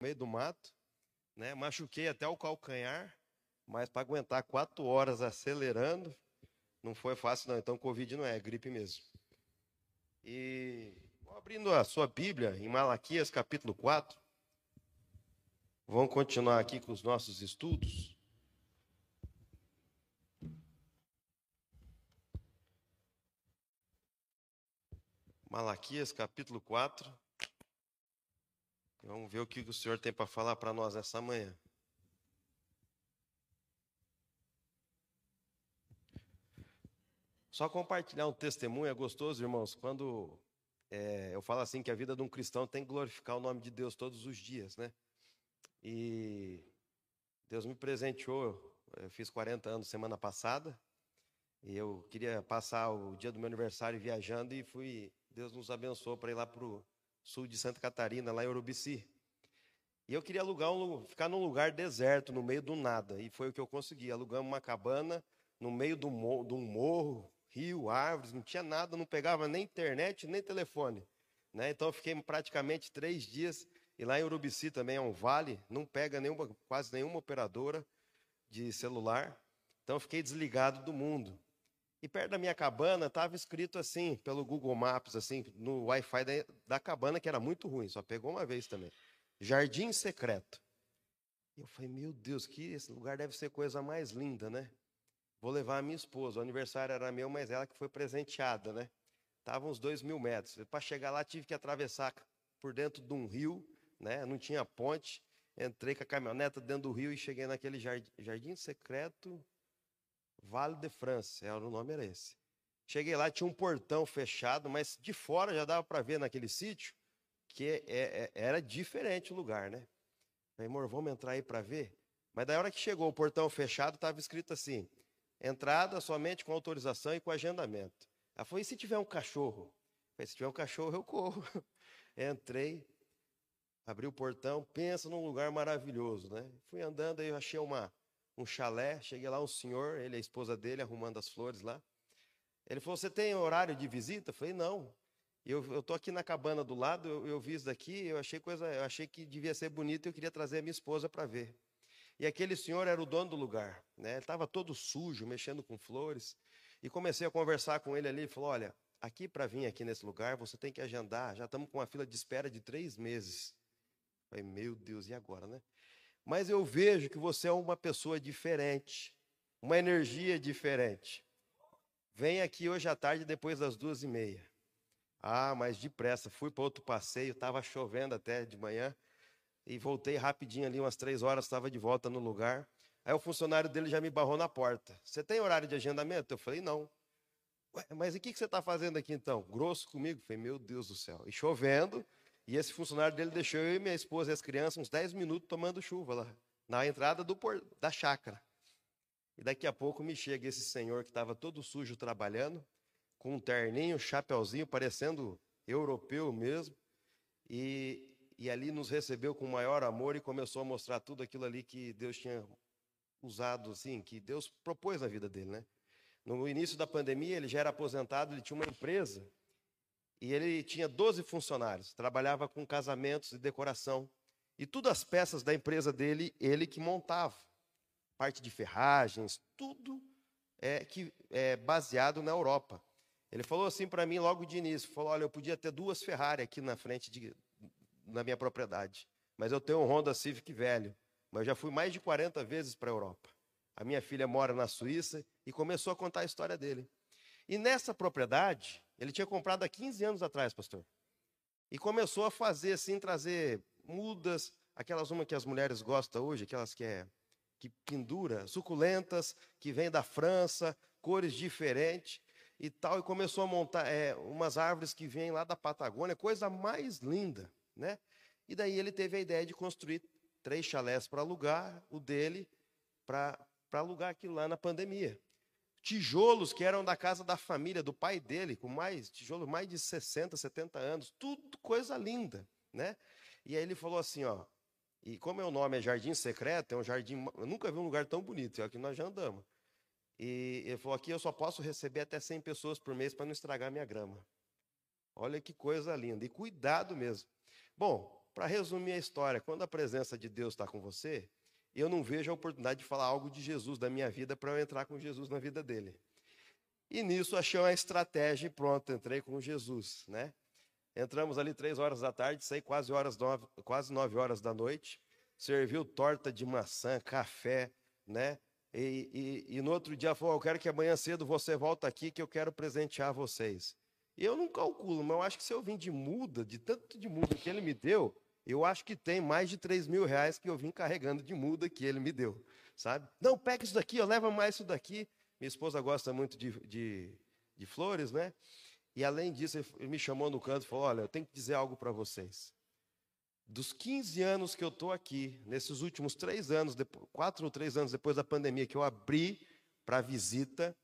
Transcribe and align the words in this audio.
meio 0.00 0.16
do 0.16 0.26
mato, 0.26 0.74
né? 1.36 1.54
Machuquei 1.54 2.08
até 2.08 2.26
o 2.26 2.36
calcanhar, 2.36 3.14
mas 3.66 3.88
para 3.88 4.02
aguentar 4.02 4.42
quatro 4.42 4.84
horas 4.84 5.20
acelerando, 5.20 6.14
não 6.82 6.94
foi 6.94 7.14
fácil 7.14 7.50
não. 7.50 7.58
Então, 7.58 7.78
Covid 7.78 8.16
não 8.16 8.24
é, 8.24 8.36
é 8.36 8.40
gripe 8.40 8.70
mesmo. 8.70 9.04
E 10.24 10.94
abrindo 11.36 11.72
a 11.72 11.84
sua 11.84 12.06
Bíblia 12.06 12.56
em 12.56 12.68
Malaquias 12.68 13.30
capítulo 13.30 13.74
4, 13.74 14.18
vamos 15.86 16.12
continuar 16.12 16.58
aqui 16.58 16.80
com 16.80 16.92
os 16.92 17.02
nossos 17.02 17.42
estudos. 17.42 18.16
Malaquias 25.48 26.12
capítulo 26.12 26.60
4. 26.60 27.12
Vamos 29.02 29.32
ver 29.32 29.40
o 29.40 29.46
que 29.46 29.60
o 29.60 29.72
Senhor 29.72 29.98
tem 29.98 30.12
para 30.12 30.26
falar 30.26 30.56
para 30.56 30.72
nós 30.72 30.94
essa 30.94 31.20
manhã. 31.20 31.56
Só 37.50 37.68
compartilhar 37.68 38.26
um 38.26 38.32
testemunho 38.32 38.90
é 38.90 38.94
gostoso, 38.94 39.42
irmãos, 39.42 39.74
quando 39.74 40.38
é, 40.90 41.30
eu 41.34 41.42
falo 41.42 41.60
assim 41.60 41.82
que 41.82 41.90
a 41.90 41.94
vida 41.94 42.16
de 42.16 42.22
um 42.22 42.28
cristão 42.28 42.66
tem 42.66 42.84
que 42.84 42.88
glorificar 42.88 43.36
o 43.36 43.40
nome 43.40 43.60
de 43.60 43.70
Deus 43.70 43.94
todos 43.94 44.24
os 44.24 44.36
dias, 44.36 44.76
né? 44.76 44.92
E 45.82 46.60
Deus 47.48 47.66
me 47.66 47.74
presenteou, 47.74 48.74
eu 48.96 49.10
fiz 49.10 49.30
40 49.30 49.68
anos 49.68 49.88
semana 49.88 50.16
passada, 50.16 50.78
e 51.62 51.76
eu 51.76 52.06
queria 52.10 52.42
passar 52.42 52.90
o 52.90 53.14
dia 53.16 53.30
do 53.30 53.38
meu 53.38 53.46
aniversário 53.46 54.00
viajando 54.00 54.54
e 54.54 54.62
fui, 54.62 55.12
Deus 55.30 55.52
nos 55.52 55.70
abençoou 55.70 56.16
para 56.16 56.30
ir 56.30 56.34
lá 56.34 56.46
para 56.46 56.64
o 56.64 56.84
sul 57.22 57.46
de 57.46 57.56
Santa 57.56 57.80
Catarina, 57.80 58.32
lá 58.32 58.44
em 58.44 58.48
Urubici. 58.48 59.06
E 60.08 60.14
eu 60.14 60.22
queria 60.22 60.40
alugar 60.40 60.72
um, 60.72 61.06
ficar 61.06 61.28
num 61.28 61.38
lugar 61.38 61.70
deserto, 61.70 62.32
no 62.32 62.42
meio 62.42 62.60
do 62.60 62.74
nada. 62.74 63.22
E 63.22 63.28
foi 63.30 63.48
o 63.48 63.52
que 63.52 63.60
eu 63.60 63.66
consegui. 63.66 64.10
Alugamos 64.10 64.48
uma 64.48 64.60
cabana 64.60 65.22
no 65.60 65.70
meio 65.70 65.96
de 65.96 66.06
um 66.06 66.10
morro, 66.10 67.30
rio, 67.48 67.88
árvores, 67.90 68.32
não 68.32 68.42
tinha 68.42 68.62
nada, 68.62 68.96
não 68.96 69.06
pegava 69.06 69.46
nem 69.46 69.62
internet, 69.62 70.26
nem 70.26 70.42
telefone. 70.42 71.06
Né? 71.52 71.70
Então 71.70 71.88
eu 71.88 71.92
fiquei 71.92 72.20
praticamente 72.22 72.90
três 72.90 73.24
dias. 73.24 73.66
E 73.98 74.04
lá 74.04 74.18
em 74.18 74.24
Urubici 74.24 74.70
também 74.70 74.96
é 74.96 75.00
um 75.00 75.12
vale, 75.12 75.60
não 75.68 75.84
pega 75.84 76.20
nenhuma, 76.20 76.48
quase 76.66 76.92
nenhuma 76.92 77.18
operadora 77.18 77.86
de 78.48 78.72
celular. 78.72 79.38
Então 79.84 79.96
eu 79.96 80.00
fiquei 80.00 80.22
desligado 80.22 80.82
do 80.84 80.92
mundo. 80.92 81.38
E 82.02 82.08
perto 82.08 82.30
da 82.30 82.38
minha 82.38 82.54
cabana 82.54 83.06
estava 83.06 83.36
escrito 83.36 83.78
assim, 83.78 84.16
pelo 84.16 84.44
Google 84.44 84.74
Maps, 84.74 85.14
assim, 85.14 85.44
no 85.56 85.84
Wi-Fi 85.84 86.24
da, 86.24 86.32
da, 86.66 86.80
cabana, 86.80 87.20
que 87.20 87.28
era 87.28 87.38
muito 87.38 87.68
ruim, 87.68 87.88
só 87.88 88.00
pegou 88.00 88.30
uma 88.30 88.46
vez 88.46 88.66
também. 88.66 88.90
Jardim 89.38 89.92
secreto. 89.92 90.60
E 91.56 91.60
eu 91.60 91.66
falei, 91.66 91.90
meu 91.90 92.12
Deus, 92.12 92.46
que 92.46 92.72
esse 92.72 92.90
lugar 92.90 93.18
deve 93.18 93.36
ser 93.36 93.50
coisa 93.50 93.82
mais 93.82 94.10
linda, 94.10 94.48
né? 94.48 94.70
Vou 95.42 95.50
levar 95.50 95.78
a 95.78 95.82
minha 95.82 95.96
esposa. 95.96 96.38
O 96.38 96.42
aniversário 96.42 96.94
era 96.94 97.12
meu, 97.12 97.28
mas 97.28 97.50
ela 97.50 97.66
que 97.66 97.76
foi 97.76 97.88
presenteada, 97.88 98.72
né? 98.72 98.88
Tava 99.44 99.66
uns 99.66 99.78
dois 99.78 100.02
mil 100.02 100.18
metros. 100.18 100.56
Para 100.70 100.80
chegar 100.80 101.10
lá, 101.10 101.22
tive 101.22 101.46
que 101.46 101.54
atravessar 101.54 102.14
por 102.60 102.72
dentro 102.72 103.02
de 103.02 103.12
um 103.12 103.26
rio, 103.26 103.66
né? 103.98 104.24
Não 104.24 104.38
tinha 104.38 104.64
ponte. 104.64 105.22
Entrei 105.56 105.94
com 105.94 106.02
a 106.02 106.06
caminhoneta 106.06 106.60
dentro 106.60 106.84
do 106.84 106.92
rio 106.92 107.12
e 107.12 107.16
cheguei 107.16 107.46
naquele 107.46 107.78
jardim, 107.78 108.10
jardim 108.18 108.54
secreto 108.54 109.42
Vale 110.42 110.76
de 110.76 110.88
France, 110.88 111.44
era, 111.44 111.58
o 111.58 111.70
nome 111.70 111.92
era 111.92 112.04
esse. 112.04 112.36
Cheguei 112.86 113.14
lá, 113.14 113.30
tinha 113.30 113.46
um 113.46 113.52
portão 113.52 114.04
fechado, 114.04 114.68
mas 114.68 114.98
de 115.00 115.12
fora 115.12 115.54
já 115.54 115.64
dava 115.64 115.84
para 115.84 116.02
ver 116.02 116.18
naquele 116.18 116.48
sítio 116.48 116.94
que 117.48 117.64
é, 117.64 117.82
é, 117.86 118.30
era 118.34 118.60
diferente 118.60 119.32
o 119.32 119.36
lugar, 119.36 119.70
né? 119.70 119.86
Falei, 120.56 120.68
amor, 120.68 120.88
vamos 120.88 121.12
entrar 121.12 121.32
aí 121.32 121.42
para 121.42 121.60
ver? 121.60 121.96
Mas 122.32 122.46
da 122.46 122.58
hora 122.58 122.70
que 122.70 122.78
chegou 122.78 123.08
o 123.08 123.12
portão 123.12 123.48
fechado, 123.48 123.94
estava 123.94 124.18
escrito 124.18 124.52
assim: 124.52 124.88
entrada 125.40 126.00
somente 126.00 126.44
com 126.44 126.52
autorização 126.52 127.14
e 127.14 127.20
com 127.20 127.30
agendamento. 127.30 128.08
Ela 128.36 128.44
falou: 128.44 128.60
e 128.60 128.64
se 128.64 128.76
tiver 128.76 128.98
um 128.98 129.04
cachorro? 129.04 129.72
Falei, 130.16 130.26
se 130.26 130.36
tiver 130.36 130.48
um 130.48 130.52
cachorro, 130.52 130.94
eu 130.94 131.04
corro. 131.04 131.44
Entrei, 132.16 132.86
abri 133.86 134.06
o 134.06 134.12
portão, 134.12 134.64
pensa 134.72 135.08
num 135.08 135.24
lugar 135.24 135.50
maravilhoso, 135.50 136.32
né? 136.32 136.50
Fui 136.68 136.80
andando, 136.80 137.20
aí 137.20 137.28
eu 137.28 137.36
achei 137.36 137.58
uma, 137.58 137.92
um 138.40 138.46
chalé. 138.46 139.00
Cheguei 139.00 139.28
lá, 139.28 139.42
um 139.42 139.46
senhor, 139.46 139.98
ele 139.98 140.16
a 140.16 140.18
esposa 140.18 140.56
dele, 140.56 140.82
arrumando 140.82 141.18
as 141.18 141.28
flores 141.28 141.60
lá. 141.62 141.80
Ele 142.66 142.80
falou: 142.80 142.96
Você 142.96 143.10
tem 143.10 143.34
horário 143.34 143.74
de 143.74 143.86
visita? 143.86 144.30
Eu 144.30 144.34
falei: 144.34 144.52
Não. 144.52 144.92
Eu 145.44 145.80
estou 145.80 145.96
aqui 145.96 146.12
na 146.12 146.22
cabana 146.22 146.62
do 146.62 146.74
lado, 146.74 147.08
eu, 147.08 147.26
eu 147.26 147.40
vi 147.40 147.54
isso 147.54 147.64
daqui, 147.64 148.06
eu 148.06 148.18
achei 148.18 148.38
coisa, 148.38 148.66
eu 148.66 148.84
achei 148.84 149.06
que 149.06 149.24
devia 149.24 149.54
ser 149.54 149.70
bonito 149.70 150.06
e 150.06 150.08
eu 150.10 150.12
queria 150.12 150.30
trazer 150.30 150.58
a 150.58 150.62
minha 150.62 150.70
esposa 150.70 151.08
para 151.08 151.24
ver. 151.24 151.56
E 152.18 152.26
aquele 152.26 152.54
senhor 152.54 152.86
era 152.86 153.00
o 153.00 153.06
dono 153.06 153.30
do 153.30 153.36
lugar, 153.36 153.82
né? 153.96 154.12
Ele 154.12 154.18
estava 154.18 154.46
todo 154.46 154.74
sujo, 154.74 155.26
mexendo 155.26 155.62
com 155.62 155.78
flores. 155.78 156.36
E 156.82 156.90
comecei 156.90 157.26
a 157.26 157.30
conversar 157.30 157.80
com 157.80 157.96
ele 157.96 158.06
ali, 158.06 158.20
ele 158.20 158.28
falou: 158.28 158.50
Olha, 158.50 158.74
aqui 159.00 159.26
para 159.26 159.46
vir 159.46 159.66
aqui 159.66 159.84
nesse 159.84 160.04
lugar, 160.04 160.36
você 160.36 160.56
tem 160.56 160.72
que 160.72 160.80
agendar. 160.80 161.34
Já 161.34 161.46
estamos 161.46 161.68
com 161.70 161.78
uma 161.78 161.86
fila 161.86 162.06
de 162.06 162.14
espera 162.14 162.50
de 162.50 162.60
três 162.60 162.96
meses. 162.96 163.54
Eu 164.24 164.28
falei, 164.28 164.44
meu 164.44 164.74
Deus, 164.76 165.08
e 165.08 165.14
agora, 165.14 165.46
né? 165.46 165.60
Mas 166.24 166.48
eu 166.48 166.64
vejo 166.64 167.08
que 167.08 167.18
você 167.18 167.48
é 167.48 167.52
uma 167.52 167.76
pessoa 167.76 168.20
diferente, 168.20 169.14
uma 169.60 169.78
energia 169.78 170.38
diferente. 170.38 171.24
Vem 172.14 172.42
aqui 172.42 172.68
hoje 172.68 172.88
à 172.88 172.94
tarde, 172.94 173.24
depois 173.24 173.58
das 173.58 173.76
duas 173.76 174.02
e 174.02 174.06
meia. 174.06 174.44
Ah, 175.22 175.54
mas 175.54 175.78
depressa. 175.78 176.30
Fui 176.30 176.50
para 176.50 176.64
outro 176.64 176.82
passeio, 176.82 177.32
estava 177.32 177.62
chovendo 177.62 178.14
até 178.14 178.44
de 178.44 178.56
manhã. 178.56 178.94
E 179.66 179.78
voltei 179.78 180.16
rapidinho 180.16 180.66
ali, 180.66 180.80
umas 180.80 180.96
três 180.96 181.22
horas, 181.22 181.44
estava 181.44 181.70
de 181.70 181.78
volta 181.78 182.08
no 182.08 182.18
lugar. 182.18 182.68
Aí 183.04 183.14
o 183.14 183.18
funcionário 183.18 183.68
dele 183.68 183.88
já 183.88 184.00
me 184.00 184.10
barrou 184.10 184.36
na 184.36 184.48
porta. 184.48 184.98
Você 185.02 185.22
tem 185.22 185.40
horário 185.40 185.68
de 185.68 185.74
agendamento? 185.74 186.32
Eu 186.34 186.38
falei, 186.38 186.60
não. 186.60 186.90
Ué, 187.74 187.84
mas 187.94 188.14
o 188.14 188.20
que, 188.20 188.32
que 188.32 188.38
você 188.38 188.46
está 188.46 188.60
fazendo 188.60 188.96
aqui 188.96 189.12
então? 189.12 189.42
Grosso 189.42 189.88
comigo? 189.88 190.20
Eu 190.20 190.24
falei, 190.24 190.42
meu 190.42 190.58
Deus 190.58 190.88
do 190.88 190.94
céu. 190.94 191.22
E 191.26 191.32
chovendo, 191.32 192.04
e 192.46 192.56
esse 192.56 192.72
funcionário 192.72 193.16
dele 193.16 193.30
deixou 193.30 193.60
eu 193.60 193.76
e 193.76 193.78
minha 193.78 193.94
esposa 193.94 194.30
e 194.30 194.34
as 194.34 194.42
crianças 194.42 194.78
uns 194.78 194.88
10 194.88 195.12
minutos 195.12 195.48
tomando 195.48 195.80
chuva 195.80 196.14
lá, 196.14 196.36
na 196.68 196.86
entrada 196.86 197.22
do 197.22 197.36
por... 197.36 197.64
da 197.80 197.90
chácara. 197.90 198.42
E 199.36 199.44
daqui 199.44 199.66
a 199.66 199.72
pouco 199.72 200.02
me 200.02 200.14
chega 200.14 200.48
esse 200.48 200.64
senhor 200.64 201.02
que 201.02 201.10
estava 201.10 201.34
todo 201.34 201.62
sujo 201.62 201.96
trabalhando, 201.96 202.64
com 203.18 203.36
um 203.36 203.40
terninho, 203.40 203.98
chapeuzinho, 203.98 204.66
parecendo 204.66 205.40
europeu 205.66 206.32
mesmo. 206.32 206.76
E, 207.48 208.14
e 208.38 208.50
ali 208.50 208.70
nos 208.70 208.90
recebeu 208.90 209.34
com 209.34 209.46
maior 209.46 209.82
amor 209.82 210.16
e 210.16 210.20
começou 210.20 210.62
a 210.62 210.64
mostrar 210.64 211.00
tudo 211.00 211.22
aquilo 211.22 211.44
ali 211.44 211.62
que 211.62 211.92
Deus 211.94 212.18
tinha 212.18 212.46
usado, 213.22 213.70
assim, 213.70 214.02
que 214.02 214.20
Deus 214.20 214.48
propôs 214.62 215.00
na 215.00 215.08
vida 215.08 215.28
dele, 215.28 215.50
né? 215.50 215.64
No 216.24 216.46
início 216.48 216.76
da 216.76 216.86
pandemia, 216.86 217.36
ele 217.36 217.48
já 217.48 217.60
era 217.60 217.70
aposentado, 217.70 218.34
ele 218.34 218.42
tinha 218.42 218.54
uma 218.54 218.66
empresa 218.66 219.26
e 220.20 220.34
ele 220.34 220.62
tinha 220.62 220.86
12 220.86 221.22
funcionários, 221.22 221.94
trabalhava 221.94 222.48
com 222.48 222.66
casamentos 222.66 223.32
e 223.32 223.38
decoração. 223.38 224.08
E 224.58 224.66
todas 224.66 224.92
as 224.92 225.04
peças 225.04 225.42
da 225.42 225.54
empresa 225.54 225.92
dele, 225.92 226.34
ele 226.38 226.66
que 226.66 226.78
montava. 226.78 227.34
Parte 228.18 228.42
de 228.42 228.50
ferragens, 228.50 229.40
tudo 229.56 230.02
é, 230.58 230.84
que 230.84 231.12
é 231.30 231.56
baseado 231.56 232.22
na 232.22 232.30
Europa. 232.30 232.82
Ele 233.32 233.42
falou 233.42 233.66
assim 233.66 233.86
para 233.86 234.04
mim 234.04 234.18
logo 234.18 234.44
de 234.44 234.58
início, 234.58 234.92
falou, 234.92 235.12
olha, 235.12 235.22
eu 235.22 235.30
podia 235.30 235.56
ter 235.56 235.70
duas 235.70 236.02
Ferrari 236.02 236.42
aqui 236.42 236.60
na 236.60 236.76
frente 236.76 237.10
de, 237.10 237.34
na 238.04 238.22
minha 238.22 238.36
propriedade, 238.36 239.08
mas 239.36 239.52
eu 239.52 239.60
tenho 239.60 239.78
um 239.78 239.86
Honda 239.86 240.12
Civic 240.12 240.52
velho, 240.52 240.94
mas 241.30 241.42
eu 241.42 241.46
já 241.46 241.54
fui 241.54 241.70
mais 241.70 241.92
de 241.92 242.00
40 242.00 242.44
vezes 242.44 242.74
para 242.74 242.90
a 242.90 242.92
Europa. 242.92 243.30
A 243.76 243.84
minha 243.84 244.02
filha 244.02 244.26
mora 244.26 244.52
na 244.52 244.68
Suíça 244.68 245.24
e 245.46 245.52
começou 245.52 245.92
a 245.92 245.96
contar 245.96 246.20
a 246.20 246.24
história 246.24 246.58
dele. 246.58 246.90
E 247.50 247.58
nessa 247.58 247.92
propriedade, 247.92 248.80
ele 248.96 249.10
tinha 249.10 249.26
comprado 249.26 249.64
há 249.64 249.68
15 249.68 250.04
anos 250.04 250.22
atrás, 250.22 250.54
pastor. 250.54 250.86
E 251.68 251.76
começou 251.76 252.24
a 252.24 252.30
fazer 252.30 252.74
assim, 252.74 253.00
trazer 253.00 253.60
mudas, 253.82 254.52
aquelas 254.76 255.10
uma 255.10 255.26
que 255.26 255.34
as 255.34 255.44
mulheres 255.44 255.82
gostam 255.82 256.24
hoje, 256.24 256.44
aquelas 256.44 256.72
que 256.72 256.84
é 256.84 257.08
que 257.58 257.68
pendura, 257.84 258.46
suculentas, 258.46 259.34
que 259.58 259.72
vem 259.72 259.90
da 259.90 260.00
França, 260.00 260.76
cores 261.02 261.32
diferentes 261.32 262.20
e 262.58 262.70
tal, 262.70 263.00
e 263.00 263.02
começou 263.02 263.42
a 263.42 263.48
montar 263.48 263.84
é, 263.84 264.14
umas 264.14 264.56
árvores 264.56 264.94
que 264.94 265.08
vêm 265.08 265.32
lá 265.32 265.42
da 265.42 265.56
Patagônia, 265.56 266.14
coisa 266.14 266.48
mais 266.48 266.98
linda, 266.98 267.50
né? 267.74 267.98
E 268.48 268.54
daí 268.54 268.78
ele 268.78 268.92
teve 268.92 269.16
a 269.16 269.20
ideia 269.20 269.44
de 269.44 269.52
construir 269.52 270.00
três 270.40 270.64
chalés 270.64 271.08
para 271.08 271.20
alugar, 271.20 271.82
o 271.90 271.98
dele 271.98 272.48
para 273.04 273.36
alugar 273.72 274.10
aquilo 274.10 274.34
lá 274.34 274.46
na 274.46 274.56
pandemia 274.56 275.20
tijolos 275.82 276.52
que 276.52 276.64
eram 276.64 276.84
da 276.84 276.96
casa 276.96 277.24
da 277.24 277.36
família, 277.36 277.82
do 277.82 277.92
pai 277.92 278.20
dele, 278.20 278.56
com 278.56 278.68
mais 278.68 279.10
tijolos, 279.10 279.48
mais 279.48 279.66
de 279.68 279.78
60, 279.78 280.36
70 280.36 280.78
anos, 280.78 281.12
tudo 281.18 281.58
coisa 281.58 281.96
linda, 281.96 282.46
né? 282.72 282.96
E 283.44 283.56
aí 283.56 283.62
ele 283.62 283.74
falou 283.74 283.98
assim, 283.98 284.24
ó, 284.24 284.44
e 285.02 285.16
como 285.16 285.40
meu 285.40 285.50
nome 285.50 285.78
é 285.78 285.80
Jardim 285.80 286.12
Secreto, 286.12 286.72
é 286.72 286.76
um 286.76 286.82
jardim, 286.82 287.26
eu 287.36 287.46
nunca 287.46 287.72
vi 287.72 287.78
um 287.78 287.84
lugar 287.84 288.04
tão 288.04 288.20
bonito, 288.20 288.60
é 288.60 288.64
aqui 288.64 288.78
nós 288.78 288.96
já 288.96 289.04
andamos. 289.04 289.44
E 290.18 290.62
ele 290.66 290.76
falou 290.76 290.94
aqui 290.94 291.10
eu 291.10 291.18
só 291.18 291.32
posso 291.32 291.62
receber 291.62 292.00
até 292.00 292.20
100 292.20 292.42
pessoas 292.42 292.78
por 292.78 292.94
mês 292.94 293.14
para 293.14 293.24
não 293.24 293.32
estragar 293.32 293.72
minha 293.72 293.86
grama. 293.86 294.22
Olha 295.16 295.40
que 295.40 295.54
coisa 295.54 295.96
linda, 295.96 296.24
e 296.24 296.28
cuidado 296.28 296.94
mesmo. 296.94 297.28
Bom, 297.76 298.20
para 298.34 298.46
resumir 298.46 298.92
a 298.92 298.98
história, 298.98 299.40
quando 299.40 299.62
a 299.62 299.68
presença 299.68 300.18
de 300.18 300.28
Deus 300.28 300.52
está 300.52 300.66
com 300.66 300.80
você, 300.80 301.28
eu 301.74 301.88
não 301.88 302.02
vejo 302.02 302.30
a 302.30 302.34
oportunidade 302.34 302.80
de 302.80 302.84
falar 302.84 303.04
algo 303.04 303.30
de 303.30 303.40
Jesus 303.40 303.78
da 303.78 303.88
minha 303.88 304.10
vida 304.10 304.36
para 304.36 304.52
eu 304.52 304.58
entrar 304.58 304.84
com 304.84 304.98
Jesus 304.98 305.28
na 305.28 305.38
vida 305.38 305.62
dele. 305.62 305.94
E 306.90 307.02
nisso 307.02 307.36
achei 307.36 307.60
uma 307.60 307.72
estratégia 307.72 308.48
e 308.48 308.50
pronto, 308.50 308.92
entrei 308.92 309.22
com 309.22 309.40
Jesus, 309.40 310.04
né? 310.08 310.32
Entramos 310.96 311.38
ali 311.38 311.54
três 311.54 311.78
horas 311.78 312.00
da 312.00 312.12
tarde, 312.12 312.44
saí 312.44 312.60
quase, 312.60 312.92
horas 312.92 313.16
nove, 313.16 313.46
quase 313.64 313.92
nove 313.92 314.18
horas 314.18 314.40
da 314.40 314.52
noite, 314.52 315.00
serviu 315.38 315.84
torta 315.84 316.32
de 316.32 316.44
maçã, 316.44 316.98
café, 317.00 317.70
né? 318.06 318.38
E, 318.74 319.46
e, 319.48 319.56
e 319.56 319.62
no 319.62 319.70
outro 319.70 319.96
dia 319.96 320.14
falou: 320.14 320.34
Eu 320.34 320.40
quero 320.40 320.58
que 320.58 320.68
amanhã 320.68 320.96
cedo 320.96 321.24
você 321.24 321.56
volta 321.56 321.86
aqui 321.86 322.10
que 322.10 322.20
eu 322.20 322.26
quero 322.26 322.52
presentear 322.52 323.12
vocês. 323.12 323.76
Eu 324.16 324.36
não 324.36 324.48
calculo, 324.48 325.02
mas 325.02 325.16
eu 325.16 325.22
acho 325.22 325.38
que 325.38 325.44
se 325.44 325.52
eu 325.52 325.62
vim 325.62 325.76
de 325.76 325.90
muda, 325.90 326.44
de 326.44 326.58
tanto 326.58 326.98
de 326.98 327.08
muda 327.08 327.34
que 327.34 327.48
ele 327.48 327.60
me 327.60 327.72
deu, 327.72 328.14
eu 328.46 328.64
acho 328.64 328.84
que 328.84 328.96
tem 328.96 329.20
mais 329.20 329.48
de 329.50 329.56
3 329.56 329.86
mil 329.86 330.04
reais 330.04 330.38
que 330.38 330.48
eu 330.48 330.56
vim 330.56 330.70
carregando 330.70 331.22
de 331.22 331.34
muda 331.34 331.68
que 331.68 331.84
ele 331.84 332.00
me 332.00 332.12
deu, 332.12 332.44
sabe? 332.74 333.08
Não, 333.20 333.38
pega 333.38 333.64
isso 333.64 333.74
daqui, 333.74 333.98
eu 333.98 334.06
levo 334.06 334.30
mais 334.30 334.54
isso 334.54 334.64
daqui. 334.64 335.08
Minha 335.38 335.48
esposa 335.48 335.80
gosta 335.80 336.12
muito 336.12 336.36
de, 336.36 336.50
de, 336.66 337.14
de 337.56 337.66
flores, 337.66 338.12
né? 338.12 338.32
E 338.94 339.04
além 339.04 339.32
disso, 339.32 339.58
ele 339.78 339.88
me 339.88 339.98
chamou 339.98 340.30
no 340.30 340.40
canto 340.40 340.64
e 340.64 340.66
falou: 340.66 340.84
Olha, 340.84 341.00
eu 341.02 341.08
tenho 341.08 341.24
que 341.24 341.32
dizer 341.32 341.54
algo 341.54 341.76
para 341.76 341.92
vocês. 341.92 342.52
Dos 343.46 343.72
15 343.72 344.22
anos 344.22 344.54
que 344.54 344.62
eu 344.62 344.68
estou 344.68 344.92
aqui, 344.92 345.40
nesses 345.44 345.80
últimos 345.80 346.14
três 346.14 346.50
anos, 346.50 346.76
quatro 347.12 347.44
ou 347.44 347.50
três 347.50 347.76
anos 347.76 347.92
depois 347.92 348.16
da 348.16 348.22
pandemia, 348.22 348.66
que 348.66 348.76
eu 348.76 348.82
abri 348.82 349.40
para 349.84 350.00
visita, 350.00 350.76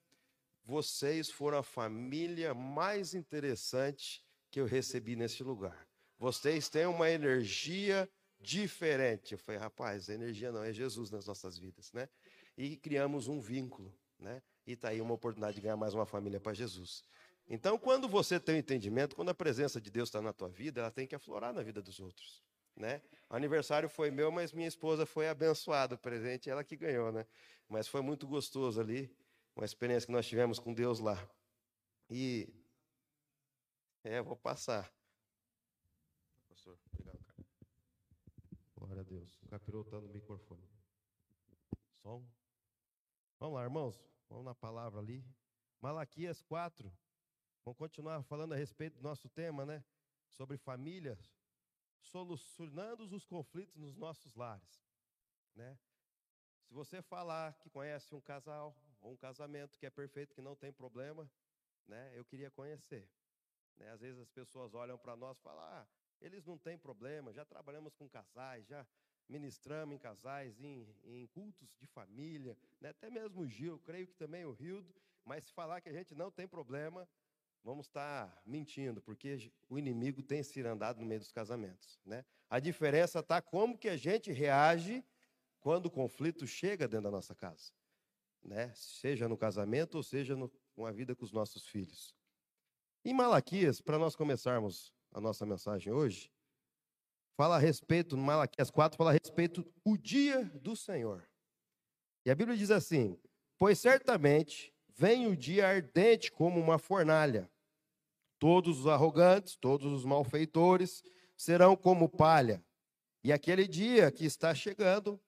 vocês 0.65 1.31
foram 1.31 1.59
a 1.59 1.63
família 1.63 2.53
mais 2.55 3.15
interessante 3.15 4.25
que 4.51 4.59
eu 4.59 4.67
recebi 4.67 5.15
nesse 5.15 5.45
lugar. 5.45 5.86
Vocês 6.19 6.69
têm 6.69 6.87
uma 6.87 7.11
energia 7.11 8.09
diferente. 8.41 9.33
Eu 9.33 9.39
falei, 9.39 9.61
rapaz, 9.61 10.09
energia 10.09 10.53
não 10.53 10.63
é 10.63 10.73
Jesus 10.73 11.11
nas 11.11 11.27
nossas 11.27 11.59
vidas, 11.59 11.93
né? 11.93 12.09
E 12.57 12.77
criamos 12.77 13.29
um 13.29 13.41
vínculo, 13.41 13.95
né? 14.19 14.43
E 14.67 14.73
está 14.73 14.89
aí 14.89 15.01
uma 15.01 15.15
oportunidade 15.15 15.57
de 15.57 15.61
ganhar 15.61 15.77
mais 15.77 15.95
uma 15.95 16.07
família 16.07 16.41
para 16.41 16.55
Jesus. 16.55 17.05
Então, 17.49 17.79
quando 17.79 18.09
você 18.09 18.41
tem 18.41 18.55
o 18.55 18.57
um 18.57 18.61
entendimento, 18.61 19.15
quando 19.15 19.29
a 19.29 19.35
presença 19.35 19.81
de 19.81 19.91
Deus 19.91 20.09
está 20.09 20.21
na 20.21 20.33
tua 20.33 20.49
vida, 20.49 20.81
ela 20.81 20.91
tem 20.91 21.07
que 21.07 21.15
aflorar 21.15 21.53
na 21.53 21.63
vida 21.63 21.81
dos 21.81 22.01
outros, 22.01 22.43
né? 22.75 23.01
O 23.31 23.37
aniversário 23.37 23.89
foi 23.89 24.11
meu, 24.11 24.33
mas 24.33 24.53
minha 24.53 24.67
esposa 24.67 25.07
foi 25.07 25.29
abençoada, 25.29 25.95
o 25.95 25.99
presente 25.99 26.51
ela 26.51 26.65
que 26.65 26.77
ganhou, 26.77 27.13
né? 27.13 27.25
Mas 27.69 27.87
foi 27.87 28.01
muito 28.01 28.27
gostoso 28.27 28.81
ali, 28.81 29.15
uma 29.55 29.65
experiência 29.65 30.07
que 30.07 30.13
nós 30.13 30.27
tivemos 30.27 30.59
com 30.59 30.75
Deus 30.75 30.99
lá. 30.99 31.17
E 32.11 32.49
é, 34.03 34.21
vou 34.21 34.37
passar. 34.37 34.93
Pastor, 36.49 36.79
obrigado, 36.93 37.25
cara. 37.25 37.45
Glória 38.87 39.01
a 39.01 39.05
Deus. 39.05 39.43
O 39.43 39.49
capiroto 39.49 39.89
está 39.89 40.01
no 40.01 40.09
microfone. 40.09 40.63
Som. 41.91 42.25
Vamos 43.37 43.57
lá, 43.57 43.65
irmãos. 43.65 44.01
Vamos 44.29 44.45
na 44.45 44.55
palavra 44.55 45.01
ali. 45.01 45.25
Malaquias 45.81 46.41
4. 46.43 46.89
Vamos 47.65 47.77
continuar 47.77 48.23
falando 48.23 48.55
a 48.55 48.57
respeito 48.57 48.99
do 48.99 49.03
nosso 49.03 49.29
tema, 49.29 49.67
né? 49.67 49.85
Sobre 50.29 50.57
famílias, 50.57 51.35
solucionando 51.99 53.13
os 53.13 53.27
conflitos 53.27 53.75
nos 53.77 53.97
nossos 53.97 54.37
lares, 54.37 54.87
né? 55.53 55.77
Se 56.63 56.73
você 56.73 57.03
falar 57.03 57.55
que 57.55 57.69
conhece 57.69 58.15
um 58.15 58.21
casal 58.21 58.77
ou 59.01 59.15
um 59.15 59.17
casamento 59.17 59.77
que 59.81 59.87
é 59.87 59.91
perfeito, 59.91 60.33
que 60.33 60.41
não 60.41 60.55
tem 60.55 60.73
problema, 60.73 61.29
né? 61.89 62.17
Eu 62.17 62.25
queria 62.25 62.53
conhecer. 62.53 63.11
Né? 63.79 63.91
Às 63.91 64.01
vezes 64.01 64.21
as 64.21 64.31
pessoas 64.31 64.75
olham 64.75 64.97
para 64.97 65.17
nós 65.17 65.37
e 65.37 65.43
falam: 65.43 65.65
ah, 65.65 65.89
eles 66.21 66.45
não 66.45 66.57
têm 66.59 66.79
problema, 66.79 67.33
já 67.33 67.45
trabalhamos 67.45 67.95
com 67.95 68.09
casais, 68.09 68.67
já 68.67 68.87
ministramos 69.29 69.95
em 69.95 69.99
casais, 69.99 70.61
em, 70.61 70.87
em 71.05 71.27
cultos 71.29 71.75
de 71.79 71.87
família, 71.87 72.57
né? 72.81 72.91
até 72.91 73.11
mesmo 73.11 73.43
o 73.43 73.49
Gil, 73.49 73.79
creio 73.81 74.07
que 74.07 74.15
também 74.15 74.45
o 74.45 74.53
Rildo, 74.53 74.95
mas 75.25 75.45
se 75.45 75.53
falar 75.53 75.81
que 75.81 75.89
a 75.89 75.93
gente 75.93 76.15
não 76.15 76.31
tem 76.31 76.47
problema, 76.47 77.09
vamos 77.65 77.87
estar 77.87 78.41
mentindo, 78.47 79.03
porque 79.03 79.53
o 79.69 79.77
inimigo 79.77 80.23
tem 80.23 80.43
se 80.43 80.61
andado 80.61 81.01
no 81.01 81.07
meio 81.07 81.21
dos 81.21 81.33
casamentos. 81.33 81.99
Né? 82.05 82.25
A 82.49 82.61
diferença 82.61 83.19
está 83.19 83.43
como 83.43 83.77
que 83.77 83.89
a 83.89 83.97
gente 83.97 84.31
reage 84.31 85.05
quando 85.59 85.87
o 85.87 85.91
conflito 85.91 86.47
chega 86.47 86.87
dentro 86.87 87.05
da 87.05 87.11
nossa 87.11 87.35
casa. 87.35 87.73
Né? 88.41 88.73
Seja 88.77 89.29
no 89.29 89.37
casamento 89.37 89.97
ou 89.97 90.03
seja 90.05 90.37
no, 90.37 90.49
com 90.73 90.87
a 90.87 90.93
vida 90.93 91.17
com 91.17 91.25
os 91.25 91.33
nossos 91.33 91.67
filhos. 91.67 92.15
Em 93.05 93.13
Malaquias, 93.13 93.81
para 93.81 93.99
nós 93.99 94.15
começarmos 94.15 94.95
a 95.17 95.21
nossa 95.21 95.47
mensagem 95.47 95.93
hoje, 95.93 96.31
fala 97.37 97.57
a 97.57 97.59
respeito, 97.59 98.17
Malaquias 98.17 98.71
4, 98.71 98.97
fala 98.97 99.11
a 99.11 99.15
respeito 99.15 99.67
o 99.85 99.97
dia 99.97 100.45
do 100.63 100.77
Senhor. 100.77 101.27
E 102.25 102.31
a 102.31 102.35
Bíblia 102.35 102.57
diz 102.57 102.71
assim: 102.71 103.19
Pois 103.59 103.79
certamente 103.79 104.75
vem 104.89 105.27
o 105.27 105.37
dia 105.37 105.69
ardente 105.69 106.31
como 106.31 106.61
uma 106.61 106.79
fornalha, 106.79 107.51
Todos 108.39 108.81
os 108.81 108.87
arrogantes, 108.87 109.57
todos 109.57 109.91
os 109.91 110.05
malfeitores 110.05 111.03
serão 111.37 111.75
como 111.75 112.09
palha. 112.09 112.63
E 113.25 113.33
aquele 113.33 113.67
dia 113.67 114.13
que 114.13 114.27
está 114.27 114.55
chegando 114.55 115.19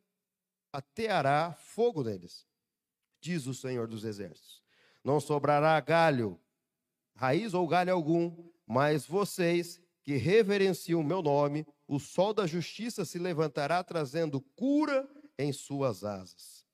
ateará 0.71 1.55
fogo 1.55 2.05
neles, 2.05 2.47
diz 3.19 3.47
o 3.47 3.55
Senhor 3.55 3.89
dos 3.89 4.05
Exércitos. 4.05 4.63
Não 5.03 5.21
sobrará 5.21 5.81
galho, 5.81 6.39
raiz 7.15 7.55
ou 7.55 7.67
galho 7.67 7.93
algum, 7.93 8.51
mas 8.69 9.07
vocês 9.07 9.81
que 10.03 10.17
reverenciam 10.17 11.01
o 11.01 11.05
meu 11.05 11.23
nome, 11.23 11.67
o 11.87 11.99
sol 11.99 12.35
da 12.35 12.47
justiça 12.47 13.05
se 13.05 13.19
levantará 13.19 13.83
trazendo 13.83 14.41
cura 14.55 15.09
em 15.39 15.53
suas 15.53 16.05
asas. 16.05 16.67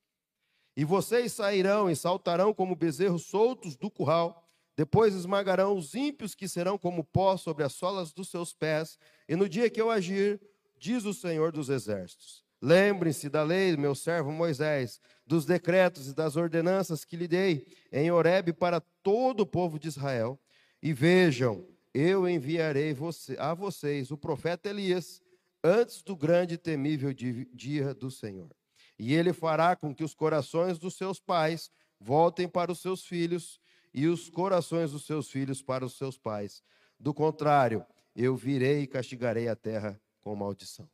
E 0.76 0.84
vocês 0.84 1.32
sairão 1.32 1.88
e 1.88 1.94
saltarão 1.94 2.52
como 2.52 2.74
bezerros 2.74 3.26
soltos 3.26 3.76
do 3.76 3.90
curral 3.90 4.44
depois 4.76 5.14
esmagarão 5.14 5.76
os 5.76 5.94
ímpios 5.94 6.34
que 6.34 6.48
serão 6.48 6.76
como 6.76 7.04
pó 7.04 7.36
sobre 7.36 7.62
as 7.62 7.72
solas 7.72 8.12
dos 8.12 8.28
seus 8.28 8.52
pés, 8.52 8.98
e 9.28 9.36
no 9.36 9.48
dia 9.48 9.70
que 9.70 9.80
eu 9.80 9.90
agir, 9.90 10.40
diz 10.78 11.04
o 11.04 11.14
Senhor 11.14 11.52
dos 11.52 11.68
Exércitos. 11.68 12.42
Lembrem-se 12.60 13.28
da 13.28 13.42
lei 13.42 13.76
meu 13.76 13.94
servo 13.94 14.32
Moisés, 14.32 15.00
dos 15.26 15.44
decretos 15.44 16.08
e 16.08 16.14
das 16.14 16.34
ordenanças 16.34 17.04
que 17.04 17.16
lhe 17.16 17.28
dei 17.28 17.66
em 17.92 18.10
Horebe 18.10 18.52
para 18.52 18.80
todo 19.02 19.40
o 19.40 19.46
povo 19.46 19.78
de 19.78 19.88
Israel. 19.88 20.40
E 20.82 20.92
vejam, 20.92 21.66
eu 21.94 22.28
enviarei 22.28 22.94
a 23.38 23.54
vocês 23.54 24.10
o 24.10 24.18
profeta 24.18 24.68
Elias 24.68 25.22
antes 25.62 26.02
do 26.02 26.16
grande 26.16 26.54
e 26.54 26.58
temível 26.58 27.14
dia 27.14 27.94
do 27.94 28.10
Senhor. 28.10 28.50
E 28.98 29.14
ele 29.14 29.32
fará 29.32 29.76
com 29.76 29.94
que 29.94 30.02
os 30.02 30.12
corações 30.12 30.78
dos 30.78 30.96
seus 30.96 31.20
pais 31.20 31.70
voltem 32.00 32.48
para 32.48 32.72
os 32.72 32.80
seus 32.80 33.06
filhos 33.06 33.60
e 33.92 34.08
os 34.08 34.28
corações 34.28 34.90
dos 34.90 35.06
seus 35.06 35.30
filhos 35.30 35.62
para 35.62 35.84
os 35.84 35.96
seus 35.96 36.18
pais. 36.18 36.62
Do 36.98 37.14
contrário, 37.14 37.86
eu 38.14 38.34
virei 38.36 38.82
e 38.82 38.86
castigarei 38.86 39.48
a 39.48 39.54
terra 39.54 40.00
com 40.20 40.34
maldição. 40.34 40.90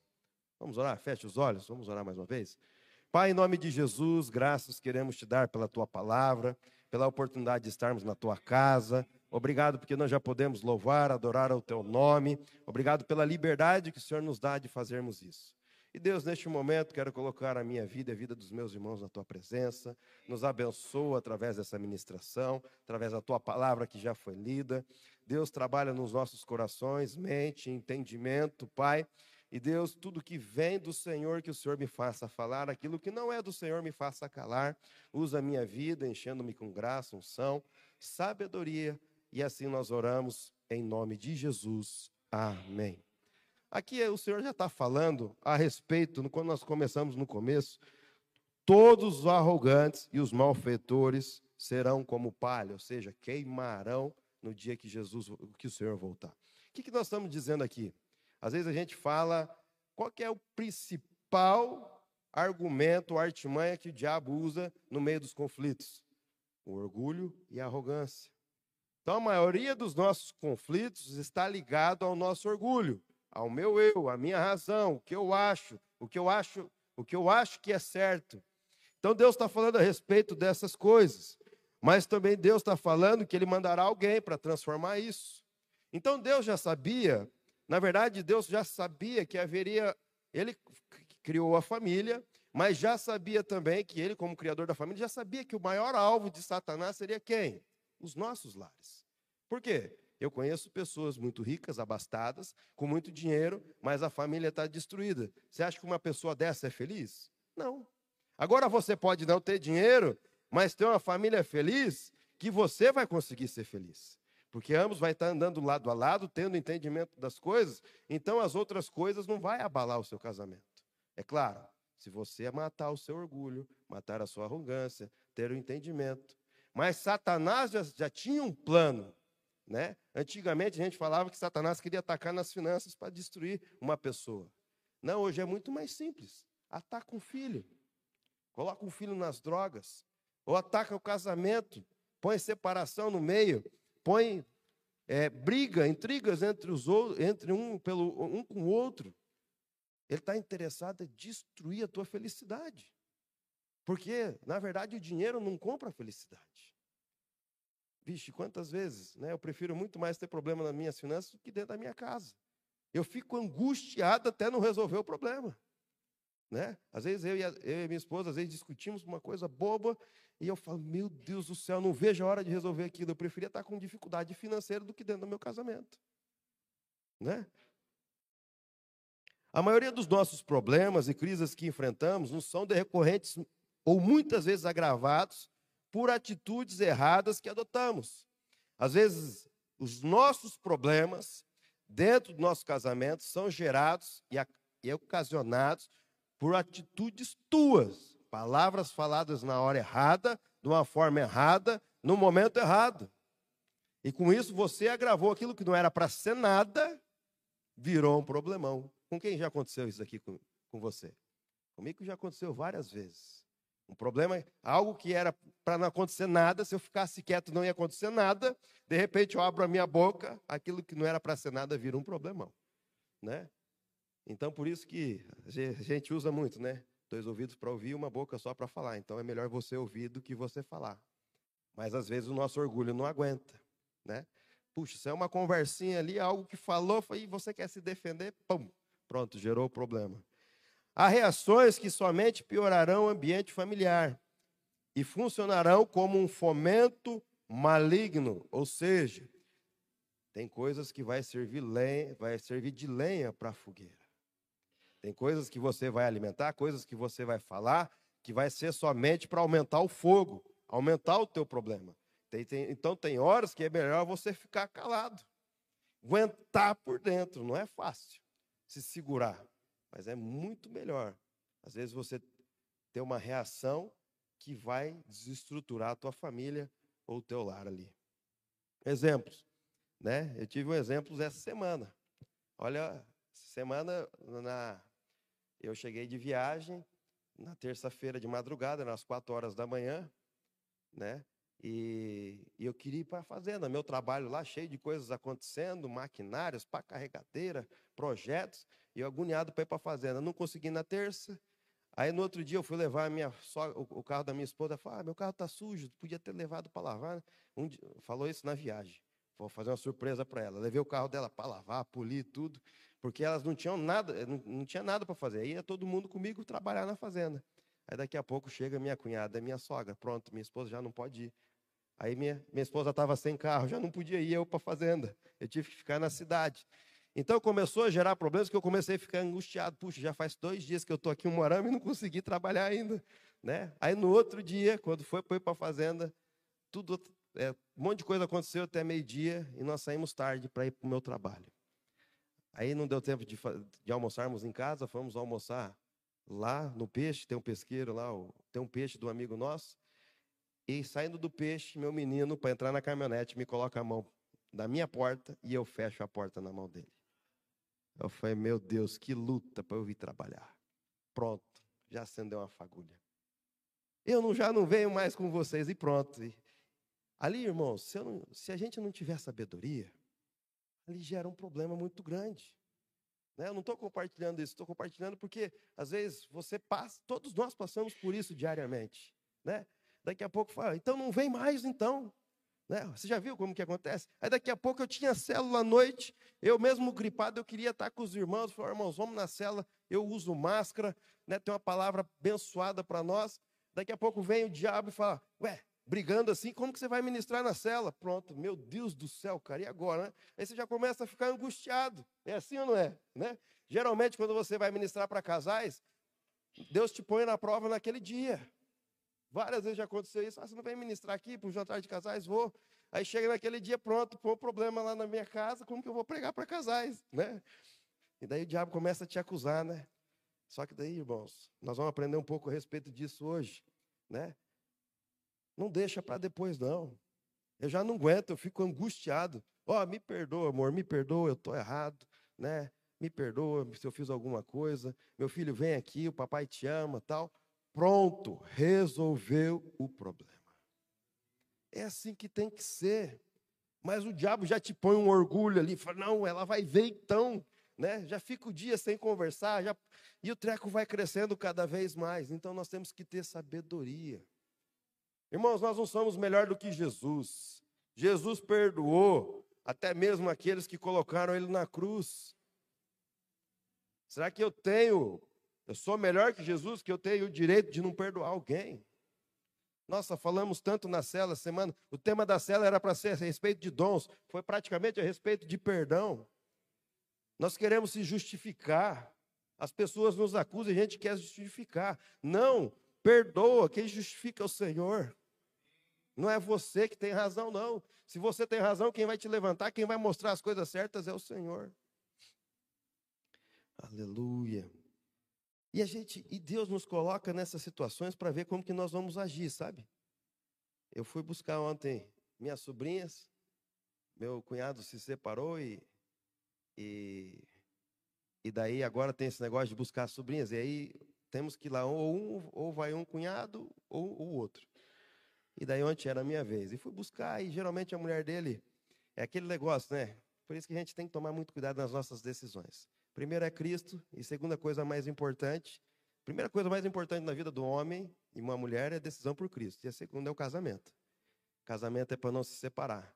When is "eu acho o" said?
75.15-76.09, 76.19-77.05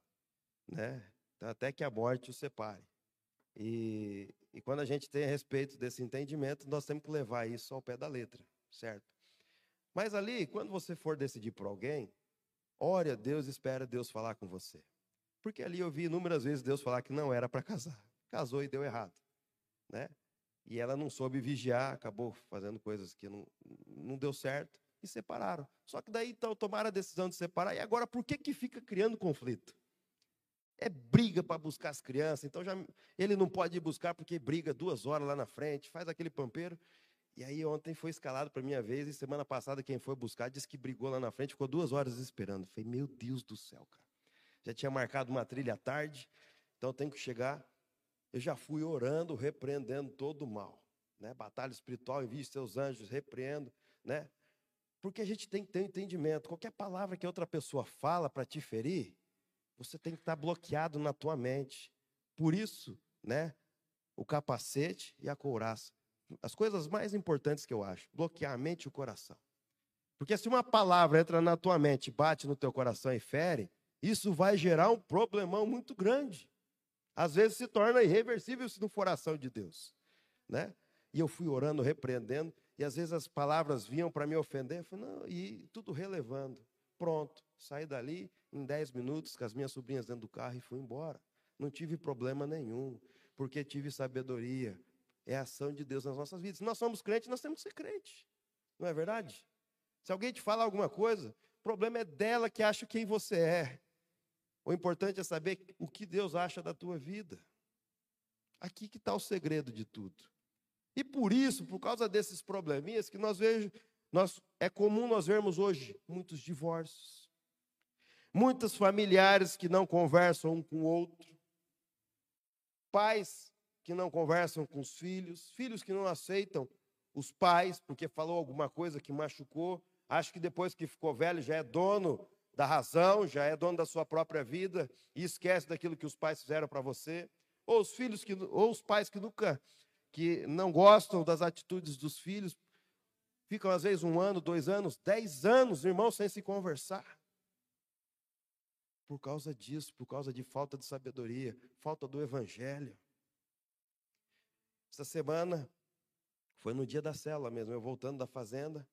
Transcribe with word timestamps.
né? 0.66 1.04
Então, 1.36 1.48
até 1.48 1.72
que 1.72 1.84
a 1.84 1.90
morte 1.90 2.30
o 2.30 2.32
separe. 2.32 2.84
E, 3.56 4.34
e 4.52 4.60
quando 4.60 4.80
a 4.80 4.84
gente 4.84 5.08
tem 5.08 5.24
a 5.24 5.28
respeito 5.28 5.76
desse 5.78 6.02
entendimento, 6.02 6.68
nós 6.68 6.84
temos 6.84 7.02
que 7.02 7.10
levar 7.10 7.48
isso 7.48 7.74
ao 7.74 7.80
pé 7.80 7.96
da 7.96 8.08
letra, 8.08 8.44
certo? 8.70 9.08
Mas 9.94 10.12
ali, 10.12 10.46
quando 10.46 10.70
você 10.70 10.96
for 10.96 11.16
decidir 11.16 11.52
por 11.52 11.66
alguém, 11.66 12.12
ore 12.80 13.10
a 13.10 13.14
Deus, 13.14 13.46
espera 13.46 13.86
Deus 13.86 14.10
falar 14.10 14.34
com 14.34 14.48
você. 14.48 14.82
Porque 15.40 15.62
ali 15.62 15.78
eu 15.78 15.90
vi 15.90 16.04
inúmeras 16.04 16.42
vezes 16.42 16.62
Deus 16.62 16.82
falar 16.82 17.00
que 17.02 17.12
não 17.12 17.32
era 17.32 17.48
para 17.48 17.62
casar. 17.62 18.00
Casou 18.28 18.62
e 18.62 18.68
deu 18.68 18.82
errado 18.82 19.23
né? 19.94 20.10
E 20.66 20.80
ela 20.80 20.96
não 20.96 21.08
soube 21.08 21.40
vigiar, 21.40 21.92
acabou 21.92 22.32
fazendo 22.50 22.80
coisas 22.80 23.14
que 23.14 23.28
não, 23.28 23.46
não 23.86 24.18
deu 24.18 24.32
certo 24.32 24.80
e 25.02 25.06
separaram. 25.06 25.66
Só 25.86 26.02
que 26.02 26.10
daí 26.10 26.30
então 26.30 26.54
tomaram 26.56 26.88
a 26.88 26.90
decisão 26.90 27.28
de 27.28 27.34
separar 27.34 27.74
e 27.74 27.78
agora 27.78 28.06
por 28.06 28.24
que 28.24 28.36
que 28.36 28.52
fica 28.52 28.80
criando 28.80 29.16
conflito? 29.16 29.74
É 30.76 30.88
briga 30.88 31.42
para 31.42 31.56
buscar 31.56 31.90
as 31.90 32.00
crianças, 32.00 32.44
então 32.44 32.64
já 32.64 32.74
ele 33.16 33.36
não 33.36 33.48
pode 33.48 33.76
ir 33.76 33.80
buscar 33.80 34.14
porque 34.14 34.38
briga 34.38 34.74
duas 34.74 35.06
horas 35.06 35.28
lá 35.28 35.36
na 35.36 35.46
frente, 35.46 35.88
faz 35.90 36.08
aquele 36.08 36.30
pampeiro. 36.30 36.78
E 37.36 37.44
aí 37.44 37.64
ontem 37.64 37.94
foi 37.94 38.10
escalado 38.10 38.50
para 38.50 38.62
minha 38.62 38.82
vez 38.82 39.06
e 39.06 39.12
semana 39.12 39.44
passada 39.44 39.82
quem 39.82 39.98
foi 39.98 40.16
buscar 40.16 40.48
disse 40.48 40.66
que 40.66 40.76
brigou 40.76 41.10
lá 41.10 41.20
na 41.20 41.30
frente, 41.30 41.50
ficou 41.50 41.68
duas 41.68 41.92
horas 41.92 42.18
esperando. 42.18 42.66
Falei, 42.66 42.88
meu 42.88 43.06
Deus 43.06 43.42
do 43.42 43.56
céu, 43.56 43.86
cara. 43.86 44.04
Já 44.64 44.72
tinha 44.72 44.90
marcado 44.90 45.30
uma 45.30 45.44
trilha 45.44 45.74
à 45.74 45.76
tarde, 45.76 46.28
então 46.78 46.92
tem 46.92 47.10
que 47.10 47.18
chegar 47.18 47.64
eu 48.34 48.40
já 48.40 48.56
fui 48.56 48.82
orando, 48.82 49.36
repreendendo 49.36 50.10
todo 50.10 50.42
o 50.42 50.46
mal. 50.46 50.82
Né? 51.20 51.32
Batalha 51.34 51.70
espiritual, 51.70 52.20
envie 52.20 52.44
seus 52.44 52.76
anjos, 52.76 53.08
repreendo. 53.08 53.72
Né? 54.02 54.28
Porque 55.00 55.22
a 55.22 55.24
gente 55.24 55.48
tem 55.48 55.64
que 55.64 55.70
ter 55.70 55.82
um 55.82 55.84
entendimento. 55.84 56.48
Qualquer 56.48 56.72
palavra 56.72 57.16
que 57.16 57.28
outra 57.28 57.46
pessoa 57.46 57.84
fala 57.84 58.28
para 58.28 58.44
te 58.44 58.60
ferir, 58.60 59.16
você 59.78 59.96
tem 59.96 60.14
que 60.14 60.18
estar 60.18 60.34
bloqueado 60.34 60.98
na 60.98 61.12
tua 61.12 61.36
mente. 61.36 61.92
Por 62.34 62.54
isso, 62.54 62.98
né, 63.22 63.54
o 64.16 64.24
capacete 64.24 65.14
e 65.20 65.28
a 65.28 65.36
couraça. 65.36 65.92
As 66.42 66.56
coisas 66.56 66.88
mais 66.88 67.14
importantes 67.14 67.64
que 67.64 67.72
eu 67.72 67.84
acho, 67.84 68.08
bloquear 68.12 68.52
a 68.52 68.58
mente 68.58 68.82
e 68.82 68.88
o 68.88 68.90
coração. 68.90 69.36
Porque 70.18 70.36
se 70.36 70.48
uma 70.48 70.64
palavra 70.64 71.20
entra 71.20 71.40
na 71.40 71.56
tua 71.56 71.78
mente, 71.78 72.10
bate 72.10 72.48
no 72.48 72.56
teu 72.56 72.72
coração 72.72 73.12
e 73.12 73.20
fere, 73.20 73.70
isso 74.02 74.32
vai 74.32 74.56
gerar 74.56 74.90
um 74.90 74.98
problemão 74.98 75.64
muito 75.64 75.94
grande. 75.94 76.50
Às 77.16 77.34
vezes 77.34 77.56
se 77.56 77.66
torna 77.68 78.02
irreversível 78.02 78.68
se 78.68 78.80
não 78.80 78.88
for 78.88 79.08
ação 79.08 79.36
de 79.36 79.48
Deus, 79.48 79.94
né? 80.48 80.74
E 81.12 81.20
eu 81.20 81.28
fui 81.28 81.46
orando, 81.46 81.80
repreendendo, 81.80 82.52
e 82.76 82.84
às 82.84 82.96
vezes 82.96 83.12
as 83.12 83.28
palavras 83.28 83.86
vinham 83.86 84.10
para 84.10 84.26
me 84.26 84.34
ofender, 84.34 84.80
eu 84.80 84.84
falei, 84.84 85.04
não, 85.06 85.28
e 85.28 85.68
tudo 85.72 85.92
relevando. 85.92 86.64
Pronto, 86.98 87.44
saí 87.56 87.86
dali 87.86 88.30
em 88.52 88.64
10 88.64 88.92
minutos 88.92 89.36
com 89.36 89.44
as 89.44 89.54
minhas 89.54 89.70
sobrinhas 89.70 90.06
dentro 90.06 90.22
do 90.22 90.28
carro 90.28 90.56
e 90.56 90.60
fui 90.60 90.78
embora. 90.78 91.20
Não 91.58 91.70
tive 91.70 91.96
problema 91.96 92.46
nenhum, 92.46 92.98
porque 93.36 93.62
tive 93.64 93.90
sabedoria. 93.90 94.78
É 95.26 95.36
a 95.36 95.42
ação 95.42 95.72
de 95.72 95.84
Deus 95.84 96.04
nas 96.04 96.16
nossas 96.16 96.40
vidas. 96.40 96.58
Se 96.58 96.64
nós 96.64 96.76
somos 96.76 97.00
crentes, 97.00 97.28
nós 97.28 97.40
temos 97.40 97.58
que 97.58 97.62
ser 97.62 97.74
crente. 97.74 98.26
Não 98.78 98.88
é 98.88 98.92
verdade? 98.92 99.46
Se 100.02 100.12
alguém 100.12 100.32
te 100.32 100.40
fala 100.40 100.64
alguma 100.64 100.88
coisa, 100.88 101.34
o 101.60 101.62
problema 101.62 101.98
é 101.98 102.04
dela 102.04 102.50
que 102.50 102.62
acha 102.62 102.86
quem 102.86 103.06
você 103.06 103.36
é. 103.36 103.80
O 104.64 104.72
importante 104.72 105.20
é 105.20 105.24
saber 105.24 105.74
o 105.78 105.86
que 105.86 106.06
Deus 106.06 106.34
acha 106.34 106.62
da 106.62 106.72
tua 106.72 106.98
vida. 106.98 107.38
Aqui 108.60 108.88
que 108.88 108.96
está 108.96 109.14
o 109.14 109.20
segredo 109.20 109.70
de 109.70 109.84
tudo. 109.84 110.24
E 110.96 111.04
por 111.04 111.32
isso, 111.32 111.66
por 111.66 111.78
causa 111.78 112.08
desses 112.08 112.40
probleminhas 112.40 113.10
que 113.10 113.18
nós 113.18 113.38
vejamos, 113.38 113.72
nós, 114.10 114.40
é 114.60 114.70
comum 114.70 115.08
nós 115.08 115.26
vermos 115.26 115.58
hoje 115.58 116.00
muitos 116.06 116.38
divórcios, 116.38 117.28
muitos 118.32 118.74
familiares 118.76 119.56
que 119.56 119.68
não 119.68 119.86
conversam 119.86 120.54
um 120.54 120.62
com 120.62 120.76
o 120.76 120.84
outro, 120.84 121.36
pais 122.92 123.52
que 123.82 123.92
não 123.92 124.08
conversam 124.08 124.64
com 124.64 124.80
os 124.80 124.96
filhos, 124.96 125.50
filhos 125.50 125.82
que 125.82 125.92
não 125.92 126.06
aceitam 126.06 126.68
os 127.12 127.32
pais 127.32 127.80
porque 127.80 128.08
falou 128.08 128.38
alguma 128.38 128.70
coisa 128.70 129.00
que 129.00 129.12
machucou, 129.12 129.84
acho 130.08 130.32
que 130.32 130.40
depois 130.40 130.74
que 130.74 130.86
ficou 130.86 131.12
velho 131.12 131.42
já 131.42 131.56
é 131.56 131.62
dono 131.62 132.24
da 132.56 132.66
razão, 132.66 133.26
já 133.26 133.44
é 133.44 133.56
dono 133.56 133.76
da 133.76 133.86
sua 133.86 134.04
própria 134.04 134.44
vida 134.44 134.90
e 135.14 135.24
esquece 135.24 135.68
daquilo 135.68 135.96
que 135.96 136.06
os 136.06 136.16
pais 136.16 136.40
fizeram 136.40 136.68
para 136.68 136.80
você, 136.80 137.28
ou 137.66 137.80
os 137.80 137.92
filhos 137.92 138.22
que 138.24 138.34
ou 138.34 138.70
os 138.70 138.80
pais 138.80 139.08
que 139.08 139.18
nunca 139.18 139.60
que 140.12 140.46
não 140.46 140.70
gostam 140.70 141.24
das 141.24 141.42
atitudes 141.42 141.96
dos 141.96 142.20
filhos, 142.20 142.56
ficam 143.46 143.70
às 143.70 143.82
vezes 143.82 144.04
um 144.04 144.20
ano, 144.20 144.40
dois 144.40 144.68
anos, 144.68 144.96
dez 144.96 145.44
anos, 145.44 145.84
irmãos, 145.84 146.14
sem 146.14 146.28
se 146.28 146.40
conversar. 146.40 147.18
Por 149.08 149.18
causa 149.18 149.52
disso, 149.52 149.92
por 149.94 150.06
causa 150.06 150.32
de 150.32 150.44
falta 150.44 150.78
de 150.78 150.84
sabedoria, 150.84 151.56
falta 151.80 152.06
do 152.06 152.22
evangelho. 152.22 152.96
Essa 154.92 155.04
semana 155.04 155.68
foi 156.58 156.72
no 156.72 156.86
dia 156.86 157.02
da 157.02 157.12
célula 157.12 157.50
mesmo, 157.50 157.72
eu 157.72 157.80
voltando 157.80 158.18
da 158.18 158.26
fazenda, 158.26 158.88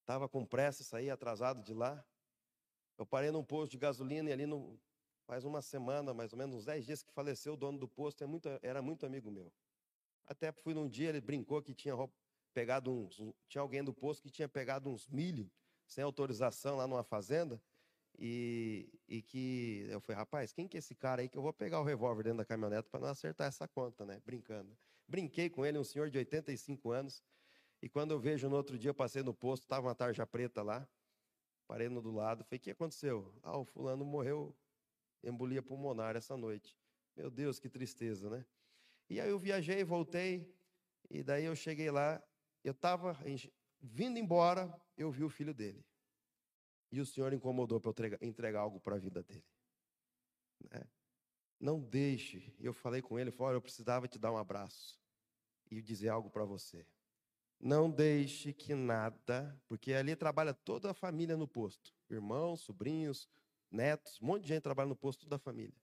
estava 0.00 0.28
com 0.28 0.44
pressa, 0.44 0.82
saí 0.82 1.08
atrasado 1.08 1.62
de 1.62 1.72
lá. 1.72 2.04
Eu 2.96 3.04
parei 3.04 3.30
num 3.30 3.44
posto 3.44 3.72
de 3.72 3.78
gasolina 3.78 4.30
e 4.30 4.32
ali 4.32 4.46
no, 4.46 4.78
faz 5.26 5.44
uma 5.44 5.60
semana, 5.62 6.14
mais 6.14 6.32
ou 6.32 6.38
menos 6.38 6.54
uns 6.54 6.64
10 6.64 6.86
dias 6.86 7.02
que 7.02 7.12
faleceu 7.12 7.54
o 7.54 7.56
dono 7.56 7.78
do 7.78 7.88
posto, 7.88 8.22
é 8.22 8.26
muito, 8.26 8.48
era 8.62 8.80
muito 8.80 9.04
amigo 9.04 9.30
meu. 9.30 9.52
Até 10.26 10.52
fui 10.52 10.74
num 10.74 10.88
dia, 10.88 11.08
ele 11.08 11.20
brincou 11.20 11.62
que 11.62 11.74
tinha 11.74 11.94
pegado 12.52 12.90
uns, 12.90 13.20
tinha 13.48 13.60
alguém 13.60 13.82
do 13.82 13.92
posto 13.92 14.22
que 14.22 14.30
tinha 14.30 14.48
pegado 14.48 14.88
uns 14.88 15.08
milho 15.08 15.50
sem 15.86 16.02
autorização 16.02 16.76
lá 16.76 16.86
numa 16.86 17.02
fazenda 17.02 17.60
e, 18.18 18.88
e 19.08 19.20
que 19.22 19.86
eu 19.90 20.00
falei, 20.00 20.18
rapaz, 20.18 20.52
quem 20.52 20.68
que 20.68 20.76
é 20.76 20.78
esse 20.78 20.94
cara 20.94 21.22
aí 21.22 21.28
que 21.28 21.36
eu 21.36 21.42
vou 21.42 21.52
pegar 21.52 21.80
o 21.80 21.84
revólver 21.84 22.22
dentro 22.22 22.38
da 22.38 22.44
caminhonete 22.44 22.88
para 22.88 23.00
não 23.00 23.08
acertar 23.08 23.48
essa 23.48 23.66
conta, 23.66 24.04
né? 24.06 24.22
Brincando. 24.24 24.76
Brinquei 25.06 25.50
com 25.50 25.66
ele, 25.66 25.78
um 25.78 25.84
senhor 25.84 26.08
de 26.08 26.16
85 26.18 26.90
anos, 26.90 27.22
e 27.82 27.88
quando 27.88 28.12
eu 28.12 28.18
vejo 28.18 28.48
no 28.48 28.56
outro 28.56 28.78
dia, 28.78 28.90
eu 28.90 28.94
passei 28.94 29.22
no 29.22 29.34
posto, 29.34 29.64
estava 29.64 29.86
uma 29.86 29.94
tarja 29.94 30.26
preta 30.26 30.62
lá, 30.62 30.88
parei 31.66 31.88
no 31.88 32.00
do 32.00 32.12
lado, 32.12 32.44
falei, 32.44 32.58
o 32.58 32.62
que 32.62 32.70
aconteceu? 32.70 33.34
Ah, 33.42 33.58
o 33.58 33.64
fulano 33.64 34.04
morreu, 34.04 34.54
embolia 35.22 35.62
pulmonar 35.62 36.16
essa 36.16 36.36
noite. 36.36 36.78
Meu 37.16 37.30
Deus, 37.30 37.58
que 37.58 37.68
tristeza, 37.68 38.28
né? 38.28 38.44
E 39.08 39.20
aí 39.20 39.28
eu 39.28 39.38
viajei, 39.38 39.84
voltei, 39.84 40.52
e 41.10 41.22
daí 41.22 41.44
eu 41.44 41.54
cheguei 41.54 41.90
lá, 41.90 42.22
eu 42.62 42.72
estava 42.72 43.16
vindo 43.80 44.18
embora, 44.18 44.72
eu 44.96 45.10
vi 45.10 45.22
o 45.22 45.28
filho 45.28 45.54
dele. 45.54 45.84
E 46.90 47.00
o 47.00 47.06
Senhor 47.06 47.32
incomodou 47.32 47.80
para 47.80 47.90
eu 47.90 48.18
entregar, 48.20 48.60
algo 48.60 48.80
para 48.80 48.96
a 48.96 48.98
vida 48.98 49.22
dele. 49.22 49.44
Né? 50.70 50.82
Não 51.58 51.80
deixe. 51.80 52.54
Eu 52.58 52.72
falei 52.72 53.02
com 53.02 53.18
ele, 53.18 53.30
falei, 53.30 53.56
eu 53.56 53.60
precisava 53.60 54.06
te 54.06 54.18
dar 54.18 54.32
um 54.32 54.36
abraço 54.36 55.00
e 55.70 55.82
dizer 55.82 56.08
algo 56.08 56.30
para 56.30 56.44
você. 56.44 56.86
Não 57.64 57.90
deixe 57.90 58.52
que 58.52 58.74
nada, 58.74 59.58
porque 59.66 59.94
ali 59.94 60.14
trabalha 60.14 60.52
toda 60.52 60.90
a 60.90 60.94
família 60.94 61.34
no 61.34 61.48
posto, 61.48 61.94
irmãos, 62.10 62.60
sobrinhos, 62.60 63.26
netos, 63.70 64.20
um 64.20 64.26
monte 64.26 64.42
de 64.42 64.48
gente 64.48 64.62
trabalha 64.62 64.90
no 64.90 64.94
posto 64.94 65.26
da 65.26 65.38
família. 65.38 65.80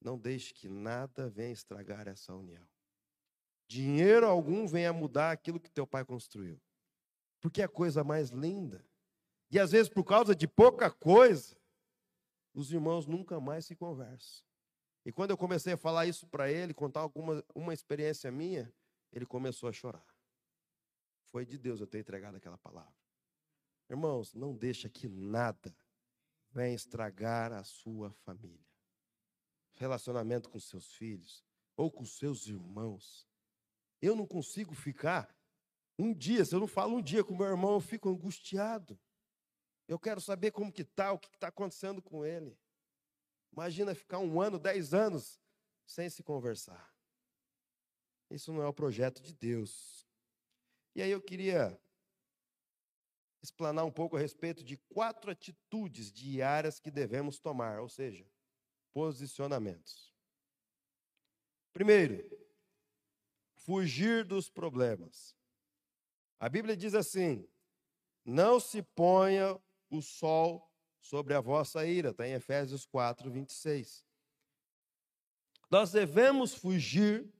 Não 0.00 0.18
deixe 0.18 0.52
que 0.52 0.68
nada 0.68 1.30
venha 1.30 1.52
estragar 1.52 2.08
essa 2.08 2.34
união. 2.34 2.66
Dinheiro 3.68 4.26
algum 4.26 4.66
venha 4.66 4.92
mudar 4.92 5.30
aquilo 5.30 5.60
que 5.60 5.70
teu 5.70 5.86
pai 5.86 6.04
construiu. 6.04 6.60
Porque 7.40 7.62
é 7.62 7.66
a 7.66 7.68
coisa 7.68 8.02
mais 8.02 8.30
linda. 8.30 8.84
E 9.48 9.60
às 9.60 9.70
vezes, 9.70 9.88
por 9.88 10.02
causa 10.02 10.34
de 10.34 10.48
pouca 10.48 10.90
coisa, 10.90 11.56
os 12.52 12.72
irmãos 12.72 13.06
nunca 13.06 13.38
mais 13.38 13.64
se 13.64 13.76
conversam. 13.76 14.44
E 15.06 15.12
quando 15.12 15.30
eu 15.30 15.36
comecei 15.36 15.74
a 15.74 15.78
falar 15.78 16.04
isso 16.04 16.26
para 16.26 16.50
ele, 16.50 16.74
contar 16.74 16.98
alguma 16.98 17.44
uma 17.54 17.72
experiência 17.72 18.28
minha, 18.32 18.74
ele 19.12 19.24
começou 19.24 19.68
a 19.68 19.72
chorar. 19.72 20.11
Foi 21.32 21.46
de 21.46 21.56
Deus 21.56 21.80
eu 21.80 21.86
ter 21.86 21.98
entregado 21.98 22.36
aquela 22.36 22.58
palavra. 22.58 22.94
Irmãos, 23.88 24.34
não 24.34 24.54
deixa 24.54 24.86
que 24.90 25.08
nada 25.08 25.74
venha 26.50 26.74
estragar 26.74 27.54
a 27.54 27.64
sua 27.64 28.12
família. 28.12 28.66
Relacionamento 29.72 30.50
com 30.50 30.60
seus 30.60 30.92
filhos 30.92 31.42
ou 31.74 31.90
com 31.90 32.04
seus 32.04 32.46
irmãos. 32.46 33.26
Eu 34.00 34.14
não 34.14 34.26
consigo 34.26 34.74
ficar 34.74 35.34
um 35.98 36.12
dia, 36.12 36.44
se 36.44 36.54
eu 36.54 36.60
não 36.60 36.66
falo 36.66 36.96
um 36.96 37.02
dia 37.02 37.24
com 37.24 37.34
meu 37.34 37.46
irmão, 37.46 37.72
eu 37.72 37.80
fico 37.80 38.10
angustiado. 38.10 39.00
Eu 39.88 39.98
quero 39.98 40.20
saber 40.20 40.50
como 40.50 40.70
que 40.70 40.82
está, 40.82 41.12
o 41.12 41.18
que 41.18 41.28
está 41.34 41.48
acontecendo 41.48 42.02
com 42.02 42.26
ele. 42.26 42.58
Imagina 43.50 43.94
ficar 43.94 44.18
um 44.18 44.38
ano, 44.38 44.58
dez 44.58 44.92
anos 44.92 45.40
sem 45.86 46.10
se 46.10 46.22
conversar. 46.22 46.94
Isso 48.30 48.52
não 48.52 48.62
é 48.62 48.66
o 48.66 48.72
projeto 48.74 49.22
de 49.22 49.32
Deus. 49.32 50.06
E 50.94 51.02
aí 51.02 51.10
eu 51.10 51.20
queria 51.20 51.78
explanar 53.42 53.84
um 53.84 53.90
pouco 53.90 54.16
a 54.16 54.20
respeito 54.20 54.62
de 54.62 54.76
quatro 54.88 55.30
atitudes 55.30 56.12
diárias 56.12 56.78
que 56.78 56.90
devemos 56.90 57.38
tomar, 57.38 57.80
ou 57.80 57.88
seja, 57.88 58.26
posicionamentos. 58.92 60.14
Primeiro, 61.72 62.28
fugir 63.54 64.24
dos 64.24 64.48
problemas. 64.50 65.34
A 66.38 66.48
Bíblia 66.48 66.76
diz 66.76 66.94
assim: 66.94 67.48
não 68.24 68.60
se 68.60 68.82
ponha 68.82 69.60
o 69.90 70.00
sol 70.00 70.70
sobre 71.00 71.34
a 71.34 71.40
vossa 71.40 71.84
ira. 71.86 72.10
Está 72.10 72.26
em 72.26 72.32
Efésios 72.32 72.86
4, 72.86 73.30
26. 73.30 74.04
Nós 75.70 75.90
devemos 75.90 76.54
fugir 76.54 77.32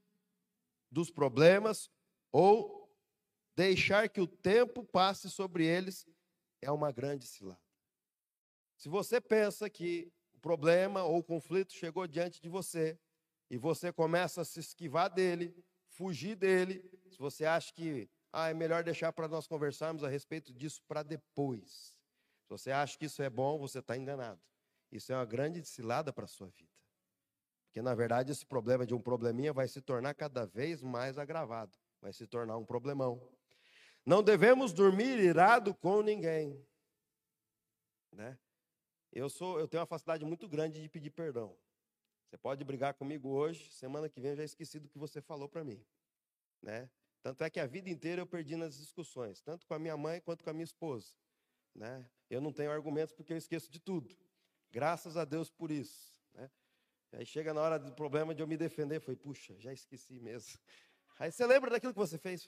dos 0.90 1.10
problemas 1.10 1.90
ou 2.32 2.81
deixar 3.54 4.08
que 4.08 4.20
o 4.20 4.26
tempo 4.26 4.84
passe 4.84 5.30
sobre 5.30 5.66
eles 5.66 6.06
é 6.60 6.70
uma 6.70 6.90
grande 6.90 7.26
cilada. 7.26 7.60
Se 8.76 8.88
você 8.88 9.20
pensa 9.20 9.68
que 9.68 10.12
o 10.34 10.38
problema 10.38 11.04
ou 11.04 11.18
o 11.18 11.24
conflito 11.24 11.72
chegou 11.72 12.06
diante 12.06 12.40
de 12.40 12.48
você 12.48 12.98
e 13.50 13.56
você 13.56 13.92
começa 13.92 14.40
a 14.40 14.44
se 14.44 14.60
esquivar 14.60 15.08
dele, 15.08 15.54
fugir 15.86 16.34
dele, 16.34 16.82
se 17.10 17.18
você 17.18 17.44
acha 17.44 17.72
que 17.72 18.10
ah, 18.32 18.48
é 18.48 18.54
melhor 18.54 18.82
deixar 18.82 19.12
para 19.12 19.28
nós 19.28 19.46
conversarmos 19.46 20.02
a 20.02 20.08
respeito 20.08 20.52
disso 20.52 20.82
para 20.88 21.02
depois. 21.02 21.94
Se 22.44 22.48
você 22.48 22.70
acha 22.70 22.98
que 22.98 23.04
isso 23.04 23.22
é 23.22 23.28
bom, 23.28 23.58
você 23.58 23.80
está 23.80 23.96
enganado. 23.96 24.40
Isso 24.90 25.12
é 25.12 25.16
uma 25.16 25.24
grande 25.24 25.62
cilada 25.64 26.12
para 26.12 26.24
a 26.24 26.28
sua 26.28 26.48
vida. 26.48 26.72
Porque, 27.66 27.80
na 27.80 27.94
verdade, 27.94 28.32
esse 28.32 28.44
problema 28.44 28.86
de 28.86 28.94
um 28.94 29.00
probleminha 29.00 29.52
vai 29.52 29.68
se 29.68 29.80
tornar 29.80 30.14
cada 30.14 30.44
vez 30.44 30.82
mais 30.82 31.18
agravado. 31.18 31.76
Vai 32.00 32.12
se 32.12 32.26
tornar 32.26 32.56
um 32.56 32.64
problemão. 32.64 33.26
Não 34.04 34.22
devemos 34.22 34.72
dormir 34.72 35.18
irado 35.18 35.74
com 35.74 36.02
ninguém. 36.02 36.64
Né? 38.12 38.38
Eu, 39.12 39.28
sou, 39.28 39.60
eu 39.60 39.68
tenho 39.68 39.80
uma 39.80 39.86
facilidade 39.86 40.24
muito 40.24 40.48
grande 40.48 40.80
de 40.80 40.88
pedir 40.88 41.10
perdão. 41.10 41.56
Você 42.28 42.36
pode 42.38 42.64
brigar 42.64 42.94
comigo 42.94 43.28
hoje, 43.28 43.70
semana 43.70 44.08
que 44.08 44.20
vem 44.20 44.30
eu 44.30 44.36
já 44.36 44.44
esqueci 44.44 44.80
do 44.80 44.88
que 44.88 44.98
você 44.98 45.20
falou 45.20 45.48
para 45.48 45.62
mim. 45.62 45.84
Né? 46.62 46.88
Tanto 47.22 47.44
é 47.44 47.50
que 47.50 47.60
a 47.60 47.66
vida 47.66 47.88
inteira 47.88 48.22
eu 48.22 48.26
perdi 48.26 48.56
nas 48.56 48.76
discussões, 48.76 49.40
tanto 49.40 49.66
com 49.66 49.74
a 49.74 49.78
minha 49.78 49.96
mãe 49.96 50.20
quanto 50.20 50.42
com 50.42 50.50
a 50.50 50.52
minha 50.52 50.64
esposa. 50.64 51.12
Né? 51.74 52.08
Eu 52.28 52.40
não 52.40 52.52
tenho 52.52 52.70
argumentos 52.70 53.14
porque 53.14 53.32
eu 53.32 53.36
esqueço 53.36 53.70
de 53.70 53.78
tudo. 53.78 54.16
Graças 54.70 55.16
a 55.16 55.24
Deus 55.24 55.50
por 55.50 55.70
isso. 55.70 56.18
Né? 56.34 56.50
Aí 57.12 57.26
chega 57.26 57.52
na 57.52 57.60
hora 57.60 57.78
do 57.78 57.92
problema 57.92 58.34
de 58.34 58.42
eu 58.42 58.46
me 58.46 58.56
defender, 58.56 58.98
foi, 59.00 59.14
puxa, 59.14 59.54
já 59.58 59.72
esqueci 59.72 60.18
mesmo. 60.18 60.58
Aí 61.22 61.30
você 61.30 61.46
lembra 61.46 61.70
daquilo 61.70 61.92
que 61.92 61.98
você 62.00 62.18
fez? 62.18 62.44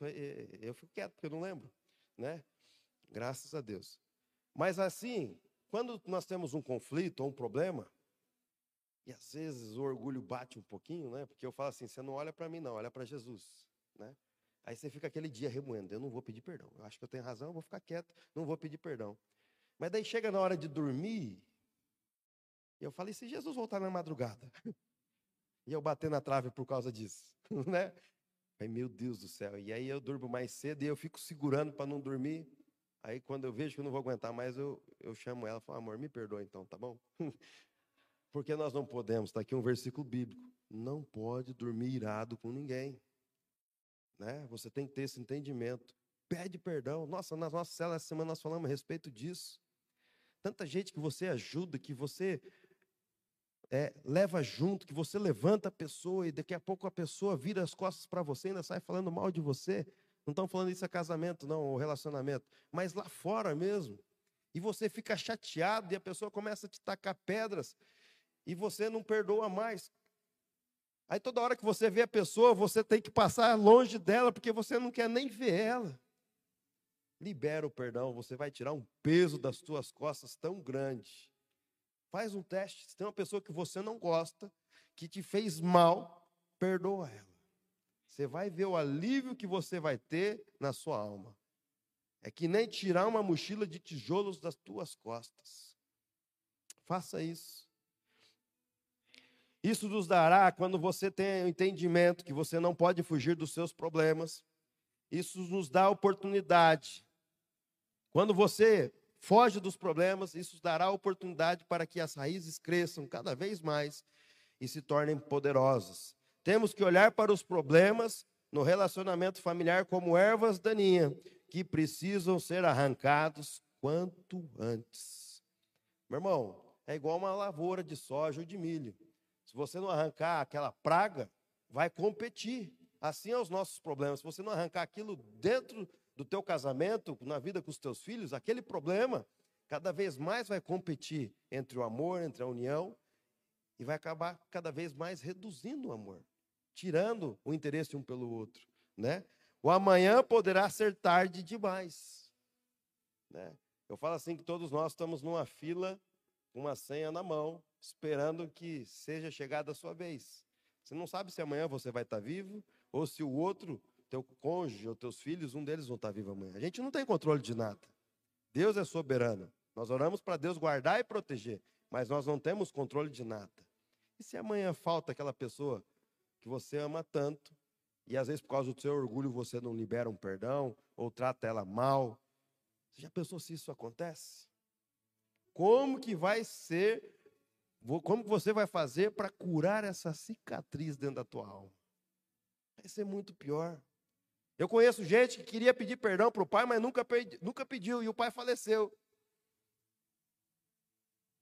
Eu 0.60 0.74
fico 0.74 0.92
quieto 0.92 1.12
porque 1.12 1.26
eu 1.26 1.30
não 1.30 1.38
lembro, 1.38 1.72
né? 2.18 2.42
Graças 3.08 3.54
a 3.54 3.60
Deus. 3.60 4.00
Mas 4.52 4.80
assim, 4.80 5.40
quando 5.70 6.02
nós 6.08 6.26
temos 6.26 6.54
um 6.54 6.60
conflito 6.60 7.20
ou 7.20 7.28
um 7.28 7.32
problema, 7.32 7.88
e 9.06 9.12
às 9.12 9.32
vezes 9.32 9.76
o 9.76 9.82
orgulho 9.84 10.20
bate 10.20 10.58
um 10.58 10.62
pouquinho, 10.62 11.08
né? 11.12 11.24
Porque 11.24 11.46
eu 11.46 11.52
falo 11.52 11.68
assim, 11.68 11.86
você 11.86 12.02
não 12.02 12.14
olha 12.14 12.32
para 12.32 12.48
mim 12.48 12.58
não, 12.58 12.74
olha 12.74 12.90
para 12.90 13.04
Jesus, 13.04 13.64
né? 13.94 14.16
Aí 14.64 14.76
você 14.76 14.90
fica 14.90 15.06
aquele 15.06 15.28
dia 15.28 15.48
remoendo, 15.48 15.94
eu 15.94 16.00
não 16.00 16.10
vou 16.10 16.20
pedir 16.20 16.40
perdão. 16.40 16.68
Eu 16.76 16.84
acho 16.84 16.98
que 16.98 17.04
eu 17.04 17.08
tenho 17.08 17.22
razão, 17.22 17.50
eu 17.50 17.52
vou 17.52 17.62
ficar 17.62 17.78
quieto, 17.78 18.12
não 18.34 18.44
vou 18.44 18.56
pedir 18.56 18.78
perdão. 18.78 19.16
Mas 19.78 19.92
daí 19.92 20.04
chega 20.04 20.32
na 20.32 20.40
hora 20.40 20.56
de 20.56 20.66
dormir, 20.66 21.40
e 22.80 22.84
eu 22.84 22.90
falei, 22.90 23.14
se 23.14 23.28
Jesus 23.28 23.54
voltar 23.54 23.78
na 23.78 23.88
madrugada, 23.88 24.50
e 25.64 25.72
eu 25.72 25.80
bater 25.80 26.10
na 26.10 26.20
trave 26.20 26.50
por 26.50 26.66
causa 26.66 26.90
disso, 26.90 27.24
né? 27.70 27.94
Aí, 28.60 28.68
meu 28.68 28.88
Deus 28.88 29.18
do 29.18 29.28
céu. 29.28 29.58
E 29.58 29.72
aí 29.72 29.88
eu 29.88 30.00
durmo 30.00 30.28
mais 30.28 30.52
cedo 30.52 30.82
e 30.82 30.86
eu 30.86 30.96
fico 30.96 31.18
segurando 31.18 31.72
para 31.72 31.86
não 31.86 32.00
dormir. 32.00 32.46
Aí 33.02 33.20
quando 33.20 33.44
eu 33.44 33.52
vejo 33.52 33.74
que 33.74 33.80
eu 33.80 33.84
não 33.84 33.90
vou 33.90 34.00
aguentar 34.00 34.32
mais, 34.32 34.56
eu, 34.56 34.82
eu 35.00 35.14
chamo 35.14 35.46
ela 35.46 35.58
e 35.58 35.60
falo, 35.60 35.78
amor, 35.78 35.98
me 35.98 36.08
perdoa 36.08 36.42
então, 36.42 36.64
tá 36.64 36.78
bom? 36.78 36.98
Porque 38.32 38.56
nós 38.56 38.72
não 38.72 38.84
podemos, 38.84 39.30
está 39.30 39.40
aqui 39.40 39.54
um 39.54 39.60
versículo 39.60 40.02
bíblico. 40.02 40.50
Não 40.70 41.04
pode 41.04 41.52
dormir 41.52 41.94
irado 41.94 42.36
com 42.36 42.50
ninguém. 42.50 43.00
Né? 44.18 44.46
Você 44.48 44.70
tem 44.70 44.86
que 44.86 44.94
ter 44.94 45.02
esse 45.02 45.20
entendimento. 45.20 45.94
Pede 46.28 46.58
perdão. 46.58 47.06
Nossa, 47.06 47.36
nas 47.36 47.52
nossas 47.52 47.74
celas 47.74 47.96
essa 47.96 48.08
semana 48.08 48.28
nós 48.28 48.40
falamos 48.40 48.64
a 48.64 48.68
respeito 48.68 49.10
disso. 49.10 49.60
Tanta 50.42 50.66
gente 50.66 50.92
que 50.92 50.98
você 50.98 51.26
ajuda, 51.26 51.78
que 51.78 51.94
você 51.94 52.40
é, 53.74 53.92
leva 54.04 54.40
junto, 54.40 54.86
que 54.86 54.94
você 54.94 55.18
levanta 55.18 55.68
a 55.68 55.72
pessoa 55.72 56.28
e 56.28 56.30
daqui 56.30 56.54
a 56.54 56.60
pouco 56.60 56.86
a 56.86 56.92
pessoa 56.92 57.36
vira 57.36 57.60
as 57.60 57.74
costas 57.74 58.06
para 58.06 58.22
você 58.22 58.46
e 58.46 58.50
ainda 58.50 58.62
sai 58.62 58.78
falando 58.78 59.10
mal 59.10 59.32
de 59.32 59.40
você. 59.40 59.84
Não 60.24 60.30
estão 60.30 60.46
falando 60.46 60.70
isso 60.70 60.84
a 60.84 60.88
casamento, 60.88 61.44
não, 61.44 61.60
ou 61.60 61.76
relacionamento, 61.76 62.46
mas 62.70 62.94
lá 62.94 63.08
fora 63.08 63.52
mesmo. 63.52 63.98
E 64.54 64.60
você 64.60 64.88
fica 64.88 65.16
chateado 65.16 65.92
e 65.92 65.96
a 65.96 66.00
pessoa 66.00 66.30
começa 66.30 66.66
a 66.66 66.70
te 66.70 66.80
tacar 66.80 67.16
pedras 67.26 67.76
e 68.46 68.54
você 68.54 68.88
não 68.88 69.02
perdoa 69.02 69.48
mais. 69.48 69.90
Aí 71.08 71.18
toda 71.18 71.40
hora 71.40 71.56
que 71.56 71.64
você 71.64 71.90
vê 71.90 72.02
a 72.02 72.08
pessoa, 72.08 72.54
você 72.54 72.84
tem 72.84 73.02
que 73.02 73.10
passar 73.10 73.56
longe 73.56 73.98
dela, 73.98 74.30
porque 74.30 74.52
você 74.52 74.78
não 74.78 74.92
quer 74.92 75.08
nem 75.08 75.26
ver 75.26 75.52
ela. 75.52 76.00
Libera 77.20 77.66
o 77.66 77.70
perdão, 77.70 78.14
você 78.14 78.36
vai 78.36 78.52
tirar 78.52 78.72
um 78.72 78.86
peso 79.02 79.36
das 79.36 79.56
suas 79.56 79.90
costas 79.90 80.36
tão 80.36 80.60
grande. 80.60 81.33
Faz 82.14 82.32
um 82.32 82.44
teste. 82.44 82.88
Se 82.88 82.96
tem 82.96 83.04
uma 83.04 83.12
pessoa 83.12 83.42
que 83.42 83.50
você 83.50 83.82
não 83.82 83.98
gosta, 83.98 84.48
que 84.94 85.08
te 85.08 85.20
fez 85.20 85.58
mal, 85.58 86.30
perdoa 86.60 87.10
ela. 87.10 87.34
Você 88.08 88.24
vai 88.24 88.48
ver 88.48 88.66
o 88.66 88.76
alívio 88.76 89.34
que 89.34 89.48
você 89.48 89.80
vai 89.80 89.98
ter 89.98 90.40
na 90.60 90.72
sua 90.72 90.96
alma. 90.96 91.36
É 92.22 92.30
que 92.30 92.46
nem 92.46 92.68
tirar 92.68 93.08
uma 93.08 93.20
mochila 93.20 93.66
de 93.66 93.80
tijolos 93.80 94.38
das 94.38 94.54
tuas 94.54 94.94
costas. 94.94 95.76
Faça 96.84 97.20
isso. 97.20 97.68
Isso 99.60 99.88
nos 99.88 100.06
dará 100.06 100.52
quando 100.52 100.78
você 100.78 101.10
tem 101.10 101.42
o 101.42 101.48
entendimento 101.48 102.24
que 102.24 102.32
você 102.32 102.60
não 102.60 102.76
pode 102.76 103.02
fugir 103.02 103.34
dos 103.34 103.52
seus 103.52 103.72
problemas. 103.72 104.44
Isso 105.10 105.40
nos 105.40 105.68
dá 105.68 105.90
oportunidade. 105.90 107.04
Quando 108.12 108.32
você 108.32 108.94
foge 109.24 109.58
dos 109.58 109.74
problemas, 109.74 110.34
isso 110.34 110.60
dará 110.62 110.90
oportunidade 110.90 111.64
para 111.64 111.86
que 111.86 111.98
as 111.98 112.14
raízes 112.14 112.58
cresçam 112.58 113.06
cada 113.06 113.34
vez 113.34 113.58
mais 113.58 114.04
e 114.60 114.68
se 114.68 114.82
tornem 114.82 115.18
poderosas. 115.18 116.14
Temos 116.42 116.74
que 116.74 116.84
olhar 116.84 117.10
para 117.10 117.32
os 117.32 117.42
problemas 117.42 118.26
no 118.52 118.62
relacionamento 118.62 119.40
familiar 119.40 119.86
como 119.86 120.16
ervas 120.16 120.58
daninhas 120.58 121.10
que 121.48 121.64
precisam 121.64 122.38
ser 122.38 122.66
arrancados 122.66 123.62
quanto 123.80 124.46
antes. 124.58 125.42
Meu 126.08 126.18
irmão, 126.18 126.62
é 126.86 126.94
igual 126.94 127.16
uma 127.16 127.34
lavoura 127.34 127.82
de 127.82 127.96
soja 127.96 128.42
ou 128.42 128.46
de 128.46 128.58
milho. 128.58 128.94
Se 129.46 129.54
você 129.54 129.80
não 129.80 129.88
arrancar 129.88 130.42
aquela 130.42 130.70
praga, 130.70 131.30
vai 131.70 131.88
competir. 131.88 132.76
Assim 133.00 133.30
é 133.30 133.38
os 133.38 133.48
nossos 133.48 133.80
problemas. 133.80 134.20
Se 134.20 134.24
você 134.24 134.42
não 134.42 134.52
arrancar 134.52 134.82
aquilo 134.82 135.16
dentro 135.40 135.88
do 136.16 136.24
teu 136.24 136.42
casamento, 136.42 137.18
na 137.20 137.38
vida 137.38 137.60
com 137.60 137.70
os 137.70 137.78
teus 137.78 138.02
filhos, 138.02 138.32
aquele 138.32 138.62
problema 138.62 139.26
cada 139.66 139.92
vez 139.92 140.16
mais 140.16 140.48
vai 140.48 140.60
competir 140.60 141.34
entre 141.50 141.78
o 141.78 141.82
amor, 141.82 142.22
entre 142.22 142.42
a 142.42 142.46
união, 142.46 142.96
e 143.78 143.84
vai 143.84 143.96
acabar 143.96 144.38
cada 144.50 144.70
vez 144.70 144.92
mais 144.92 145.20
reduzindo 145.20 145.88
o 145.88 145.92
amor 145.92 146.24
tirando 146.74 147.38
o 147.44 147.54
interesse 147.54 147.96
um 147.96 148.02
pelo 148.02 148.28
outro, 148.28 148.66
né? 148.96 149.24
O 149.62 149.70
amanhã 149.70 150.22
poderá 150.22 150.68
ser 150.68 150.94
tarde 150.94 151.42
demais, 151.42 152.30
né? 153.30 153.56
Eu 153.88 153.96
falo 153.96 154.14
assim 154.14 154.36
que 154.36 154.42
todos 154.42 154.70
nós 154.70 154.92
estamos 154.92 155.22
numa 155.22 155.46
fila, 155.46 156.00
com 156.52 156.60
uma 156.60 156.74
senha 156.74 157.10
na 157.10 157.22
mão, 157.22 157.62
esperando 157.80 158.48
que 158.48 158.84
seja 158.86 159.30
chegada 159.30 159.70
a 159.70 159.74
sua 159.74 159.94
vez. 159.94 160.44
Você 160.82 160.94
não 160.94 161.06
sabe 161.06 161.32
se 161.32 161.40
amanhã 161.40 161.66
você 161.66 161.90
vai 161.90 162.02
estar 162.02 162.20
vivo 162.20 162.62
ou 162.92 163.06
se 163.06 163.22
o 163.22 163.30
outro, 163.30 163.80
teu 164.14 164.22
cônjuge 164.40 164.88
ou 164.88 164.94
teus 164.94 165.20
filhos, 165.20 165.56
um 165.56 165.64
deles 165.64 165.88
vão 165.88 165.96
estar 165.96 166.12
vivo 166.12 166.30
amanhã. 166.30 166.52
A 166.54 166.60
gente 166.60 166.80
não 166.80 166.88
tem 166.88 167.04
controle 167.04 167.42
de 167.42 167.52
nada. 167.52 167.80
Deus 168.52 168.76
é 168.76 168.84
soberano. 168.84 169.52
Nós 169.74 169.90
oramos 169.90 170.20
para 170.20 170.36
Deus 170.36 170.56
guardar 170.56 171.00
e 171.00 171.04
proteger, 171.04 171.60
mas 171.90 172.08
nós 172.08 172.24
não 172.24 172.38
temos 172.38 172.70
controle 172.70 173.10
de 173.10 173.24
nada. 173.24 173.50
E 174.16 174.22
se 174.22 174.36
amanhã 174.36 174.72
falta 174.72 175.10
aquela 175.10 175.32
pessoa 175.32 175.84
que 176.40 176.48
você 176.48 176.78
ama 176.78 177.02
tanto, 177.02 177.56
e 178.06 178.16
às 178.16 178.28
vezes 178.28 178.40
por 178.40 178.50
causa 178.50 178.72
do 178.72 178.80
seu 178.80 178.94
orgulho 178.94 179.32
você 179.32 179.60
não 179.60 179.74
libera 179.74 180.08
um 180.08 180.14
perdão, 180.14 180.76
ou 180.96 181.10
trata 181.10 181.48
ela 181.48 181.64
mal. 181.64 182.16
Você 182.92 183.02
já 183.02 183.10
pensou 183.10 183.40
se 183.40 183.52
isso 183.52 183.72
acontece? 183.72 184.46
Como 185.52 185.98
que 185.98 186.14
vai 186.14 186.44
ser, 186.44 187.02
como 188.04 188.22
que 188.22 188.28
você 188.28 188.52
vai 188.52 188.68
fazer 188.68 189.10
para 189.10 189.28
curar 189.28 189.82
essa 189.82 190.14
cicatriz 190.14 190.96
dentro 190.96 191.16
da 191.16 191.24
tua 191.24 191.48
alma? 191.48 191.74
Vai 192.76 192.88
ser 192.88 193.04
muito 193.04 193.34
pior. 193.34 193.82
Eu 194.56 194.68
conheço 194.68 195.04
gente 195.04 195.38
que 195.38 195.44
queria 195.44 195.74
pedir 195.74 195.96
perdão 195.96 196.30
para 196.30 196.42
o 196.42 196.46
pai, 196.46 196.64
mas 196.64 196.80
nunca, 196.80 197.04
pedi, 197.04 197.38
nunca 197.42 197.66
pediu, 197.66 198.02
e 198.02 198.08
o 198.08 198.14
pai 198.14 198.30
faleceu. 198.30 198.92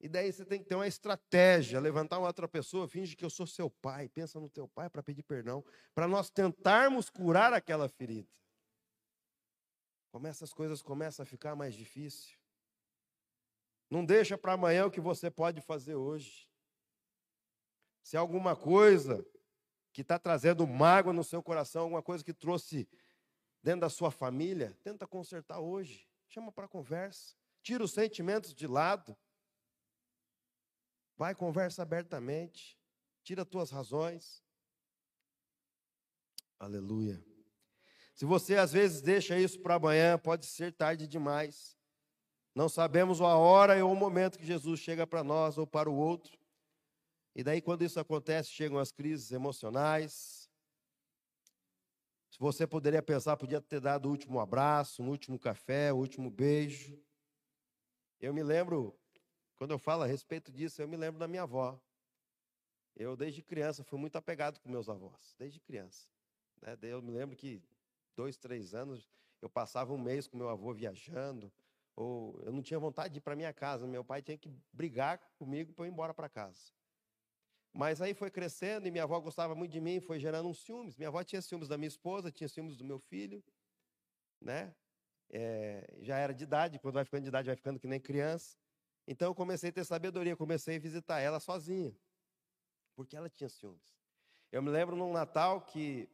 E 0.01 0.09
daí 0.09 0.33
você 0.33 0.45
tem 0.45 0.61
que 0.61 0.69
ter 0.69 0.75
uma 0.75 0.87
estratégia, 0.87 1.79
levantar 1.79 2.19
uma 2.19 2.27
outra 2.27 2.49
pessoa, 2.49 2.89
finge 2.89 3.15
que 3.15 3.25
eu 3.25 3.31
sou 3.31 3.47
seu 3.47 3.71
pai, 3.71 4.09
pensa 4.09 4.41
no 4.41 4.51
teu 4.51 4.67
pai 4.67 4.91
para 4.91 5.03
pedir 5.03 5.23
perdão, 5.23 5.65
para 5.95 6.09
nós 6.09 6.29
tentarmos 6.29 7.09
curar 7.09 7.53
aquela 7.53 7.89
ferida. 7.89 8.29
Como 10.11 10.27
essas 10.27 10.53
coisas 10.53 10.83
começam 10.83 11.23
a 11.23 11.27
ficar 11.27 11.55
mais 11.55 11.75
difícil. 11.75 12.37
Não 13.89 14.05
deixa 14.05 14.37
para 14.37 14.55
amanhã 14.55 14.87
o 14.87 14.91
que 14.91 15.01
você 15.01 15.31
pode 15.31 15.61
fazer 15.61 15.95
hoje. 15.95 16.49
Se 18.03 18.17
alguma 18.17 18.57
coisa 18.57 19.25
que 19.93 20.01
está 20.01 20.19
trazendo 20.19 20.67
mágoa 20.67 21.13
no 21.13 21.23
seu 21.23 21.43
coração, 21.43 21.83
alguma 21.83 22.03
coisa 22.03 22.25
que 22.25 22.35
trouxe 22.35 22.89
dentro 23.63 23.83
da 23.83 23.89
sua 23.89 24.11
família, 24.11 24.77
tenta 24.83 25.07
consertar 25.07 25.61
hoje. 25.61 26.09
Chama 26.29 26.51
para 26.51 26.67
conversa. 26.67 27.35
Tira 27.63 27.85
os 27.85 27.93
sentimentos 27.93 28.55
de 28.55 28.67
lado. 28.67 29.17
Vai, 31.17 31.35
conversa 31.35 31.83
abertamente. 31.83 32.77
Tira 33.23 33.45
tuas 33.45 33.71
razões. 33.71 34.43
Aleluia. 36.59 37.25
Se 38.15 38.25
você 38.25 38.57
às 38.57 38.73
vezes 38.73 39.01
deixa 39.01 39.39
isso 39.39 39.61
para 39.61 39.77
amanhã, 39.77 40.19
pode 40.19 40.47
ser 40.47 40.73
tarde 40.73 41.07
demais. 41.07 41.77
Não 42.55 42.69
sabemos 42.69 43.21
a 43.21 43.37
hora 43.37 43.83
ou 43.85 43.93
o 43.93 43.97
momento 43.97 44.39
que 44.39 44.45
Jesus 44.45 44.81
chega 44.81 45.07
para 45.07 45.25
nós 45.25 45.57
ou 45.57 45.67
para 45.67 45.89
o 45.89 45.95
outro. 45.95 46.39
E 47.35 47.43
daí, 47.43 47.63
quando 47.63 47.83
isso 47.83 47.99
acontece, 47.99 48.51
chegam 48.51 48.79
as 48.79 48.93
crises 48.93 49.33
emocionais. 49.33 50.42
Você 52.43 52.67
poderia 52.67 53.01
pensar, 53.01 53.37
podia 53.37 53.61
ter 53.61 53.81
dado 53.81 54.07
o 54.07 54.11
último 54.11 54.41
abraço, 54.41 55.01
um 55.01 55.09
último 55.09 55.39
café, 55.39 55.93
o 55.93 55.97
último 55.97 56.29
beijo. 56.29 57.01
Eu 58.19 58.35
me 58.35 58.43
lembro 58.43 58.99
quando 59.55 59.71
eu 59.71 59.79
falo 59.79 60.03
a 60.03 60.07
respeito 60.07 60.51
disso, 60.51 60.83
eu 60.83 60.89
me 60.89 60.97
lembro 60.97 61.21
da 61.21 61.29
minha 61.29 61.45
avó. 61.45 61.81
Eu, 62.97 63.15
desde 63.15 63.43
criança, 63.43 63.85
fui 63.85 63.97
muito 63.97 64.17
apegado 64.17 64.59
com 64.59 64.69
meus 64.69 64.89
avós, 64.89 65.37
desde 65.39 65.61
criança. 65.61 66.09
Né? 66.61 66.77
Eu 66.83 67.01
me 67.01 67.13
lembro 67.13 67.37
que, 67.37 67.63
dois, 68.17 68.37
três 68.37 68.75
anos, 68.75 69.09
eu 69.41 69.49
passava 69.49 69.93
um 69.93 69.99
mês 69.99 70.27
com 70.27 70.37
meu 70.37 70.49
avô 70.49 70.75
viajando, 70.75 71.53
ou 71.95 72.41
eu 72.43 72.51
não 72.51 72.61
tinha 72.61 72.81
vontade 72.81 73.13
de 73.13 73.19
ir 73.19 73.23
para 73.23 73.37
minha 73.37 73.53
casa. 73.53 73.87
Meu 73.87 74.05
pai 74.05 74.21
tinha 74.21 74.37
que 74.37 74.51
brigar 74.73 75.17
comigo 75.39 75.73
para 75.73 75.85
eu 75.85 75.89
ir 75.89 75.93
embora 75.93 76.13
para 76.13 76.29
casa. 76.29 76.73
Mas 77.73 78.03
aí 78.03 78.13
foi 78.13 78.31
crescendo 78.31 78.87
e 78.87 78.91
minha 78.91 79.05
avó 79.05 79.19
gostava 79.19 79.55
muito 79.55 79.73
de 79.73 79.81
mim, 79.81 80.01
foi 80.01 80.19
gerando 80.21 80.49
uns 80.49 80.63
ciúmes. 80.63 80.97
Minha 80.97 81.09
avó 81.09 81.23
tinha 81.25 81.41
ciúmes 81.41 81.69
da 81.69 81.79
minha 81.79 81.89
esposa, 81.89 82.31
tinha 82.31 82.49
ciúmes 82.49 82.77
do 82.77 82.85
meu 82.85 82.99
filho, 82.99 83.43
né? 84.41 84.75
É, 85.31 85.97
já 86.03 86.19
era 86.19 86.35
de 86.35 86.45
idade, 86.45 86.79
quando 86.79 86.95
vai 86.95 87.05
ficando 87.05 87.23
de 87.23 87.29
idade, 87.29 87.47
vai 87.47 87.57
ficando 87.57 87.81
que 87.81 87.89
nem 87.89 87.99
criança. 87.99 88.59
Então 89.07 89.29
eu 89.29 89.35
comecei 89.35 89.71
a 89.71 89.73
ter 89.73 89.85
sabedoria, 89.85 90.37
comecei 90.37 90.77
a 90.77 90.79
visitar 90.79 91.21
ela 91.21 91.41
sozinha, 91.41 91.97
porque 92.95 93.17
ela 93.17 93.31
tinha 93.31 93.49
ciúmes. 93.49 93.97
Eu 94.51 94.63
me 94.63 94.69
lembro 94.69 94.95
num 94.95 95.11
Natal 95.11 95.63
que, 95.63 96.11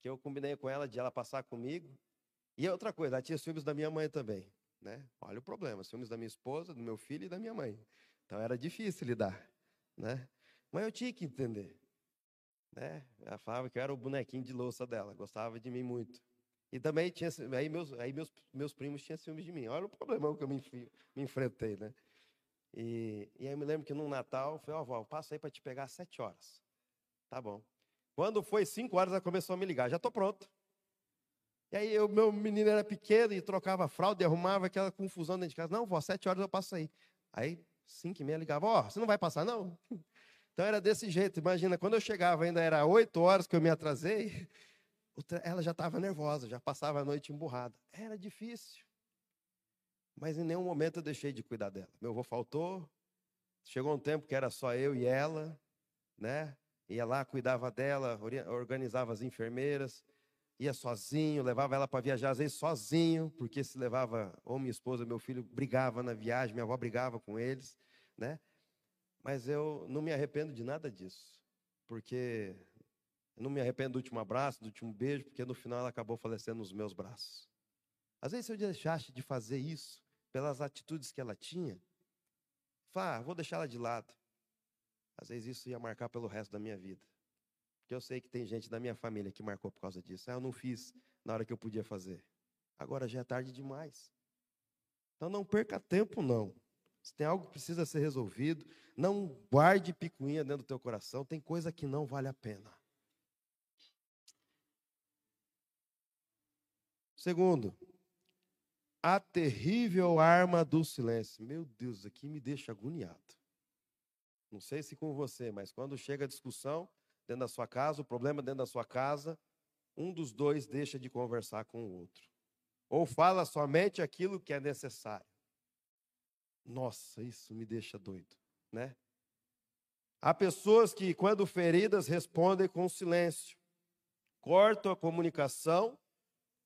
que 0.00 0.08
eu 0.08 0.18
combinei 0.18 0.56
com 0.56 0.68
ela 0.68 0.88
de 0.88 0.98
ela 0.98 1.10
passar 1.10 1.44
comigo. 1.44 1.96
E 2.58 2.68
outra 2.68 2.92
coisa, 2.92 3.16
ela 3.16 3.22
tinha 3.22 3.38
ciúmes 3.38 3.62
da 3.62 3.72
minha 3.72 3.90
mãe 3.90 4.08
também. 4.08 4.52
Né? 4.80 5.08
Olha 5.20 5.38
o 5.38 5.42
problema, 5.42 5.84
ciúmes 5.84 6.08
da 6.08 6.16
minha 6.16 6.26
esposa, 6.26 6.74
do 6.74 6.82
meu 6.82 6.96
filho 6.96 7.26
e 7.26 7.28
da 7.28 7.38
minha 7.38 7.54
mãe. 7.54 7.78
Então 8.26 8.40
era 8.40 8.58
difícil 8.58 9.06
lidar. 9.06 9.48
Né? 9.96 10.28
Mas 10.72 10.84
eu 10.84 10.92
tinha 10.92 11.12
que 11.12 11.24
entender. 11.24 11.76
Né? 12.72 13.04
Ela 13.20 13.38
falava 13.38 13.68
que 13.68 13.78
eu 13.78 13.82
era 13.82 13.92
o 13.92 13.96
bonequinho 13.96 14.42
de 14.42 14.52
louça 14.52 14.86
dela, 14.86 15.12
gostava 15.14 15.58
de 15.58 15.70
mim 15.70 15.82
muito. 15.82 16.20
E 16.72 16.78
também 16.78 17.10
tinha, 17.10 17.30
aí 17.56 17.68
meus, 17.68 17.92
aí 17.94 18.12
meus, 18.12 18.32
meus 18.52 18.72
primos 18.72 19.02
tinham 19.02 19.16
ciúmes 19.16 19.44
de 19.44 19.52
mim. 19.52 19.66
Olha 19.66 19.86
o 19.86 19.88
problema 19.88 20.36
que 20.36 20.44
eu 20.44 20.48
me, 20.48 20.62
me 21.16 21.22
enfrentei, 21.22 21.76
né? 21.76 21.92
E, 22.72 23.28
e 23.38 23.46
aí 23.46 23.52
eu 23.52 23.58
me 23.58 23.64
lembro 23.64 23.84
que 23.84 23.92
no 23.92 24.08
Natal, 24.08 24.54
eu 24.54 24.58
falei, 24.60 24.78
ó, 24.78 24.82
oh, 24.82 24.84
vó, 24.84 25.20
aí 25.30 25.38
para 25.38 25.50
te 25.50 25.60
pegar 25.60 25.84
às 25.84 25.92
sete 25.92 26.22
horas. 26.22 26.62
Tá 27.28 27.40
bom. 27.40 27.60
Quando 28.14 28.42
foi 28.42 28.64
cinco 28.64 28.96
horas, 28.96 29.12
ela 29.12 29.20
começou 29.20 29.54
a 29.54 29.56
me 29.56 29.66
ligar, 29.66 29.88
já 29.88 29.96
estou 29.96 30.12
pronto. 30.12 30.48
E 31.72 31.76
aí 31.76 31.98
o 31.98 32.08
meu 32.08 32.32
menino 32.32 32.68
era 32.68 32.84
pequeno 32.84 33.32
e 33.32 33.40
trocava 33.40 33.88
fralda 33.88 34.22
e 34.22 34.26
arrumava 34.26 34.66
aquela 34.66 34.90
confusão 34.90 35.36
dentro 35.36 35.50
de 35.50 35.56
casa. 35.56 35.72
Não, 35.72 35.86
vó, 35.86 36.00
sete 36.00 36.28
horas 36.28 36.40
eu 36.40 36.48
passo 36.48 36.74
aí. 36.74 36.90
Aí, 37.32 37.64
cinco 37.86 38.22
e 38.22 38.24
meia, 38.24 38.38
ligava, 38.38 38.66
ó, 38.66 38.80
oh, 38.80 38.90
você 38.90 38.98
não 38.98 39.06
vai 39.06 39.18
passar, 39.18 39.44
não? 39.44 39.76
Então 40.60 40.68
era 40.68 40.78
desse 40.78 41.08
jeito. 41.10 41.40
Imagina, 41.40 41.78
quando 41.78 41.94
eu 41.94 42.00
chegava, 42.02 42.44
ainda 42.44 42.60
era 42.60 42.84
oito 42.84 43.18
horas 43.22 43.46
que 43.46 43.56
eu 43.56 43.62
me 43.62 43.70
atrasei, 43.70 44.46
ela 45.42 45.62
já 45.62 45.70
estava 45.70 45.98
nervosa, 45.98 46.46
já 46.46 46.60
passava 46.60 47.00
a 47.00 47.04
noite 47.04 47.32
emburrada. 47.32 47.74
Era 47.90 48.18
difícil. 48.18 48.84
Mas 50.14 50.36
em 50.36 50.44
nenhum 50.44 50.62
momento 50.62 50.98
eu 50.98 51.02
deixei 51.02 51.32
de 51.32 51.42
cuidar 51.42 51.70
dela. 51.70 51.88
Meu 51.98 52.10
avô 52.10 52.22
faltou, 52.22 52.86
chegou 53.64 53.94
um 53.94 53.98
tempo 53.98 54.26
que 54.26 54.34
era 54.34 54.50
só 54.50 54.74
eu 54.74 54.94
e 54.94 55.06
ela, 55.06 55.58
né? 56.18 56.54
Ia 56.90 57.06
lá, 57.06 57.24
cuidava 57.24 57.70
dela, 57.70 58.20
organizava 58.48 59.14
as 59.14 59.22
enfermeiras, 59.22 60.04
ia 60.58 60.74
sozinho, 60.74 61.42
levava 61.42 61.74
ela 61.74 61.88
para 61.88 62.02
viajar, 62.02 62.32
às 62.32 62.38
vezes 62.38 62.58
sozinho, 62.58 63.30
porque 63.38 63.64
se 63.64 63.78
levava, 63.78 64.38
ou 64.44 64.58
minha 64.58 64.70
esposa, 64.70 65.06
meu 65.06 65.18
filho, 65.18 65.42
brigava 65.42 66.02
na 66.02 66.12
viagem, 66.12 66.52
minha 66.52 66.64
avó 66.64 66.76
brigava 66.76 67.18
com 67.18 67.38
eles, 67.38 67.78
né? 68.14 68.38
Mas 69.22 69.48
eu 69.48 69.86
não 69.88 70.02
me 70.02 70.12
arrependo 70.12 70.52
de 70.52 70.64
nada 70.64 70.90
disso, 70.90 71.40
porque 71.86 72.56
Eu 73.36 73.42
não 73.44 73.50
me 73.50 73.60
arrependo 73.60 73.94
do 73.94 73.96
último 73.96 74.20
abraço, 74.20 74.60
do 74.60 74.66
último 74.66 74.92
beijo, 74.92 75.24
porque 75.24 75.44
no 75.44 75.54
final 75.54 75.80
ela 75.80 75.88
acabou 75.88 76.16
falecendo 76.16 76.58
nos 76.58 76.72
meus 76.72 76.92
braços. 76.92 77.48
Às 78.20 78.32
vezes, 78.32 78.46
se 78.46 78.52
eu 78.52 78.56
deixasse 78.58 79.12
de 79.12 79.22
fazer 79.22 79.58
isso, 79.58 80.04
pelas 80.32 80.60
atitudes 80.60 81.12
que 81.12 81.20
ela 81.20 81.34
tinha, 81.36 81.82
fala, 82.92 83.16
ah, 83.16 83.22
vou 83.22 83.34
deixar 83.34 83.56
ela 83.56 83.68
de 83.68 83.78
lado. 83.78 84.14
Às 85.16 85.28
vezes 85.28 85.56
isso 85.58 85.68
ia 85.68 85.78
marcar 85.78 86.08
pelo 86.08 86.26
resto 86.26 86.50
da 86.52 86.58
minha 86.58 86.76
vida. 86.76 87.02
Porque 87.80 87.94
eu 87.94 88.00
sei 88.00 88.20
que 88.20 88.28
tem 88.28 88.46
gente 88.46 88.68
da 88.70 88.80
minha 88.80 88.94
família 88.94 89.32
que 89.32 89.42
marcou 89.42 89.70
por 89.70 89.80
causa 89.80 90.02
disso. 90.02 90.30
Ah, 90.30 90.34
eu 90.34 90.40
não 90.40 90.52
fiz 90.52 90.94
na 91.24 91.34
hora 91.34 91.44
que 91.44 91.52
eu 91.52 91.58
podia 91.58 91.84
fazer. 91.84 92.24
Agora 92.78 93.08
já 93.08 93.20
é 93.20 93.24
tarde 93.24 93.52
demais. 93.52 94.12
Então 95.16 95.30
não 95.30 95.44
perca 95.44 95.78
tempo, 95.78 96.22
não. 96.22 96.54
Se 97.02 97.14
tem 97.14 97.26
algo 97.26 97.46
que 97.46 97.52
precisa 97.52 97.86
ser 97.86 98.00
resolvido, 98.00 98.64
não 98.96 99.26
guarde 99.50 99.92
picuinha 99.92 100.44
dentro 100.44 100.64
do 100.64 100.66
teu 100.66 100.78
coração. 100.78 101.24
Tem 101.24 101.40
coisa 101.40 101.72
que 101.72 101.86
não 101.86 102.04
vale 102.04 102.28
a 102.28 102.34
pena. 102.34 102.70
Segundo, 107.16 107.76
a 109.02 109.18
terrível 109.20 110.18
arma 110.18 110.64
do 110.64 110.84
silêncio. 110.84 111.44
Meu 111.44 111.64
Deus, 111.64 112.04
aqui 112.04 112.28
me 112.28 112.40
deixa 112.40 112.72
agoniado. 112.72 113.18
Não 114.50 114.60
sei 114.60 114.82
se 114.82 114.96
com 114.96 115.14
você, 115.14 115.52
mas 115.52 115.72
quando 115.72 115.96
chega 115.96 116.24
a 116.24 116.28
discussão 116.28 116.88
dentro 117.26 117.40
da 117.40 117.48
sua 117.48 117.66
casa, 117.66 118.02
o 118.02 118.04
problema 118.04 118.42
dentro 118.42 118.58
da 118.58 118.66
sua 118.66 118.84
casa, 118.84 119.38
um 119.96 120.12
dos 120.12 120.32
dois 120.32 120.66
deixa 120.66 120.98
de 120.98 121.08
conversar 121.08 121.64
com 121.64 121.84
o 121.84 121.92
outro. 121.92 122.28
Ou 122.88 123.06
fala 123.06 123.44
somente 123.44 124.02
aquilo 124.02 124.40
que 124.40 124.52
é 124.52 124.60
necessário. 124.60 125.26
Nossa, 126.64 127.22
isso 127.22 127.54
me 127.54 127.64
deixa 127.64 127.98
doido, 127.98 128.36
né? 128.70 128.96
Há 130.20 130.34
pessoas 130.34 130.92
que, 130.92 131.14
quando 131.14 131.46
feridas, 131.46 132.06
respondem 132.06 132.68
com 132.68 132.88
silêncio, 132.88 133.56
cortam 134.40 134.92
a 134.92 134.96
comunicação 134.96 135.98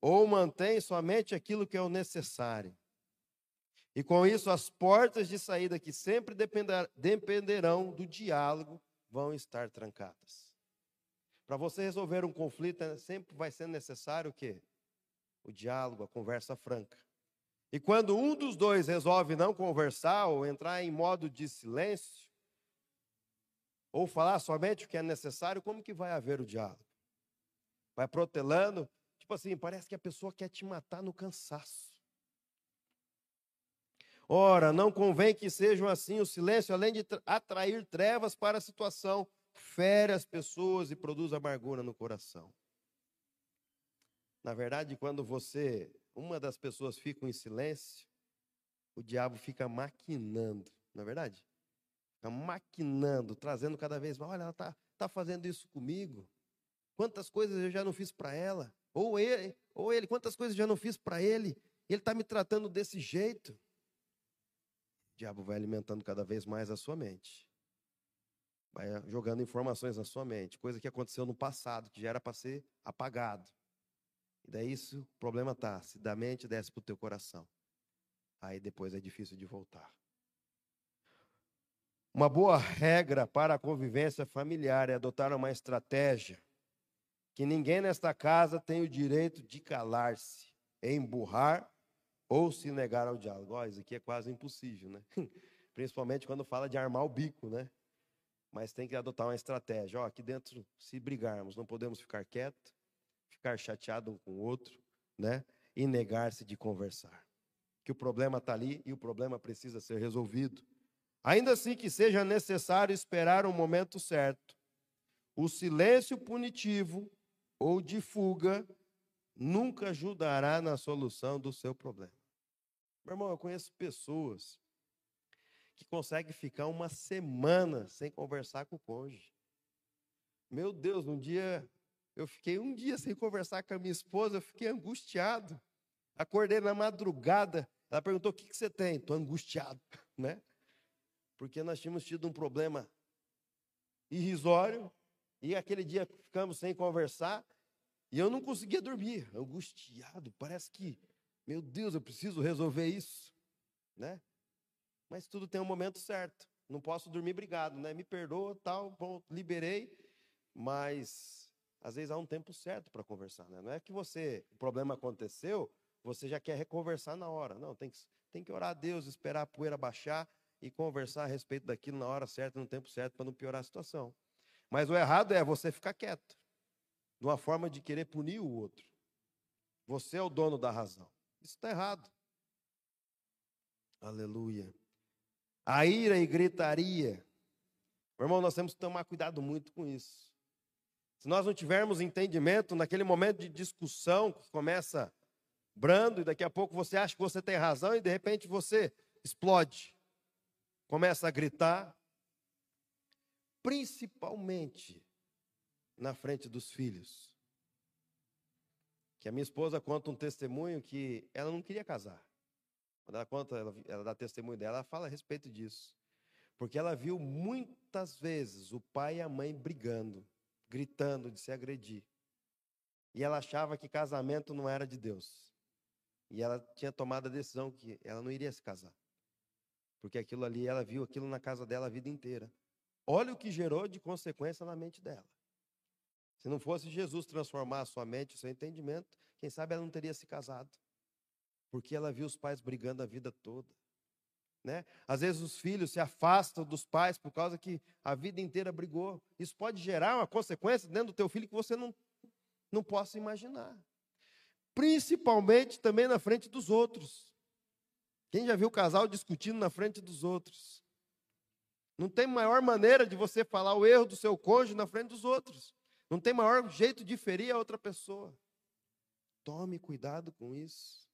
ou 0.01 0.27
mantêm 0.27 0.81
somente 0.81 1.33
aquilo 1.33 1.65
que 1.65 1.77
é 1.77 1.81
o 1.81 1.89
necessário. 1.89 2.75
E 3.95 4.03
com 4.03 4.27
isso, 4.27 4.49
as 4.49 4.69
portas 4.69 5.29
de 5.29 5.39
saída 5.39 5.79
que 5.79 5.93
sempre 5.93 6.35
depender, 6.35 6.89
dependerão 6.97 7.93
do 7.93 8.05
diálogo 8.05 8.81
vão 9.09 9.33
estar 9.33 9.69
trancadas. 9.69 10.53
Para 11.47 11.55
você 11.55 11.83
resolver 11.83 12.25
um 12.25 12.33
conflito, 12.33 12.81
é, 12.81 12.97
sempre 12.97 13.33
vai 13.33 13.51
ser 13.51 13.67
necessário 13.67 14.31
o 14.31 14.33
quê? 14.33 14.61
O 15.43 15.51
diálogo, 15.51 16.03
a 16.03 16.07
conversa 16.07 16.55
franca. 16.57 16.97
E 17.71 17.79
quando 17.79 18.17
um 18.17 18.35
dos 18.35 18.55
dois 18.55 18.87
resolve 18.87 19.35
não 19.35 19.53
conversar 19.53 20.27
ou 20.27 20.45
entrar 20.45 20.83
em 20.83 20.91
modo 20.91 21.29
de 21.29 21.47
silêncio, 21.49 22.25
ou 23.91 24.05
falar 24.05 24.39
somente 24.39 24.85
o 24.85 24.89
que 24.89 24.97
é 24.97 25.01
necessário, 25.01 25.61
como 25.61 25.81
que 25.81 25.93
vai 25.93 26.11
haver 26.11 26.41
o 26.41 26.45
diálogo? 26.45 26.85
Vai 27.95 28.07
protelando, 28.07 28.89
tipo 29.17 29.33
assim, 29.33 29.55
parece 29.55 29.87
que 29.87 29.95
a 29.95 29.99
pessoa 29.99 30.33
quer 30.33 30.49
te 30.49 30.65
matar 30.65 31.01
no 31.01 31.13
cansaço. 31.13 31.95
Ora, 34.27 34.73
não 34.73 34.91
convém 34.91 35.33
que 35.33 35.49
sejam 35.49 35.87
assim. 35.87 36.19
O 36.19 36.25
silêncio, 36.25 36.73
além 36.73 36.91
de 36.91 37.05
atrair 37.25 37.85
trevas 37.85 38.35
para 38.35 38.57
a 38.57 38.61
situação, 38.61 39.27
fere 39.53 40.11
as 40.11 40.25
pessoas 40.25 40.91
e 40.91 40.95
produz 40.95 41.31
amargura 41.31 41.83
no 41.83 41.93
coração. 41.93 42.53
Na 44.43 44.53
verdade, 44.53 44.97
quando 44.97 45.23
você, 45.23 45.91
uma 46.15 46.39
das 46.39 46.57
pessoas 46.57 46.97
fica 46.97 47.27
em 47.27 47.33
silêncio, 47.33 48.07
o 48.95 49.03
diabo 49.03 49.37
fica 49.37 49.67
maquinando, 49.67 50.71
não 50.93 51.03
é 51.03 51.05
verdade? 51.05 51.45
Fica 52.15 52.29
maquinando, 52.29 53.35
trazendo 53.35 53.77
cada 53.77 53.99
vez 53.99 54.17
mais. 54.17 54.31
Olha, 54.31 54.43
ela 54.43 54.51
está 54.51 54.75
tá 54.97 55.09
fazendo 55.09 55.45
isso 55.45 55.67
comigo. 55.67 56.27
Quantas 56.95 57.29
coisas 57.29 57.61
eu 57.61 57.69
já 57.69 57.83
não 57.83 57.91
fiz 57.91 58.11
para 58.11 58.33
ela? 58.33 58.73
Ou 58.93 59.19
ele, 59.19 59.53
ou 59.73 59.91
ele, 59.91 60.07
quantas 60.07 60.35
coisas 60.35 60.55
eu 60.55 60.59
já 60.59 60.67
não 60.67 60.77
fiz 60.77 60.95
para 60.95 61.21
ele? 61.21 61.57
Ele 61.89 61.99
está 61.99 62.13
me 62.13 62.23
tratando 62.23 62.69
desse 62.69 62.99
jeito. 62.99 63.51
O 63.51 65.17
diabo 65.17 65.43
vai 65.43 65.57
alimentando 65.57 66.03
cada 66.03 66.23
vez 66.23 66.45
mais 66.45 66.69
a 66.69 66.77
sua 66.77 66.95
mente. 66.95 67.45
Vai 68.71 68.87
jogando 69.09 69.41
informações 69.41 69.97
na 69.97 70.05
sua 70.05 70.25
mente, 70.25 70.57
coisa 70.57 70.79
que 70.79 70.87
aconteceu 70.87 71.25
no 71.25 71.33
passado, 71.33 71.89
que 71.89 72.01
já 72.01 72.09
era 72.09 72.21
para 72.21 72.33
ser 72.33 72.63
apagado. 72.83 73.49
E 74.47 74.51
daí 74.51 74.71
isso, 74.71 75.01
o 75.01 75.19
problema 75.19 75.51
está, 75.51 75.81
se 75.81 75.97
da 75.97 76.15
mente 76.15 76.47
desce 76.47 76.71
para 76.71 76.79
o 76.79 76.83
teu 76.83 76.95
coração. 76.95 77.47
Aí 78.41 78.59
depois 78.59 78.93
é 78.93 78.99
difícil 78.99 79.35
de 79.35 79.45
voltar. 79.45 79.91
Uma 82.13 82.29
boa 82.29 82.57
regra 82.57 83.27
para 83.27 83.55
a 83.55 83.59
convivência 83.59 84.25
familiar 84.25 84.89
é 84.89 84.93
adotar 84.93 85.33
uma 85.33 85.51
estratégia 85.51 86.41
que 87.33 87.45
ninguém 87.45 87.81
nesta 87.81 88.13
casa 88.13 88.59
tem 88.59 88.81
o 88.81 88.87
direito 88.87 89.43
de 89.43 89.59
calar-se, 89.59 90.53
emburrar 90.81 91.69
ou 92.29 92.51
se 92.51 92.71
negar 92.71 93.07
ao 93.07 93.17
diálogo. 93.17 93.53
Oh, 93.53 93.65
isso 93.65 93.81
aqui 93.81 93.95
é 93.95 93.99
quase 93.99 94.31
impossível, 94.31 94.89
né? 94.89 95.03
Principalmente 95.75 96.25
quando 96.25 96.45
fala 96.45 96.69
de 96.69 96.77
armar 96.77 97.03
o 97.03 97.09
bico, 97.09 97.49
né? 97.49 97.69
Mas 98.49 98.71
tem 98.71 98.87
que 98.87 98.95
adotar 98.95 99.27
uma 99.27 99.35
estratégia. 99.35 99.99
Oh, 99.99 100.03
aqui 100.03 100.23
dentro, 100.23 100.65
se 100.79 100.97
brigarmos, 100.97 101.57
não 101.57 101.65
podemos 101.65 101.99
ficar 101.99 102.23
quieto, 102.23 102.73
ficar 103.29 103.57
chateado 103.57 104.11
um 104.11 104.17
com 104.17 104.31
o 104.31 104.39
outro, 104.39 104.79
né? 105.17 105.43
E 105.75 105.85
negar-se 105.87 106.45
de 106.45 106.55
conversar. 106.55 107.25
Que 107.83 107.91
o 107.91 107.95
problema 107.95 108.37
está 108.37 108.53
ali 108.53 108.81
e 108.85 108.93
o 108.93 108.97
problema 108.97 109.39
precisa 109.39 109.79
ser 109.79 109.99
resolvido. 109.99 110.65
Ainda 111.23 111.53
assim 111.53 111.75
que 111.75 111.89
seja 111.89 112.23
necessário 112.23 112.93
esperar 112.93 113.45
o 113.45 113.49
um 113.49 113.53
momento 113.53 113.99
certo. 113.99 114.55
O 115.35 115.49
silêncio 115.49 116.17
punitivo 116.17 117.11
ou 117.59 117.81
de 117.81 117.99
fuga 117.99 118.65
nunca 119.35 119.89
ajudará 119.89 120.61
na 120.61 120.77
solução 120.77 121.39
do 121.39 121.51
seu 121.51 121.75
problema. 121.75 122.13
Meu 123.03 123.13
irmão, 123.13 123.29
eu 123.29 123.37
conheço 123.37 123.71
pessoas 123.73 124.59
que 125.75 125.85
conseguem 125.85 126.31
ficar 126.31 126.67
uma 126.67 126.87
semana 126.87 127.87
sem 127.89 128.09
conversar 128.09 128.65
com 128.65 128.77
o 128.77 128.79
cônjuge. 128.79 129.33
Meu 130.49 130.71
Deus, 130.71 131.07
um 131.07 131.19
dia 131.19 131.67
eu 132.15 132.27
fiquei 132.27 132.57
um 132.57 132.73
dia 132.73 132.97
sem 132.97 133.13
conversar 133.13 133.63
com 133.63 133.73
a 133.73 133.79
minha 133.79 133.91
esposa, 133.91 134.37
eu 134.37 134.41
fiquei 134.41 134.67
angustiado. 134.67 135.59
Acordei 136.15 136.61
na 136.61 136.73
madrugada, 136.73 137.69
ela 137.89 138.01
perguntou: 138.01 138.31
"O 138.31 138.33
que, 138.33 138.47
que 138.47 138.55
você 138.55 138.69
tem?" 138.69 138.95
Estou 138.95 139.15
angustiado, 139.15 139.81
né? 140.17 140.41
Porque 141.37 141.61
nós 141.61 141.79
tínhamos 141.79 142.05
tido 142.05 142.27
um 142.27 142.33
problema 142.33 142.89
irrisório 144.09 144.91
e 145.41 145.55
aquele 145.55 145.83
dia 145.83 146.05
ficamos 146.05 146.57
sem 146.57 146.73
conversar 146.73 147.45
e 148.11 148.19
eu 148.19 148.29
não 148.29 148.41
conseguia 148.41 148.81
dormir, 148.81 149.29
angustiado. 149.35 150.31
Parece 150.39 150.71
que, 150.71 150.97
meu 151.45 151.61
Deus, 151.61 151.93
eu 151.93 152.01
preciso 152.01 152.39
resolver 152.41 152.87
isso, 152.87 153.33
né? 153.97 154.21
Mas 155.09 155.27
tudo 155.27 155.47
tem 155.47 155.59
um 155.59 155.65
momento 155.65 155.99
certo. 155.99 156.47
Não 156.69 156.79
posso 156.79 157.09
dormir 157.09 157.33
brigado, 157.33 157.77
né? 157.77 157.93
Me 157.93 158.03
perdoa, 158.03 158.55
tal, 158.63 158.91
bom, 158.91 159.21
liberei, 159.29 159.93
mas 160.53 161.34
às 161.85 161.93
vezes 161.93 162.09
há 162.09 162.17
um 162.17 162.25
tempo 162.25 162.51
certo 162.51 162.89
para 162.89 163.03
conversar, 163.03 163.47
né? 163.47 163.61
Não 163.61 163.71
é 163.71 163.79
que 163.79 163.91
você, 163.91 164.43
o 164.51 164.55
problema 164.57 164.95
aconteceu, 164.95 165.71
você 166.03 166.27
já 166.27 166.39
quer 166.39 166.57
reconversar 166.57 167.15
na 167.15 167.29
hora. 167.29 167.59
Não, 167.59 167.75
tem 167.75 167.91
que, 167.91 167.97
tem 168.31 168.43
que 168.43 168.51
orar 168.51 168.71
a 168.71 168.73
Deus, 168.73 169.05
esperar 169.05 169.43
a 169.43 169.45
poeira 169.45 169.77
baixar 169.77 170.27
e 170.59 170.71
conversar 170.71 171.25
a 171.25 171.27
respeito 171.27 171.67
daquilo 171.67 171.99
na 171.99 172.07
hora 172.07 172.25
certa, 172.25 172.59
no 172.59 172.65
tempo 172.65 172.89
certo, 172.89 173.13
para 173.13 173.25
não 173.25 173.31
piorar 173.31 173.61
a 173.61 173.63
situação. 173.63 174.15
Mas 174.67 174.89
o 174.89 174.95
errado 174.95 175.31
é 175.31 175.43
você 175.43 175.71
ficar 175.71 175.93
quieto 175.93 176.35
de 177.19 177.27
uma 177.27 177.37
forma 177.37 177.69
de 177.69 177.79
querer 177.83 178.05
punir 178.05 178.39
o 178.39 178.49
outro. 178.49 178.83
Você 179.85 180.17
é 180.17 180.21
o 180.23 180.29
dono 180.29 180.57
da 180.57 180.71
razão. 180.71 181.07
Isso 181.39 181.53
está 181.53 181.69
errado. 181.69 182.09
Aleluia. 184.01 184.73
A 185.63 185.85
ira 185.85 186.17
e 186.17 186.25
gritaria. 186.25 187.23
Meu 188.17 188.25
irmão, 188.25 188.41
nós 188.41 188.55
temos 188.55 188.73
que 188.73 188.79
tomar 188.79 189.05
cuidado 189.05 189.39
muito 189.39 189.71
com 189.71 189.85
isso. 189.85 190.34
Se 191.17 191.27
nós 191.27 191.45
não 191.45 191.53
tivermos 191.53 192.01
entendimento 192.01 192.75
naquele 192.75 193.03
momento 193.03 193.39
de 193.39 193.49
discussão 193.49 194.31
que 194.31 194.49
começa 194.49 195.11
brando 195.75 196.21
e 196.21 196.23
daqui 196.23 196.43
a 196.43 196.49
pouco 196.49 196.73
você 196.73 196.97
acha 196.97 197.15
que 197.15 197.21
você 197.21 197.41
tem 197.41 197.55
razão 197.55 197.95
e 197.95 198.01
de 198.01 198.09
repente 198.09 198.47
você 198.47 198.93
explode, 199.23 199.95
começa 200.87 201.27
a 201.27 201.31
gritar, 201.31 201.95
principalmente 203.61 205.03
na 205.97 206.13
frente 206.13 206.47
dos 206.47 206.71
filhos. 206.71 207.33
Que 209.19 209.29
a 209.29 209.31
minha 209.31 209.43
esposa 209.43 209.81
conta 209.81 210.11
um 210.11 210.15
testemunho 210.15 210.81
que 210.81 211.27
ela 211.33 211.51
não 211.51 211.61
queria 211.61 211.83
casar. 211.83 212.23
Quando 213.05 213.15
ela 213.15 213.25
conta, 213.25 213.55
ela, 213.55 213.75
ela 213.87 214.03
dá 214.03 214.15
testemunho 214.15 214.57
dela, 214.57 214.77
ela 214.77 214.83
fala 214.83 215.07
a 215.07 215.09
respeito 215.09 215.49
disso. 215.49 215.95
Porque 216.57 216.77
ela 216.77 216.95
viu 216.95 217.19
muitas 217.19 218.19
vezes 218.19 218.71
o 218.71 218.79
pai 218.79 219.17
e 219.17 219.21
a 219.21 219.27
mãe 219.27 219.53
brigando, 219.53 220.25
gritando 220.75 221.31
de 221.31 221.39
se 221.39 221.53
agredir. 221.53 222.03
E 223.13 223.23
ela 223.23 223.37
achava 223.37 223.77
que 223.77 223.87
casamento 223.87 224.53
não 224.53 224.67
era 224.67 224.85
de 224.85 224.97
Deus. 224.97 225.49
E 226.29 226.41
ela 226.41 226.59
tinha 226.75 226.91
tomado 226.91 227.27
a 227.27 227.29
decisão 227.29 227.71
que 227.71 227.97
ela 228.03 228.21
não 228.21 228.29
iria 228.29 228.51
se 228.51 228.61
casar. 228.61 228.93
Porque 230.01 230.17
aquilo 230.17 230.43
ali, 230.43 230.67
ela 230.67 230.83
viu 230.83 231.01
aquilo 231.01 231.29
na 231.29 231.39
casa 231.39 231.65
dela 231.65 231.85
a 231.85 231.89
vida 231.89 232.09
inteira. 232.09 232.51
Olha 233.07 233.31
o 233.31 233.37
que 233.37 233.49
gerou 233.51 233.87
de 233.87 234.01
consequência 234.01 234.65
na 234.65 234.75
mente 234.75 235.01
dela. 235.01 235.25
Se 236.39 236.49
não 236.49 236.59
fosse 236.59 236.89
Jesus 236.89 237.25
transformar 237.25 237.79
a 237.79 237.85
sua 237.85 238.05
mente, 238.05 238.35
o 238.35 238.37
seu 238.37 238.49
entendimento, 238.49 239.17
quem 239.39 239.49
sabe 239.49 239.75
ela 239.75 239.81
não 239.81 239.89
teria 239.89 240.13
se 240.13 240.27
casado. 240.27 240.69
Porque 241.69 241.95
ela 241.95 242.11
viu 242.11 242.25
os 242.25 242.35
pais 242.35 242.59
brigando 242.59 243.01
a 243.01 243.05
vida 243.05 243.31
toda. 243.31 243.73
Né? 244.65 244.83
Às 245.07 245.21
vezes 245.21 245.43
os 245.43 245.59
filhos 245.59 245.91
se 245.91 245.99
afastam 245.99 246.65
dos 246.65 246.83
pais 246.83 247.19
por 247.19 247.31
causa 247.31 247.55
que 247.55 247.79
a 248.03 248.15
vida 248.15 248.41
inteira 248.41 248.71
brigou. 248.71 249.21
Isso 249.37 249.55
pode 249.55 249.79
gerar 249.79 250.15
uma 250.15 250.25
consequência 250.25 250.89
dentro 250.89 251.07
do 251.07 251.13
teu 251.13 251.29
filho 251.29 251.47
que 251.47 251.53
você 251.53 251.75
não, 251.75 251.93
não 252.71 252.83
possa 252.83 253.15
imaginar. 253.15 253.77
Principalmente 254.73 255.79
também 255.79 256.07
na 256.07 256.17
frente 256.17 256.49
dos 256.49 256.71
outros. 256.71 257.31
Quem 258.31 258.47
já 258.47 258.55
viu 258.55 258.67
o 258.67 258.71
casal 258.71 259.07
discutindo 259.07 259.59
na 259.59 259.69
frente 259.69 260.01
dos 260.01 260.23
outros? 260.23 260.83
Não 261.95 262.09
tem 262.09 262.25
maior 262.25 262.59
maneira 262.59 263.05
de 263.05 263.15
você 263.15 263.45
falar 263.45 263.75
o 263.75 263.85
erro 263.85 264.05
do 264.05 264.15
seu 264.15 264.35
cônjuge 264.35 264.73
na 264.73 264.87
frente 264.87 265.09
dos 265.09 265.23
outros. 265.23 265.75
Não 266.09 266.19
tem 266.19 266.33
maior 266.33 266.67
jeito 266.71 267.05
de 267.05 267.15
ferir 267.17 267.53
a 267.53 267.57
outra 267.59 267.77
pessoa. 267.77 268.35
Tome 269.43 269.77
cuidado 269.77 270.31
com 270.31 270.55
isso. 270.55 271.04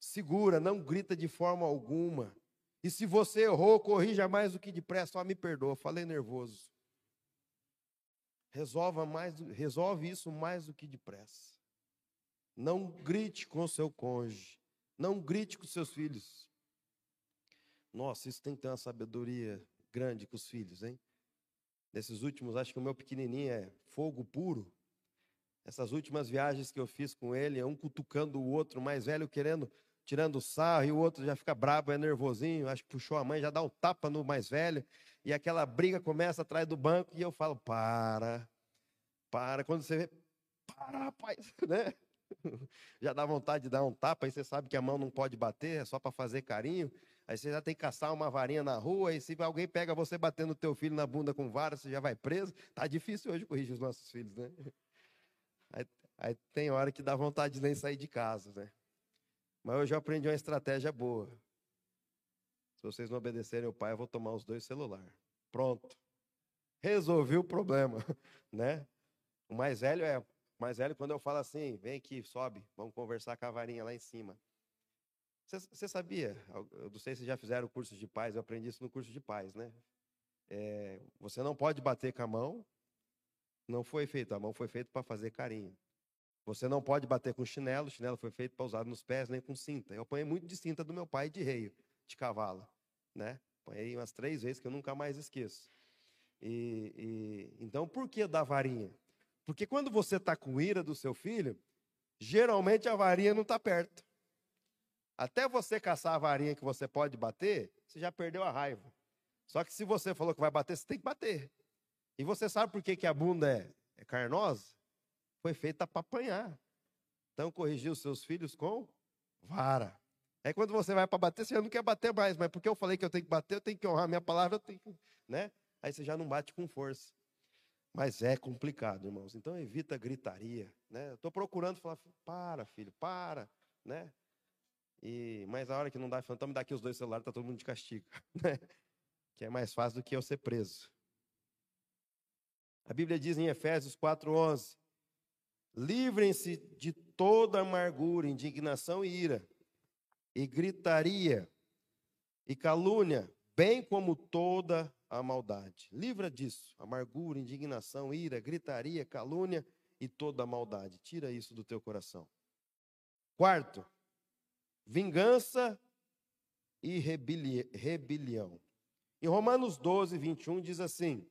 Segura, 0.00 0.58
não 0.58 0.82
grita 0.82 1.14
de 1.14 1.28
forma 1.28 1.66
alguma. 1.66 2.34
E 2.82 2.90
se 2.90 3.04
você 3.04 3.42
errou, 3.42 3.78
corrija 3.78 4.26
mais 4.26 4.54
do 4.54 4.58
que 4.58 4.72
depressa. 4.72 5.12
Só 5.12 5.22
me 5.22 5.34
perdoa, 5.34 5.76
falei 5.76 6.06
nervoso. 6.06 6.72
Resolva 8.48 9.04
mais, 9.04 9.38
resolve 9.38 10.08
isso 10.08 10.32
mais 10.32 10.64
do 10.64 10.72
que 10.72 10.86
depressa. 10.86 11.54
Não 12.56 12.90
grite 12.90 13.46
com 13.46 13.68
seu 13.68 13.90
cônjuge. 13.90 14.58
Não 14.96 15.20
grite 15.20 15.58
com 15.58 15.66
seus 15.66 15.92
filhos. 15.92 16.48
Nossa, 17.92 18.28
isso 18.28 18.42
tem 18.42 18.56
que 18.56 18.62
ter 18.62 18.68
uma 18.68 18.76
sabedoria 18.76 19.62
grande 19.92 20.26
com 20.26 20.36
os 20.36 20.48
filhos, 20.48 20.82
hein? 20.82 20.98
Nesses 21.92 22.22
últimos, 22.22 22.56
acho 22.56 22.72
que 22.72 22.78
o 22.78 22.82
meu 22.82 22.94
pequenininho 22.94 23.52
é 23.52 23.70
fogo 23.88 24.24
puro. 24.24 24.72
Essas 25.64 25.92
últimas 25.92 26.28
viagens 26.28 26.70
que 26.70 26.80
eu 26.80 26.86
fiz 26.86 27.14
com 27.14 27.34
ele, 27.34 27.62
um 27.62 27.76
cutucando 27.76 28.40
o 28.40 28.46
outro, 28.50 28.80
mais 28.80 29.06
velho 29.06 29.28
querendo, 29.28 29.70
tirando 30.10 30.40
sarro, 30.40 30.84
e 30.84 30.90
o 30.90 30.96
outro 30.96 31.24
já 31.24 31.36
fica 31.36 31.54
brabo, 31.54 31.92
é 31.92 31.96
nervosinho, 31.96 32.68
acho 32.68 32.82
que 32.82 32.88
puxou 32.88 33.16
a 33.16 33.22
mãe, 33.22 33.40
já 33.40 33.48
dá 33.48 33.62
um 33.62 33.68
tapa 33.68 34.10
no 34.10 34.24
mais 34.24 34.50
velho, 34.50 34.84
e 35.24 35.32
aquela 35.32 35.64
briga 35.64 36.00
começa 36.00 36.42
atrás 36.42 36.66
do 36.66 36.76
banco, 36.76 37.12
e 37.16 37.22
eu 37.22 37.30
falo, 37.30 37.54
para, 37.54 38.48
para, 39.30 39.62
quando 39.62 39.82
você 39.82 39.98
vê, 39.98 40.10
para, 40.66 40.98
rapaz, 40.98 41.54
né? 41.68 41.94
Já 43.00 43.12
dá 43.12 43.26
vontade 43.26 43.64
de 43.64 43.70
dar 43.70 43.84
um 43.84 43.92
tapa, 43.92 44.26
aí 44.26 44.30
você 44.32 44.44
sabe 44.44 44.68
que 44.68 44.76
a 44.76 44.82
mão 44.82 44.96
não 44.96 45.10
pode 45.10 45.36
bater, 45.36 45.80
é 45.82 45.84
só 45.84 45.98
para 45.98 46.12
fazer 46.12 46.42
carinho. 46.42 46.88
Aí 47.26 47.36
você 47.36 47.50
já 47.50 47.60
tem 47.60 47.74
que 47.74 47.80
caçar 47.80 48.12
uma 48.12 48.30
varinha 48.30 48.62
na 48.62 48.76
rua, 48.76 49.12
e 49.12 49.20
se 49.20 49.36
alguém 49.40 49.66
pega 49.66 49.96
você 49.96 50.16
batendo 50.16 50.54
teu 50.54 50.72
filho 50.72 50.94
na 50.94 51.06
bunda 51.08 51.34
com 51.34 51.50
vara, 51.50 51.76
você 51.76 51.90
já 51.90 51.98
vai 51.98 52.14
preso. 52.14 52.54
Tá 52.72 52.86
difícil 52.86 53.32
hoje 53.32 53.44
corrigir 53.46 53.74
os 53.74 53.80
nossos 53.80 54.08
filhos, 54.10 54.36
né? 54.36 54.48
Aí, 55.72 55.86
aí 56.18 56.36
tem 56.52 56.70
hora 56.70 56.90
que 56.92 57.02
dá 57.02 57.16
vontade 57.16 57.54
de 57.54 57.60
nem 57.60 57.74
sair 57.76 57.96
de 57.96 58.08
casa, 58.08 58.52
né? 58.52 58.70
Mas 59.62 59.90
eu 59.90 59.98
aprendi 59.98 60.28
uma 60.28 60.34
estratégia 60.34 60.90
boa. 60.90 61.30
Se 62.76 62.82
vocês 62.82 63.10
não 63.10 63.18
obedecerem 63.18 63.68
o 63.68 63.72
pai, 63.72 63.92
eu 63.92 63.96
vou 63.96 64.06
tomar 64.06 64.32
os 64.32 64.44
dois 64.44 64.64
celulares. 64.64 65.12
Pronto. 65.52 65.88
Resolvi 66.82 67.36
o 67.36 67.44
problema, 67.44 67.98
né? 68.50 68.86
O 69.48 69.54
mais 69.54 69.80
velho 69.80 70.02
é, 70.02 70.18
o 70.18 70.24
mais 70.58 70.78
velho 70.78 70.96
quando 70.96 71.10
eu 71.10 71.18
falo 71.18 71.38
assim, 71.38 71.76
vem 71.76 71.96
aqui, 71.96 72.22
sobe, 72.22 72.64
vamos 72.74 72.94
conversar 72.94 73.36
com 73.36 73.44
a 73.44 73.50
varinha 73.50 73.84
lá 73.84 73.94
em 73.94 73.98
cima. 73.98 74.38
Você 75.46 75.88
sabia? 75.88 76.36
Eu 76.72 76.88
não 76.90 76.98
sei 76.98 77.16
se 77.16 77.24
já 77.24 77.36
fizeram 77.36 77.68
curso 77.68 77.96
de 77.96 78.06
paz, 78.06 78.36
eu 78.36 78.40
aprendi 78.40 78.68
isso 78.68 78.82
no 78.82 78.88
curso 78.88 79.10
de 79.10 79.20
paz, 79.20 79.52
né? 79.54 79.72
É, 80.48 81.00
você 81.18 81.42
não 81.42 81.56
pode 81.56 81.82
bater 81.82 82.12
com 82.12 82.22
a 82.22 82.26
mão, 82.26 82.64
não 83.66 83.82
foi 83.82 84.06
feito, 84.06 84.32
a 84.32 84.38
mão 84.38 84.52
foi 84.52 84.68
feita 84.68 84.88
para 84.92 85.02
fazer 85.02 85.30
carinho. 85.32 85.76
Você 86.44 86.68
não 86.68 86.82
pode 86.82 87.06
bater 87.06 87.34
com 87.34 87.44
chinelo, 87.44 87.90
chinelo 87.90 88.16
foi 88.16 88.30
feito 88.30 88.56
para 88.56 88.64
usar 88.64 88.84
nos 88.84 89.02
pés, 89.02 89.28
nem 89.28 89.40
com 89.40 89.54
cinta. 89.54 89.94
Eu 89.94 90.02
apanhei 90.02 90.24
muito 90.24 90.46
de 90.46 90.56
cinta 90.56 90.82
do 90.82 90.92
meu 90.92 91.06
pai 91.06 91.28
de 91.28 91.42
reio, 91.42 91.72
de 92.06 92.16
cavalo, 92.16 92.66
né? 93.14 93.38
Apanhei 93.62 93.96
umas 93.96 94.12
três 94.12 94.42
vezes 94.42 94.60
que 94.60 94.66
eu 94.66 94.70
nunca 94.70 94.94
mais 94.94 95.16
esqueço. 95.16 95.70
E, 96.40 96.92
e 97.58 97.64
então, 97.64 97.86
por 97.86 98.08
que 98.08 98.26
da 98.26 98.42
varinha? 98.42 98.92
Porque 99.44 99.66
quando 99.66 99.90
você 99.90 100.16
está 100.16 100.34
com 100.34 100.60
ira 100.60 100.82
do 100.82 100.94
seu 100.94 101.12
filho, 101.12 101.58
geralmente 102.18 102.88
a 102.88 102.96
varinha 102.96 103.34
não 103.34 103.42
está 103.42 103.58
perto. 103.58 104.04
Até 105.16 105.46
você 105.46 105.78
caçar 105.78 106.14
a 106.14 106.18
varinha 106.18 106.54
que 106.54 106.64
você 106.64 106.88
pode 106.88 107.16
bater, 107.16 107.70
você 107.86 108.00
já 108.00 108.10
perdeu 108.10 108.42
a 108.42 108.50
raiva. 108.50 108.90
Só 109.46 109.62
que 109.62 109.72
se 109.72 109.84
você 109.84 110.14
falou 110.14 110.34
que 110.34 110.40
vai 110.40 110.50
bater, 110.50 110.76
você 110.76 110.86
tem 110.86 110.96
que 110.96 111.04
bater. 111.04 111.50
E 112.16 112.24
você 112.24 112.48
sabe 112.48 112.72
por 112.72 112.82
que, 112.82 112.96
que 112.96 113.06
a 113.06 113.12
bunda 113.12 113.50
é, 113.52 113.70
é 113.98 114.04
carnosa? 114.04 114.79
Foi 115.42 115.54
feita 115.54 115.86
para 115.86 116.00
apanhar. 116.00 116.58
Então, 117.32 117.50
corrigir 117.50 117.90
os 117.90 118.00
seus 118.00 118.24
filhos 118.24 118.54
com 118.54 118.86
vara. 119.42 119.98
Aí 120.42 120.54
quando 120.54 120.72
você 120.72 120.94
vai 120.94 121.06
para 121.06 121.18
bater, 121.18 121.44
você 121.44 121.54
já 121.54 121.60
não 121.60 121.68
quer 121.68 121.82
bater 121.82 122.14
mais, 122.14 122.36
mas 122.36 122.48
porque 122.48 122.68
eu 122.68 122.74
falei 122.74 122.96
que 122.96 123.04
eu 123.04 123.10
tenho 123.10 123.24
que 123.24 123.30
bater, 123.30 123.56
eu 123.56 123.60
tenho 123.60 123.78
que 123.78 123.86
honrar 123.86 124.08
minha 124.08 124.20
palavra, 124.20 124.56
eu 124.56 124.60
tenho 124.60 124.78
que, 124.78 124.96
né? 125.28 125.50
Aí 125.82 125.92
você 125.92 126.02
já 126.02 126.16
não 126.16 126.26
bate 126.26 126.52
com 126.54 126.66
força. 126.66 127.12
Mas 127.92 128.22
é 128.22 128.36
complicado, 128.36 129.06
irmãos. 129.06 129.34
Então 129.34 129.58
evita 129.58 129.98
gritaria, 129.98 130.72
né? 130.88 131.10
Eu 131.10 131.14
estou 131.14 131.30
procurando 131.30 131.78
falar, 131.78 131.98
para, 132.24 132.64
filho, 132.64 132.92
para, 132.92 133.50
né? 133.84 134.12
E, 135.02 135.44
mas 135.48 135.70
a 135.70 135.78
hora 135.78 135.90
que 135.90 135.98
não 135.98 136.08
dá, 136.08 136.20
então 136.20 136.48
me 136.48 136.54
dá 136.54 136.60
aqui 136.60 136.74
os 136.74 136.80
dois 136.80 136.96
celulares, 136.96 137.24
tá 137.24 137.32
todo 137.32 137.44
mundo 137.44 137.58
de 137.58 137.64
castigo. 137.64 138.06
Né? 138.42 138.58
Que 139.36 139.46
é 139.46 139.50
mais 139.50 139.72
fácil 139.72 140.00
do 140.00 140.04
que 140.04 140.14
eu 140.14 140.20
ser 140.20 140.36
preso. 140.36 140.90
A 142.84 142.92
Bíblia 142.92 143.18
diz 143.18 143.38
em 143.38 143.46
Efésios 143.46 143.96
4,11: 143.96 144.76
Livrem-se 145.74 146.56
de 146.78 146.92
toda 146.92 147.60
amargura, 147.60 148.26
indignação 148.26 149.04
e 149.04 149.08
ira, 149.08 149.48
e 150.34 150.46
gritaria, 150.46 151.50
e 152.46 152.56
calúnia, 152.56 153.32
bem 153.56 153.82
como 153.82 154.16
toda 154.16 154.92
a 155.08 155.22
maldade. 155.22 155.88
Livra 155.92 156.30
disso, 156.30 156.74
amargura, 156.78 157.38
indignação, 157.38 158.12
ira, 158.12 158.40
gritaria, 158.40 159.04
calúnia 159.04 159.66
e 160.00 160.08
toda 160.08 160.42
a 160.42 160.46
maldade. 160.46 160.98
Tira 160.98 161.30
isso 161.30 161.54
do 161.54 161.64
teu 161.64 161.80
coração. 161.80 162.28
Quarto, 163.36 163.86
vingança 164.86 165.80
e 166.82 166.98
rebelião. 166.98 168.60
Em 169.22 169.28
Romanos 169.28 169.76
12, 169.76 170.16
21 170.18 170.60
diz 170.60 170.80
assim: 170.80 171.28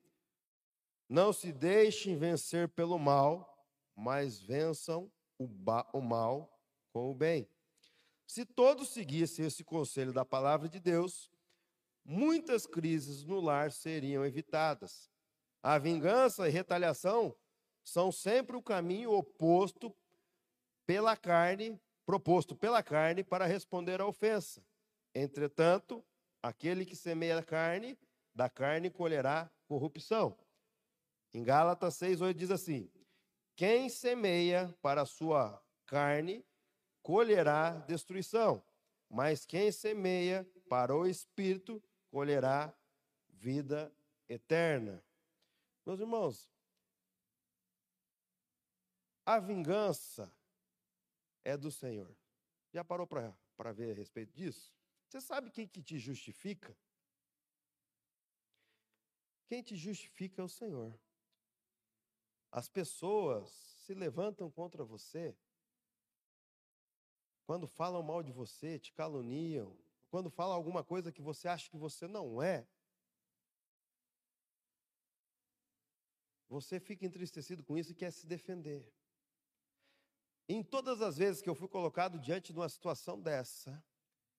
Não 1.08 1.34
se 1.34 1.52
deixem 1.52 2.18
vencer 2.18 2.70
pelo 2.70 3.00
mal, 3.00 3.59
mas 4.00 4.40
vençam 4.40 5.12
o, 5.38 5.48
o 5.94 6.02
mal 6.02 6.60
com 6.92 7.12
o 7.12 7.14
bem. 7.14 7.48
Se 8.26 8.46
todos 8.46 8.90
seguissem 8.90 9.46
esse 9.46 9.64
conselho 9.64 10.14
da 10.14 10.24
palavra 10.24 10.70
de 10.70 10.80
Deus, 10.80 11.32
muitas 12.04 12.66
crises 12.66 13.24
no 13.24 13.40
lar 13.40 13.72
seriam 13.72 14.26
evitadas. 14.26 15.10
A 15.62 15.78
vingança 15.78 16.48
e 16.48 16.52
retaliação 16.52 17.36
são 17.84 18.12
sempre 18.12 18.56
o 18.56 18.64
caminho 18.64 19.12
oposto 19.12 19.96
pela 20.86 21.18
carne 21.18 21.80
proposto 22.10 22.56
pela 22.56 22.82
carne 22.82 23.24
para 23.24 23.46
responder 23.46 24.02
à 24.02 24.08
ofensa. 24.08 24.66
Entretanto, 25.14 26.04
aquele 26.42 26.84
que 26.84 26.96
semeia 26.96 27.38
a 27.38 27.44
carne, 27.44 27.96
da 28.34 28.50
carne 28.50 28.90
colherá 28.90 29.48
corrupção. 29.68 30.36
Em 31.32 31.44
Gálatas 31.44 31.94
6:8 32.00 32.34
diz 32.34 32.50
assim: 32.50 32.90
Quem 33.60 33.90
semeia 33.90 34.74
para 34.82 35.02
a 35.02 35.06
sua 35.06 35.62
carne 35.86 36.46
colherá 37.04 37.72
destruição, 37.80 38.64
mas 39.10 39.46
quem 39.46 39.70
semeia 39.70 40.50
para 40.70 40.96
o 40.96 41.06
espírito 41.06 41.84
colherá 42.10 42.74
vida 43.28 43.94
eterna. 44.30 45.04
Meus 45.86 46.00
irmãos, 46.00 46.50
a 49.26 49.38
vingança 49.42 50.34
é 51.44 51.58
do 51.58 51.70
Senhor. 51.70 52.16
Já 52.72 52.82
parou 52.82 53.06
para 53.06 53.74
ver 53.74 53.92
a 53.92 53.94
respeito 53.94 54.34
disso? 54.34 54.74
Você 55.10 55.20
sabe 55.20 55.52
quem 55.52 55.68
que 55.68 55.84
te 55.84 56.00
justifica? 56.00 56.74
Quem 59.50 59.62
te 59.62 59.76
justifica 59.76 60.42
é 60.42 60.46
o 60.46 60.48
Senhor. 60.48 60.98
As 62.52 62.68
pessoas 62.68 63.50
se 63.86 63.94
levantam 63.94 64.50
contra 64.50 64.84
você 64.84 65.36
quando 67.46 67.68
falam 67.68 68.04
mal 68.04 68.22
de 68.22 68.32
você, 68.32 68.78
te 68.78 68.94
caluniam, 68.94 69.76
quando 70.10 70.30
falam 70.30 70.56
alguma 70.56 70.84
coisa 70.84 71.12
que 71.12 71.22
você 71.22 71.48
acha 71.48 71.70
que 71.70 71.78
você 71.78 72.08
não 72.08 72.42
é. 72.42 72.68
Você 76.48 76.80
fica 76.80 77.06
entristecido 77.06 77.64
com 77.64 77.78
isso 77.78 77.92
e 77.92 77.96
quer 77.96 78.12
se 78.12 78.26
defender. 78.26 78.88
Em 80.48 80.64
todas 80.64 81.02
as 81.02 81.18
vezes 81.18 81.42
que 81.42 81.50
eu 81.50 81.56
fui 81.56 81.68
colocado 81.68 82.20
diante 82.20 82.52
de 82.52 82.60
uma 82.60 82.70
situação 82.70 83.20
dessa, 83.20 83.84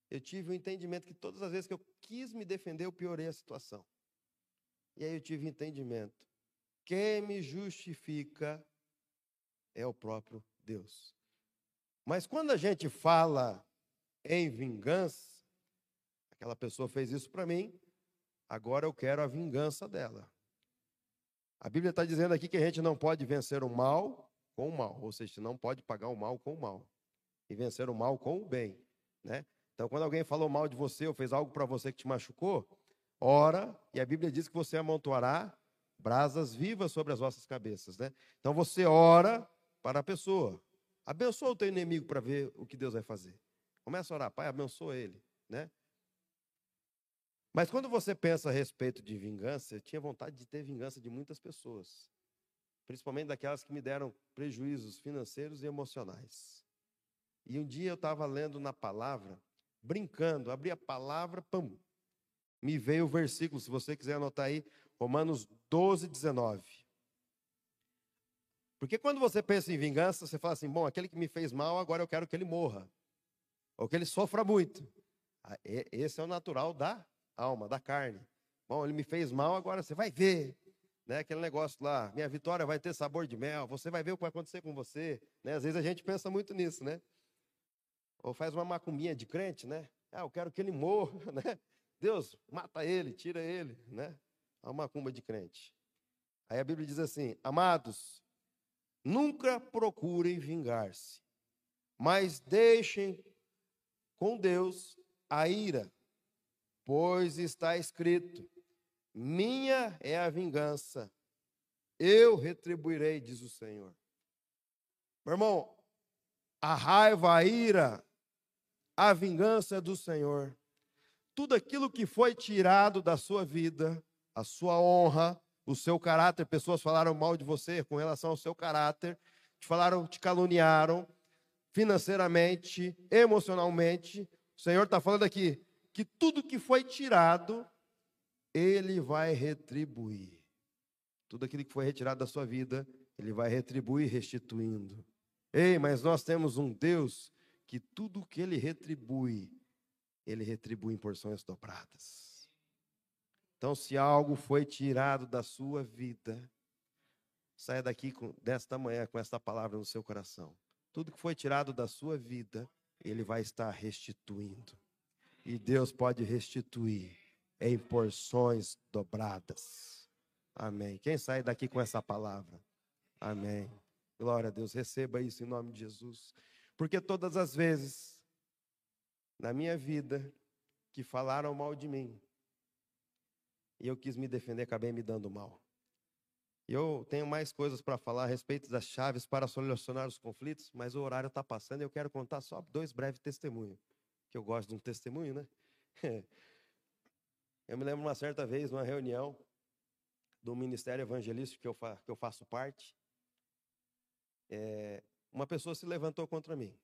eu 0.08 0.20
tive 0.20 0.48
o 0.48 0.52
um 0.52 0.54
entendimento 0.54 1.06
que 1.06 1.14
todas 1.14 1.42
as 1.42 1.52
vezes 1.52 1.68
que 1.68 1.74
eu 1.74 1.84
quis 2.00 2.32
me 2.32 2.44
defender, 2.44 2.84
eu 2.84 2.92
piorei 2.92 3.28
a 3.28 3.32
situação. 3.32 3.84
E 4.96 5.04
aí 5.04 5.14
eu 5.14 5.20
tive 5.20 5.44
o 5.44 5.46
um 5.46 5.50
entendimento 5.50 6.29
quem 6.90 7.22
me 7.22 7.40
justifica 7.40 8.60
é 9.76 9.86
o 9.86 9.94
próprio 9.94 10.42
Deus. 10.64 11.14
Mas 12.04 12.26
quando 12.26 12.50
a 12.50 12.56
gente 12.56 12.88
fala 12.88 13.64
em 14.24 14.50
vingança, 14.50 15.40
aquela 16.32 16.56
pessoa 16.56 16.88
fez 16.88 17.12
isso 17.12 17.30
para 17.30 17.46
mim, 17.46 17.72
agora 18.48 18.86
eu 18.86 18.92
quero 18.92 19.22
a 19.22 19.28
vingança 19.28 19.86
dela. 19.86 20.28
A 21.60 21.68
Bíblia 21.68 21.90
está 21.90 22.04
dizendo 22.04 22.34
aqui 22.34 22.48
que 22.48 22.56
a 22.56 22.66
gente 22.66 22.82
não 22.82 22.96
pode 22.96 23.24
vencer 23.24 23.62
o 23.62 23.70
mal 23.70 24.28
com 24.56 24.68
o 24.68 24.76
mal, 24.76 25.00
ou 25.00 25.12
seja, 25.12 25.40
não 25.40 25.56
pode 25.56 25.84
pagar 25.84 26.08
o 26.08 26.16
mal 26.16 26.40
com 26.40 26.54
o 26.54 26.60
mal 26.60 26.84
e 27.48 27.54
vencer 27.54 27.88
o 27.88 27.94
mal 27.94 28.18
com 28.18 28.42
o 28.42 28.44
bem, 28.44 28.76
né? 29.22 29.46
Então, 29.74 29.88
quando 29.88 30.02
alguém 30.02 30.24
falou 30.24 30.48
mal 30.48 30.66
de 30.66 30.74
você 30.74 31.06
ou 31.06 31.14
fez 31.14 31.32
algo 31.32 31.52
para 31.52 31.64
você 31.64 31.92
que 31.92 31.98
te 31.98 32.08
machucou, 32.08 32.68
ora, 33.20 33.80
e 33.94 34.00
a 34.00 34.04
Bíblia 34.04 34.32
diz 34.32 34.48
que 34.48 34.54
você 34.54 34.76
amontoará 34.76 35.56
brasas 36.02 36.54
vivas 36.54 36.92
sobre 36.92 37.12
as 37.12 37.18
vossas 37.18 37.46
cabeças, 37.46 37.98
né? 37.98 38.12
Então 38.40 38.54
você 38.54 38.84
ora 38.84 39.48
para 39.82 40.00
a 40.00 40.02
pessoa. 40.02 40.60
Abençoa 41.04 41.50
o 41.50 41.56
teu 41.56 41.68
inimigo 41.68 42.06
para 42.06 42.20
ver 42.20 42.52
o 42.54 42.66
que 42.66 42.76
Deus 42.76 42.94
vai 42.94 43.02
fazer. 43.02 43.38
Começa 43.84 44.12
a 44.12 44.16
orar, 44.16 44.30
Pai, 44.30 44.46
abençoa 44.46 44.96
ele, 44.96 45.22
né? 45.48 45.70
Mas 47.52 47.70
quando 47.70 47.88
você 47.88 48.14
pensa 48.14 48.48
a 48.48 48.52
respeito 48.52 49.02
de 49.02 49.18
vingança, 49.18 49.74
eu 49.74 49.80
tinha 49.80 50.00
vontade 50.00 50.36
de 50.36 50.46
ter 50.46 50.62
vingança 50.62 51.00
de 51.00 51.10
muitas 51.10 51.38
pessoas, 51.38 52.08
principalmente 52.86 53.26
daquelas 53.26 53.64
que 53.64 53.72
me 53.72 53.82
deram 53.82 54.14
prejuízos 54.34 54.98
financeiros 55.00 55.62
e 55.62 55.66
emocionais. 55.66 56.64
E 57.44 57.58
um 57.58 57.66
dia 57.66 57.90
eu 57.90 57.94
estava 57.94 58.24
lendo 58.24 58.60
na 58.60 58.72
palavra, 58.72 59.40
brincando, 59.82 60.52
abri 60.52 60.70
a 60.70 60.76
palavra, 60.76 61.42
pum, 61.42 61.76
me 62.62 62.78
veio 62.78 63.06
o 63.06 63.08
versículo, 63.08 63.60
se 63.60 63.70
você 63.70 63.96
quiser 63.96 64.14
anotar 64.14 64.46
aí, 64.46 64.64
Romanos 65.00 65.48
12, 65.70 66.06
19. 66.08 66.62
Porque 68.78 68.98
quando 68.98 69.18
você 69.18 69.42
pensa 69.42 69.72
em 69.72 69.78
vingança, 69.78 70.26
você 70.26 70.38
fala 70.38 70.52
assim: 70.52 70.68
bom, 70.68 70.86
aquele 70.86 71.08
que 71.08 71.16
me 71.16 71.26
fez 71.26 71.52
mal, 71.52 71.78
agora 71.78 72.02
eu 72.02 72.08
quero 72.08 72.26
que 72.26 72.36
ele 72.36 72.44
morra, 72.44 72.86
ou 73.78 73.88
que 73.88 73.96
ele 73.96 74.04
sofra 74.04 74.44
muito. 74.44 74.86
Ah, 75.42 75.58
esse 75.64 76.20
é 76.20 76.24
o 76.24 76.26
natural 76.26 76.74
da 76.74 77.04
alma, 77.34 77.66
da 77.66 77.80
carne. 77.80 78.20
Bom, 78.68 78.84
ele 78.84 78.92
me 78.92 79.02
fez 79.02 79.32
mal, 79.32 79.54
agora 79.54 79.82
você 79.82 79.94
vai 79.94 80.10
ver. 80.10 80.54
Né, 81.06 81.18
aquele 81.18 81.40
negócio 81.40 81.82
lá, 81.82 82.12
minha 82.14 82.28
vitória 82.28 82.64
vai 82.64 82.78
ter 82.78 82.94
sabor 82.94 83.26
de 83.26 83.36
mel, 83.36 83.66
você 83.66 83.90
vai 83.90 84.00
ver 84.00 84.12
o 84.12 84.16
que 84.16 84.20
vai 84.20 84.28
acontecer 84.28 84.60
com 84.60 84.72
você. 84.72 85.20
Né? 85.42 85.54
Às 85.54 85.64
vezes 85.64 85.76
a 85.76 85.82
gente 85.82 86.04
pensa 86.04 86.30
muito 86.30 86.54
nisso, 86.54 86.84
né? 86.84 87.02
Ou 88.22 88.32
faz 88.32 88.54
uma 88.54 88.64
macumbinha 88.64 89.12
de 89.12 89.26
crente, 89.26 89.66
né? 89.66 89.88
Ah, 90.12 90.20
eu 90.20 90.30
quero 90.30 90.52
que 90.52 90.60
ele 90.60 90.70
morra, 90.70 91.32
né? 91.32 91.58
Deus, 91.98 92.36
mata 92.52 92.84
ele, 92.84 93.12
tira 93.12 93.42
ele, 93.42 93.76
né? 93.88 94.16
A 94.62 94.72
macumba 94.72 95.10
de 95.10 95.22
crente. 95.22 95.74
Aí 96.48 96.58
a 96.58 96.64
Bíblia 96.64 96.86
diz 96.86 96.98
assim: 96.98 97.36
Amados, 97.42 98.22
nunca 99.04 99.60
procurem 99.60 100.38
vingar-se, 100.38 101.20
mas 101.98 102.40
deixem 102.40 103.22
com 104.16 104.36
Deus 104.36 104.98
a 105.28 105.48
ira, 105.48 105.90
Pois 106.92 107.38
está 107.38 107.76
escrito: 107.76 108.50
Minha 109.14 109.96
é 110.00 110.18
a 110.18 110.28
vingança, 110.28 111.08
eu 111.96 112.34
retribuirei, 112.34 113.20
diz 113.20 113.42
o 113.42 113.48
Senhor. 113.48 113.94
Meu 115.24 115.34
irmão, 115.34 115.78
a 116.60 116.74
raiva, 116.74 117.32
a 117.32 117.44
ira, 117.44 118.04
a 118.96 119.12
vingança 119.12 119.76
é 119.76 119.80
do 119.80 119.94
Senhor. 119.94 120.52
Tudo 121.32 121.54
aquilo 121.54 121.88
que 121.88 122.06
foi 122.06 122.34
tirado 122.34 123.00
da 123.00 123.16
sua 123.16 123.44
vida, 123.44 124.02
a 124.34 124.44
sua 124.44 124.80
honra, 124.80 125.40
o 125.66 125.74
seu 125.74 125.98
caráter, 125.98 126.46
pessoas 126.46 126.82
falaram 126.82 127.14
mal 127.14 127.36
de 127.36 127.44
você 127.44 127.84
com 127.84 127.96
relação 127.96 128.30
ao 128.30 128.36
seu 128.36 128.54
caráter, 128.54 129.18
te 129.58 129.66
falaram, 129.66 130.06
te 130.06 130.18
caluniaram 130.18 131.06
financeiramente, 131.72 132.96
emocionalmente. 133.10 134.28
O 134.58 134.60
Senhor 134.60 134.84
está 134.84 135.00
falando 135.00 135.22
aqui, 135.22 135.62
que 135.92 136.04
tudo 136.04 136.42
que 136.42 136.58
foi 136.58 136.82
tirado, 136.82 137.66
ele 138.52 139.00
vai 139.00 139.32
retribuir. 139.32 140.38
Tudo 141.28 141.44
aquilo 141.44 141.64
que 141.64 141.72
foi 141.72 141.84
retirado 141.84 142.18
da 142.18 142.26
sua 142.26 142.44
vida, 142.44 142.86
ele 143.18 143.32
vai 143.32 143.48
retribuir 143.48 144.10
restituindo. 144.10 145.04
Ei, 145.52 145.78
mas 145.78 146.02
nós 146.02 146.22
temos 146.22 146.56
um 146.56 146.72
Deus 146.72 147.32
que 147.66 147.78
tudo 147.78 148.26
que 148.26 148.40
ele 148.40 148.56
retribui, 148.56 149.52
ele 150.26 150.42
retribui 150.42 150.94
em 150.94 150.98
porções 150.98 151.44
dobradas. 151.44 152.29
Então, 153.60 153.74
se 153.74 153.94
algo 153.98 154.36
foi 154.36 154.64
tirado 154.64 155.26
da 155.26 155.42
sua 155.42 155.84
vida, 155.84 156.50
saia 157.54 157.82
daqui 157.82 158.10
com, 158.10 158.34
desta 158.42 158.78
manhã 158.78 159.06
com 159.06 159.18
esta 159.18 159.38
palavra 159.38 159.76
no 159.76 159.84
seu 159.84 160.02
coração. 160.02 160.56
Tudo 160.90 161.12
que 161.12 161.20
foi 161.20 161.34
tirado 161.34 161.70
da 161.70 161.86
sua 161.86 162.16
vida, 162.16 162.66
ele 163.04 163.22
vai 163.22 163.42
estar 163.42 163.70
restituindo 163.70 164.72
e 165.44 165.58
Deus 165.58 165.92
pode 165.92 166.24
restituir 166.24 167.14
em 167.60 167.78
porções 167.78 168.78
dobradas. 168.90 170.08
Amém. 170.54 170.96
Quem 170.96 171.18
sai 171.18 171.42
daqui 171.42 171.68
com 171.68 171.82
essa 171.82 172.00
palavra? 172.00 172.58
Amém. 173.20 173.70
Glória 174.18 174.48
a 174.48 174.50
Deus. 174.50 174.72
Receba 174.72 175.20
isso 175.20 175.44
em 175.44 175.46
nome 175.46 175.70
de 175.70 175.80
Jesus. 175.80 176.32
Porque 176.78 176.98
todas 176.98 177.36
as 177.36 177.54
vezes 177.54 178.18
na 179.38 179.52
minha 179.52 179.76
vida 179.76 180.32
que 180.92 181.02
falaram 181.02 181.52
mal 181.52 181.74
de 181.74 181.86
mim 181.86 182.18
e 183.80 183.88
eu 183.88 183.96
quis 183.96 184.16
me 184.16 184.28
defender, 184.28 184.62
acabei 184.62 184.92
me 184.92 185.02
dando 185.02 185.30
mal. 185.30 185.60
Eu 186.68 187.04
tenho 187.08 187.26
mais 187.26 187.52
coisas 187.52 187.82
para 187.82 187.98
falar 187.98 188.24
a 188.24 188.26
respeito 188.26 188.68
das 188.70 188.84
chaves 188.84 189.26
para 189.26 189.48
solucionar 189.48 190.06
os 190.06 190.18
conflitos, 190.18 190.70
mas 190.72 190.94
o 190.94 191.02
horário 191.02 191.26
está 191.26 191.42
passando 191.42 191.80
e 191.80 191.84
eu 191.84 191.90
quero 191.90 192.08
contar 192.08 192.40
só 192.40 192.60
dois 192.60 192.92
breves 192.92 193.20
testemunhos 193.20 193.80
que 194.30 194.38
eu 194.38 194.44
gosto 194.44 194.68
de 194.68 194.74
um 194.76 194.78
testemunho, 194.78 195.34
né? 195.34 195.48
Eu 197.66 197.78
me 197.78 197.84
lembro 197.84 198.04
uma 198.04 198.16
certa 198.16 198.44
vez, 198.44 198.72
numa 198.72 198.82
reunião 198.82 199.38
do 200.42 200.56
Ministério 200.56 201.02
Evangelístico 201.02 201.62
que 201.62 201.68
eu, 201.68 201.74
fa 201.74 201.96
que 202.04 202.10
eu 202.10 202.16
faço 202.16 202.44
parte, 202.44 202.98
é, 204.48 205.04
uma 205.30 205.46
pessoa 205.46 205.72
se 205.72 205.86
levantou 205.86 206.26
contra 206.26 206.56
mim. 206.56 206.76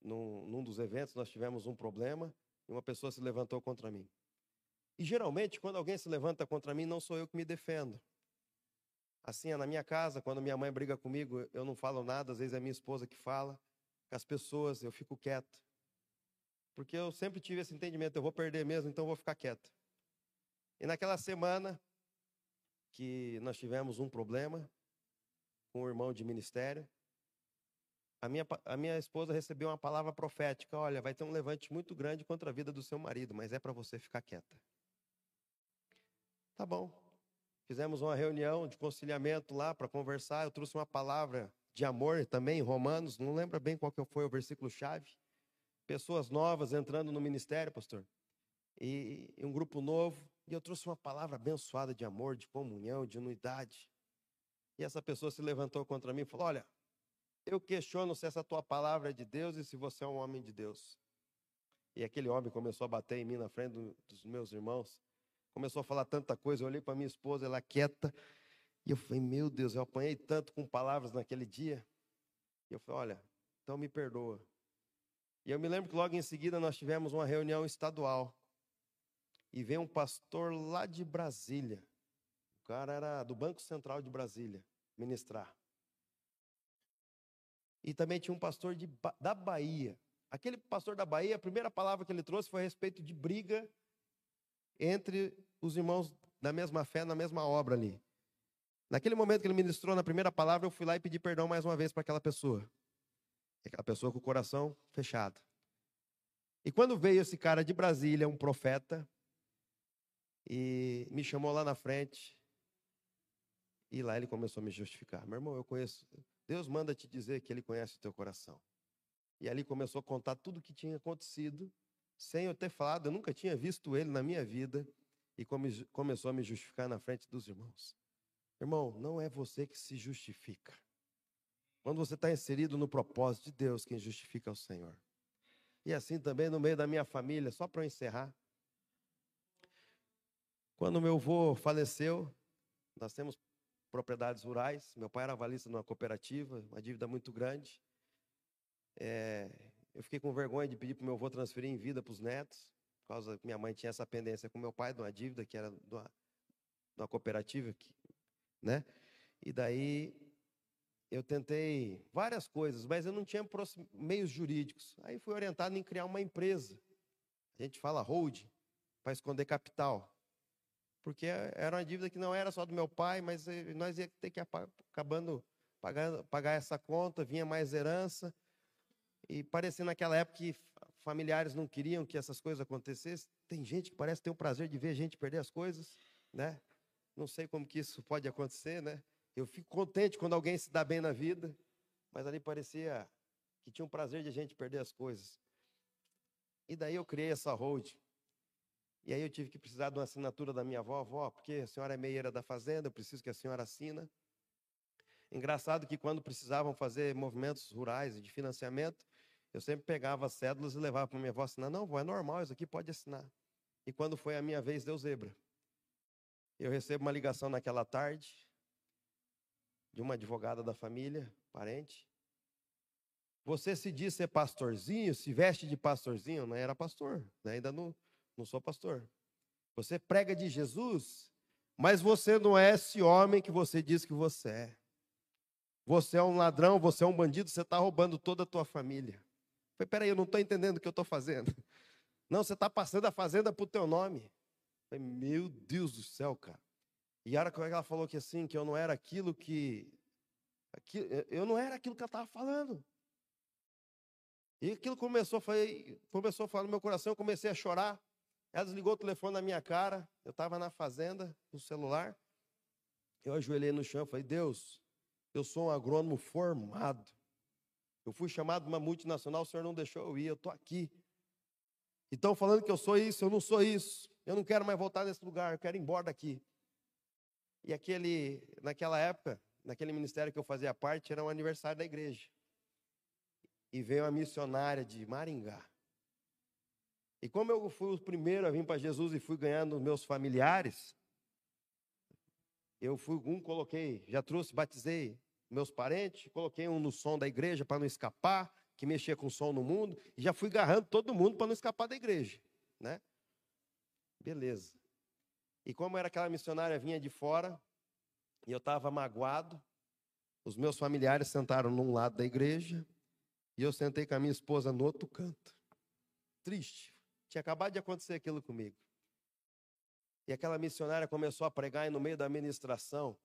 Num, 0.00 0.46
num 0.46 0.64
dos 0.64 0.78
eventos, 0.78 1.14
nós 1.14 1.28
tivemos 1.28 1.66
um 1.66 1.76
problema 1.76 2.34
e 2.66 2.72
uma 2.72 2.80
pessoa 2.80 3.12
se 3.12 3.20
levantou 3.20 3.60
contra 3.60 3.90
mim. 3.90 4.08
E 4.98 5.04
geralmente, 5.04 5.60
quando 5.60 5.76
alguém 5.76 5.98
se 5.98 6.08
levanta 6.08 6.46
contra 6.46 6.74
mim, 6.74 6.86
não 6.86 7.00
sou 7.00 7.18
eu 7.18 7.28
que 7.28 7.36
me 7.36 7.44
defendo. 7.44 8.00
Assim, 9.22 9.50
é 9.50 9.56
na 9.56 9.66
minha 9.66 9.82
casa, 9.84 10.22
quando 10.22 10.40
minha 10.40 10.56
mãe 10.56 10.72
briga 10.72 10.96
comigo, 10.96 11.48
eu 11.52 11.64
não 11.64 11.74
falo 11.74 12.04
nada, 12.04 12.32
às 12.32 12.38
vezes 12.38 12.54
é 12.54 12.60
minha 12.60 12.70
esposa 12.70 13.06
que 13.06 13.16
fala 13.16 13.60
com 14.08 14.16
as 14.16 14.24
pessoas, 14.24 14.82
eu 14.82 14.92
fico 14.92 15.16
quieto. 15.16 15.60
Porque 16.74 16.96
eu 16.96 17.10
sempre 17.10 17.40
tive 17.40 17.60
esse 17.60 17.74
entendimento, 17.74 18.16
eu 18.16 18.22
vou 18.22 18.32
perder 18.32 18.64
mesmo, 18.64 18.88
então 18.88 19.02
eu 19.02 19.06
vou 19.06 19.16
ficar 19.16 19.34
quieto. 19.34 19.72
E 20.78 20.86
naquela 20.86 21.18
semana 21.18 21.80
que 22.92 23.40
nós 23.40 23.56
tivemos 23.56 23.98
um 23.98 24.08
problema 24.08 24.70
com 25.72 25.82
o 25.82 25.88
irmão 25.88 26.12
de 26.12 26.22
ministério, 26.22 26.88
a 28.20 28.28
minha, 28.28 28.46
a 28.64 28.76
minha 28.76 28.98
esposa 28.98 29.32
recebeu 29.32 29.68
uma 29.68 29.78
palavra 29.78 30.12
profética: 30.12 30.76
olha, 30.78 31.02
vai 31.02 31.14
ter 31.14 31.24
um 31.24 31.30
levante 31.30 31.72
muito 31.72 31.94
grande 31.94 32.24
contra 32.24 32.50
a 32.50 32.52
vida 32.52 32.72
do 32.72 32.82
seu 32.82 32.98
marido, 32.98 33.34
mas 33.34 33.52
é 33.52 33.58
para 33.58 33.72
você 33.72 33.98
ficar 33.98 34.22
quieta. 34.22 34.56
Tá 36.56 36.64
bom. 36.64 36.90
Fizemos 37.66 38.00
uma 38.00 38.14
reunião 38.14 38.66
de 38.66 38.78
conciliamento 38.78 39.54
lá 39.54 39.74
para 39.74 39.86
conversar. 39.86 40.44
Eu 40.44 40.50
trouxe 40.50 40.74
uma 40.74 40.86
palavra 40.86 41.52
de 41.74 41.84
amor 41.84 42.24
também, 42.24 42.62
Romanos, 42.62 43.18
não 43.18 43.34
lembra 43.34 43.60
bem 43.60 43.76
qual 43.76 43.92
que 43.92 44.02
foi 44.06 44.24
o 44.24 44.28
versículo-chave. 44.30 45.10
Pessoas 45.86 46.30
novas 46.30 46.72
entrando 46.72 47.12
no 47.12 47.20
ministério, 47.20 47.70
pastor. 47.70 48.06
E, 48.80 49.34
e 49.36 49.44
um 49.44 49.52
grupo 49.52 49.82
novo. 49.82 50.26
E 50.46 50.54
eu 50.54 50.60
trouxe 50.60 50.86
uma 50.86 50.96
palavra 50.96 51.36
abençoada 51.36 51.94
de 51.94 52.06
amor, 52.06 52.36
de 52.36 52.48
comunhão, 52.48 53.04
de 53.04 53.18
unidade. 53.18 53.90
E 54.78 54.84
essa 54.84 55.02
pessoa 55.02 55.30
se 55.30 55.42
levantou 55.42 55.84
contra 55.84 56.14
mim 56.14 56.22
e 56.22 56.24
falou: 56.24 56.46
Olha, 56.46 56.66
eu 57.44 57.60
questiono 57.60 58.14
se 58.14 58.26
essa 58.26 58.42
tua 58.42 58.62
palavra 58.62 59.10
é 59.10 59.12
de 59.12 59.26
Deus 59.26 59.56
e 59.56 59.64
se 59.64 59.76
você 59.76 60.04
é 60.04 60.06
um 60.06 60.16
homem 60.16 60.40
de 60.40 60.52
Deus. 60.52 60.98
E 61.94 62.02
aquele 62.02 62.30
homem 62.30 62.50
começou 62.50 62.86
a 62.86 62.88
bater 62.88 63.18
em 63.18 63.24
mim 63.26 63.36
na 63.36 63.50
frente 63.50 63.74
dos 64.08 64.24
meus 64.24 64.52
irmãos. 64.52 64.98
Começou 65.56 65.80
a 65.80 65.84
falar 65.84 66.04
tanta 66.04 66.36
coisa. 66.36 66.62
Eu 66.62 66.66
olhei 66.66 66.82
para 66.82 66.94
minha 66.94 67.06
esposa, 67.06 67.46
ela 67.46 67.62
quieta. 67.62 68.12
E 68.84 68.90
eu 68.90 68.96
falei, 68.96 69.22
meu 69.22 69.48
Deus, 69.48 69.74
eu 69.74 69.80
apanhei 69.80 70.14
tanto 70.14 70.52
com 70.52 70.66
palavras 70.66 71.14
naquele 71.14 71.46
dia. 71.46 71.82
E 72.68 72.74
eu 72.74 72.78
falei, 72.78 73.00
olha, 73.00 73.24
então 73.62 73.78
me 73.78 73.88
perdoa. 73.88 74.38
E 75.46 75.50
eu 75.50 75.58
me 75.58 75.66
lembro 75.66 75.88
que 75.88 75.96
logo 75.96 76.14
em 76.14 76.20
seguida 76.20 76.60
nós 76.60 76.76
tivemos 76.76 77.14
uma 77.14 77.24
reunião 77.24 77.64
estadual. 77.64 78.36
E 79.50 79.64
veio 79.64 79.80
um 79.80 79.86
pastor 79.86 80.52
lá 80.52 80.84
de 80.84 81.02
Brasília. 81.02 81.82
O 82.60 82.64
cara 82.66 82.92
era 82.92 83.24
do 83.24 83.34
Banco 83.34 83.62
Central 83.62 84.02
de 84.02 84.10
Brasília, 84.10 84.62
ministrar. 84.94 85.56
E 87.82 87.94
também 87.94 88.20
tinha 88.20 88.34
um 88.34 88.38
pastor 88.38 88.74
de, 88.74 88.90
da 89.18 89.34
Bahia. 89.34 89.98
Aquele 90.30 90.58
pastor 90.58 90.94
da 90.94 91.06
Bahia, 91.06 91.36
a 91.36 91.38
primeira 91.38 91.70
palavra 91.70 92.04
que 92.04 92.12
ele 92.12 92.22
trouxe 92.22 92.50
foi 92.50 92.60
a 92.60 92.64
respeito 92.64 93.02
de 93.02 93.14
briga 93.14 93.66
entre 94.78 95.34
os 95.60 95.76
irmãos 95.76 96.12
da 96.40 96.52
mesma 96.52 96.84
fé, 96.84 97.04
na 97.04 97.14
mesma 97.14 97.46
obra 97.46 97.74
ali. 97.74 98.00
Naquele 98.88 99.14
momento 99.14 99.40
que 99.40 99.46
ele 99.46 99.54
ministrou 99.54 99.96
na 99.96 100.04
primeira 100.04 100.30
palavra, 100.30 100.66
eu 100.66 100.70
fui 100.70 100.86
lá 100.86 100.94
e 100.94 101.00
pedi 101.00 101.18
perdão 101.18 101.48
mais 101.48 101.64
uma 101.64 101.76
vez 101.76 101.92
para 101.92 102.02
aquela 102.02 102.20
pessoa. 102.20 102.68
Aquela 103.64 103.82
pessoa 103.82 104.12
com 104.12 104.18
o 104.18 104.22
coração 104.22 104.76
fechado. 104.92 105.40
E 106.64 106.70
quando 106.70 106.96
veio 106.96 107.20
esse 107.20 107.36
cara 107.36 107.64
de 107.64 107.72
Brasília, 107.72 108.28
um 108.28 108.36
profeta, 108.36 109.08
e 110.48 111.08
me 111.10 111.24
chamou 111.24 111.52
lá 111.52 111.64
na 111.64 111.74
frente, 111.74 112.38
e 113.90 114.02
lá 114.02 114.16
ele 114.16 114.26
começou 114.26 114.60
a 114.60 114.64
me 114.64 114.70
justificar. 114.70 115.26
Meu 115.26 115.36
irmão, 115.36 115.56
eu 115.56 115.64
conheço. 115.64 116.06
Deus 116.46 116.68
manda 116.68 116.94
te 116.94 117.08
dizer 117.08 117.40
que 117.40 117.52
ele 117.52 117.62
conhece 117.62 117.96
o 117.96 118.00
teu 118.00 118.12
coração. 118.12 118.60
E 119.40 119.48
ali 119.48 119.64
começou 119.64 119.98
a 119.98 120.02
contar 120.02 120.36
tudo 120.36 120.58
o 120.58 120.62
que 120.62 120.72
tinha 120.72 120.96
acontecido, 120.96 121.72
sem 122.16 122.46
eu 122.46 122.54
ter 122.54 122.68
falado. 122.68 123.06
Eu 123.06 123.12
nunca 123.12 123.34
tinha 123.34 123.56
visto 123.56 123.96
ele 123.96 124.10
na 124.10 124.22
minha 124.22 124.44
vida. 124.44 124.86
E 125.38 125.44
come, 125.44 125.84
começou 125.86 126.30
a 126.30 126.34
me 126.34 126.42
justificar 126.42 126.88
na 126.88 126.98
frente 126.98 127.28
dos 127.28 127.48
irmãos. 127.48 127.96
Irmão, 128.60 128.92
não 128.98 129.20
é 129.20 129.28
você 129.28 129.66
que 129.66 129.78
se 129.78 129.96
justifica. 129.96 130.72
Quando 131.82 131.98
você 131.98 132.14
está 132.14 132.30
inserido 132.30 132.76
no 132.76 132.88
propósito 132.88 133.44
de 133.44 133.52
Deus, 133.52 133.84
quem 133.84 133.98
justifica 133.98 134.50
é 134.50 134.52
o 134.52 134.56
Senhor. 134.56 134.96
E 135.84 135.92
assim 135.92 136.18
também 136.18 136.50
no 136.50 136.58
meio 136.58 136.76
da 136.76 136.86
minha 136.86 137.04
família, 137.04 137.50
só 137.52 137.68
para 137.68 137.86
encerrar. 137.86 138.34
Quando 140.76 141.00
meu 141.00 141.16
avô 141.16 141.54
faleceu, 141.54 142.34
nós 142.98 143.12
temos 143.12 143.38
propriedades 143.90 144.42
rurais. 144.42 144.94
Meu 144.96 145.08
pai 145.08 145.24
era 145.24 145.32
avalista 145.32 145.70
numa 145.70 145.84
cooperativa, 145.84 146.58
uma 146.70 146.82
dívida 146.82 147.06
muito 147.06 147.30
grande. 147.30 147.80
É, 148.98 149.50
eu 149.94 150.02
fiquei 150.02 150.18
com 150.18 150.32
vergonha 150.32 150.68
de 150.68 150.76
pedir 150.76 150.94
para 150.94 151.04
meu 151.04 151.14
avô 151.14 151.30
transferir 151.30 151.70
em 151.70 151.76
vida 151.76 152.02
para 152.02 152.12
os 152.12 152.20
netos, 152.20 152.70
por 153.06 153.14
causa 153.14 153.38
minha 153.44 153.56
mãe 153.56 153.72
tinha 153.72 153.90
essa 153.90 154.04
pendência 154.04 154.50
com 154.50 154.58
meu 154.58 154.72
pai 154.72 154.92
de 154.92 155.00
uma 155.00 155.12
dívida 155.12 155.46
que 155.46 155.56
era 155.56 155.70
de 155.70 155.94
uma, 155.94 156.02
de 156.02 157.00
uma 157.00 157.06
cooperativa, 157.06 157.72
que, 157.72 157.94
né? 158.60 158.84
E 159.40 159.52
daí 159.52 160.12
eu 161.08 161.22
tentei 161.22 162.04
várias 162.12 162.48
coisas, 162.48 162.84
mas 162.84 163.06
eu 163.06 163.12
não 163.12 163.24
tinha 163.24 163.48
meios 163.92 164.28
jurídicos. 164.28 164.96
Aí 165.04 165.20
fui 165.20 165.34
orientado 165.34 165.78
em 165.78 165.82
criar 165.84 166.04
uma 166.04 166.20
empresa. 166.20 166.76
A 167.60 167.62
gente 167.62 167.78
fala 167.78 168.02
hold, 168.02 168.42
para 169.04 169.12
esconder 169.12 169.44
capital. 169.44 170.12
Porque 171.04 171.26
era 171.26 171.76
uma 171.76 171.84
dívida 171.84 172.10
que 172.10 172.18
não 172.18 172.34
era 172.34 172.50
só 172.50 172.66
do 172.66 172.74
meu 172.74 172.88
pai, 172.88 173.20
mas 173.20 173.46
eh, 173.46 173.72
nós 173.74 173.96
ia 173.98 174.08
ter 174.20 174.30
que 174.30 174.40
acabando 174.40 175.44
pagar, 175.80 176.24
pagar 176.24 176.52
essa 176.54 176.76
conta, 176.76 177.24
vinha 177.24 177.46
mais 177.46 177.72
herança. 177.72 178.34
E 179.28 179.44
parecia 179.44 179.84
naquela 179.84 180.16
época 180.16 180.38
que 180.38 180.56
familiares 181.06 181.54
não 181.54 181.68
queriam 181.68 182.04
que 182.04 182.18
essas 182.18 182.40
coisas 182.40 182.60
acontecessem. 182.60 183.28
Tem 183.46 183.64
gente 183.64 183.90
que 183.92 183.96
parece 183.96 184.20
ter 184.20 184.30
o 184.30 184.34
prazer 184.34 184.66
de 184.66 184.76
ver 184.76 184.92
gente 184.92 185.16
perder 185.16 185.38
as 185.38 185.52
coisas, 185.52 185.96
né? 186.32 186.60
Não 187.14 187.28
sei 187.28 187.46
como 187.46 187.64
que 187.64 187.78
isso 187.78 188.02
pode 188.02 188.26
acontecer, 188.26 188.82
né? 188.82 189.00
Eu 189.36 189.46
fico 189.46 189.68
contente 189.68 190.18
quando 190.18 190.32
alguém 190.32 190.58
se 190.58 190.68
dá 190.68 190.82
bem 190.82 191.00
na 191.00 191.12
vida, 191.12 191.56
mas 192.10 192.26
ali 192.26 192.40
parecia 192.40 193.08
que 193.62 193.70
tinha 193.70 193.86
um 193.86 193.88
prazer 193.88 194.24
de 194.24 194.30
a 194.30 194.32
gente 194.32 194.52
perder 194.52 194.78
as 194.78 194.90
coisas. 194.90 195.40
E 196.68 196.74
daí 196.74 196.96
eu 196.96 197.04
criei 197.04 197.30
essa 197.30 197.52
hold. 197.52 197.92
E 199.04 199.14
aí 199.14 199.22
eu 199.22 199.30
tive 199.30 199.48
que 199.48 199.60
precisar 199.60 199.90
de 199.90 199.98
uma 199.98 200.02
assinatura 200.02 200.52
da 200.52 200.64
minha 200.64 200.80
avó, 200.80 200.98
avó, 200.98 201.30
porque 201.30 201.52
a 201.62 201.66
senhora 201.68 201.94
é 201.94 201.96
meieira 201.96 202.32
da 202.32 202.42
fazenda, 202.42 202.88
eu 202.88 202.92
preciso 202.92 203.22
que 203.22 203.30
a 203.30 203.34
senhora 203.34 203.62
assina. 203.62 204.10
Engraçado 205.30 205.86
que 205.86 205.96
quando 205.96 206.20
precisavam 206.20 206.74
fazer 206.74 207.14
movimentos 207.14 207.70
rurais 207.70 208.20
de 208.20 208.32
financiamento, 208.32 209.06
eu 209.56 209.60
sempre 209.62 209.86
pegava 209.86 210.26
as 210.26 210.34
cédulas 210.34 210.74
e 210.74 210.78
levava 210.78 211.08
para 211.08 211.18
minha 211.18 211.30
avó 211.30 211.42
assinar. 211.42 211.70
Não, 211.70 211.86
vó, 211.86 211.98
é 211.98 212.04
normal, 212.04 212.42
isso 212.42 212.52
aqui 212.52 212.66
pode 212.66 212.90
assinar. 212.90 213.26
E 213.86 213.92
quando 213.92 214.14
foi 214.14 214.36
a 214.36 214.42
minha 214.42 214.60
vez, 214.60 214.84
deu 214.84 214.98
zebra. 214.98 215.34
Eu 216.58 216.70
recebo 216.70 217.02
uma 217.02 217.10
ligação 217.10 217.48
naquela 217.48 217.82
tarde 217.82 218.36
de 219.94 220.02
uma 220.02 220.12
advogada 220.12 220.62
da 220.62 220.74
família, 220.74 221.32
parente. 221.54 222.06
Você 223.46 223.74
se 223.74 223.90
diz 223.90 224.12
ser 224.12 224.28
pastorzinho, 224.28 225.14
se 225.14 225.32
veste 225.32 225.66
de 225.66 225.74
pastorzinho, 225.74 226.46
não 226.46 226.54
era 226.54 226.74
pastor, 226.74 227.24
né? 227.42 227.52
ainda 227.52 227.72
não, 227.72 227.96
não 228.36 228.44
sou 228.44 228.60
pastor. 228.60 229.08
Você 229.74 229.98
prega 229.98 230.36
de 230.36 230.50
Jesus, 230.50 231.32
mas 231.78 232.02
você 232.02 232.38
não 232.38 232.58
é 232.58 232.74
esse 232.74 233.00
homem 233.00 233.40
que 233.40 233.50
você 233.50 233.82
diz 233.82 234.04
que 234.04 234.12
você 234.12 234.50
é. 234.50 234.76
Você 235.86 236.18
é 236.18 236.22
um 236.22 236.36
ladrão, 236.36 236.78
você 236.78 237.04
é 237.04 237.06
um 237.06 237.16
bandido, 237.16 237.48
você 237.48 237.62
está 237.62 237.78
roubando 237.78 238.18
toda 238.18 238.42
a 238.42 238.46
tua 238.46 238.66
família. 238.66 239.24
Falei, 239.76 239.88
peraí, 239.88 240.08
eu 240.08 240.16
não 240.16 240.24
estou 240.24 240.40
entendendo 240.40 240.78
o 240.78 240.80
que 240.80 240.88
eu 240.88 240.90
estou 240.90 241.04
fazendo. 241.04 241.54
Não, 242.28 242.42
você 242.42 242.54
está 242.54 242.68
passando 242.68 243.06
a 243.06 243.12
fazenda 243.12 243.52
para 243.52 243.62
o 243.62 243.68
teu 243.68 243.86
nome. 243.86 244.28
falei, 244.90 245.04
meu 245.04 245.48
Deus 245.48 245.92
do 245.92 246.02
céu, 246.02 246.34
cara. 246.34 246.60
E 247.24 247.36
a 247.36 247.40
hora 247.40 247.52
que 247.52 247.60
ela 247.60 247.82
falou 247.84 248.08
que 248.08 248.16
assim, 248.16 248.46
que 248.46 248.56
eu 248.56 248.64
não 248.64 248.76
era 248.76 248.92
aquilo 248.92 249.34
que. 249.34 249.92
Eu 251.28 251.46
não 251.46 251.56
era 251.56 251.76
aquilo 251.76 251.94
que 251.94 252.02
ela 252.02 252.08
estava 252.08 252.26
falando. 252.26 252.84
E 254.60 254.72
aquilo 254.72 254.96
começou, 254.96 255.40
foi, 255.40 256.00
começou 256.10 256.46
a 256.46 256.48
falar 256.48 256.64
no 256.64 256.70
meu 256.70 256.80
coração, 256.80 257.12
eu 257.12 257.16
comecei 257.16 257.50
a 257.50 257.54
chorar. 257.54 258.00
Ela 258.52 258.64
desligou 258.64 258.92
o 258.92 258.96
telefone 258.96 259.34
na 259.34 259.42
minha 259.42 259.60
cara. 259.60 260.08
Eu 260.24 260.30
estava 260.30 260.58
na 260.58 260.70
fazenda, 260.70 261.36
no 261.52 261.60
celular. 261.60 262.16
Eu 263.24 263.34
ajoelhei 263.34 263.72
no 263.72 263.84
chão 263.84 264.04
e 264.04 264.06
falei, 264.06 264.22
Deus, 264.22 264.80
eu 265.34 265.44
sou 265.44 265.66
um 265.66 265.70
agrônomo 265.70 266.16
formado. 266.16 267.10
Eu 268.06 268.12
fui 268.12 268.28
chamado 268.28 268.62
de 268.62 268.68
uma 268.68 268.78
multinacional, 268.78 269.42
o 269.42 269.44
senhor 269.44 269.64
não 269.64 269.74
deixou 269.74 270.00
eu 270.00 270.16
ir, 270.16 270.26
eu 270.26 270.34
estou 270.34 270.52
aqui. 270.52 270.88
E 272.08 272.14
estão 272.14 272.36
falando 272.36 272.62
que 272.62 272.70
eu 272.70 272.76
sou 272.76 272.96
isso, 272.96 273.24
eu 273.24 273.28
não 273.28 273.40
sou 273.40 273.60
isso. 273.60 274.08
Eu 274.24 274.36
não 274.36 274.44
quero 274.44 274.64
mais 274.64 274.78
voltar 274.78 275.04
nesse 275.04 275.24
lugar, 275.24 275.52
eu 275.52 275.58
quero 275.58 275.76
ir 275.76 275.80
embora 275.80 276.04
daqui. 276.04 276.40
E 277.64 277.74
aquele, 277.74 278.40
naquela 278.62 278.96
época, 278.96 279.40
naquele 279.64 279.92
ministério 279.92 280.32
que 280.32 280.38
eu 280.38 280.44
fazia 280.44 280.72
parte, 280.72 281.12
era 281.12 281.24
um 281.24 281.28
aniversário 281.28 281.78
da 281.78 281.84
igreja. 281.84 282.30
E 283.72 283.82
veio 283.82 284.04
uma 284.04 284.12
missionária 284.12 284.84
de 284.84 285.04
Maringá. 285.04 285.66
E 287.20 287.28
como 287.28 287.50
eu 287.50 287.68
fui 287.68 287.92
o 287.92 287.98
primeiro 287.98 288.46
a 288.46 288.52
vir 288.52 288.64
para 288.64 288.78
Jesus 288.78 289.14
e 289.14 289.18
fui 289.18 289.36
ganhando 289.36 289.80
meus 289.80 290.04
familiares, 290.04 290.96
eu 292.80 292.96
fui 292.96 293.16
um, 293.16 293.40
coloquei, 293.40 294.04
já 294.06 294.22
trouxe, 294.22 294.54
batizei 294.54 295.18
meus 295.50 295.70
parentes, 295.70 296.30
coloquei 296.32 296.68
um 296.68 296.78
no 296.78 296.90
som 296.90 297.18
da 297.18 297.26
igreja 297.26 297.64
para 297.64 297.78
não 297.78 297.86
escapar, 297.86 298.52
que 298.76 298.84
mexia 298.84 299.16
com 299.16 299.30
som 299.30 299.52
no 299.52 299.62
mundo, 299.62 299.98
e 300.16 300.22
já 300.22 300.32
fui 300.32 300.48
agarrando 300.48 300.86
todo 300.86 301.14
mundo 301.14 301.36
para 301.36 301.46
não 301.46 301.52
escapar 301.52 301.86
da 301.86 301.96
igreja, 301.96 302.40
né? 302.78 303.00
Beleza. 304.20 304.74
E 305.64 305.72
como 305.72 305.96
era 305.96 306.08
aquela 306.08 306.28
missionária 306.28 306.78
vinha 306.78 307.00
de 307.00 307.08
fora, 307.08 307.60
e 308.46 308.52
eu 308.52 308.58
estava 308.58 308.90
magoado, 308.90 309.60
os 310.44 310.56
meus 310.56 310.78
familiares 310.78 311.28
sentaram 311.28 311.70
num 311.70 311.92
lado 311.92 312.16
da 312.16 312.24
igreja, 312.24 312.86
e 313.56 313.62
eu 313.62 313.72
sentei 313.72 314.06
com 314.06 314.14
a 314.14 314.20
minha 314.20 314.32
esposa 314.32 314.72
no 314.72 314.84
outro 314.84 315.08
canto. 315.08 315.56
Triste. 316.42 316.94
Tinha 317.28 317.40
acabado 317.40 317.72
de 317.72 317.78
acontecer 317.78 318.14
aquilo 318.14 318.42
comigo. 318.42 318.76
E 320.28 320.32
aquela 320.32 320.58
missionária 320.58 321.08
começou 321.08 321.46
a 321.46 321.50
pregar 321.50 321.86
e 321.86 321.90
no 321.90 321.98
meio 321.98 322.16
da 322.16 322.28
ministração. 322.28 323.16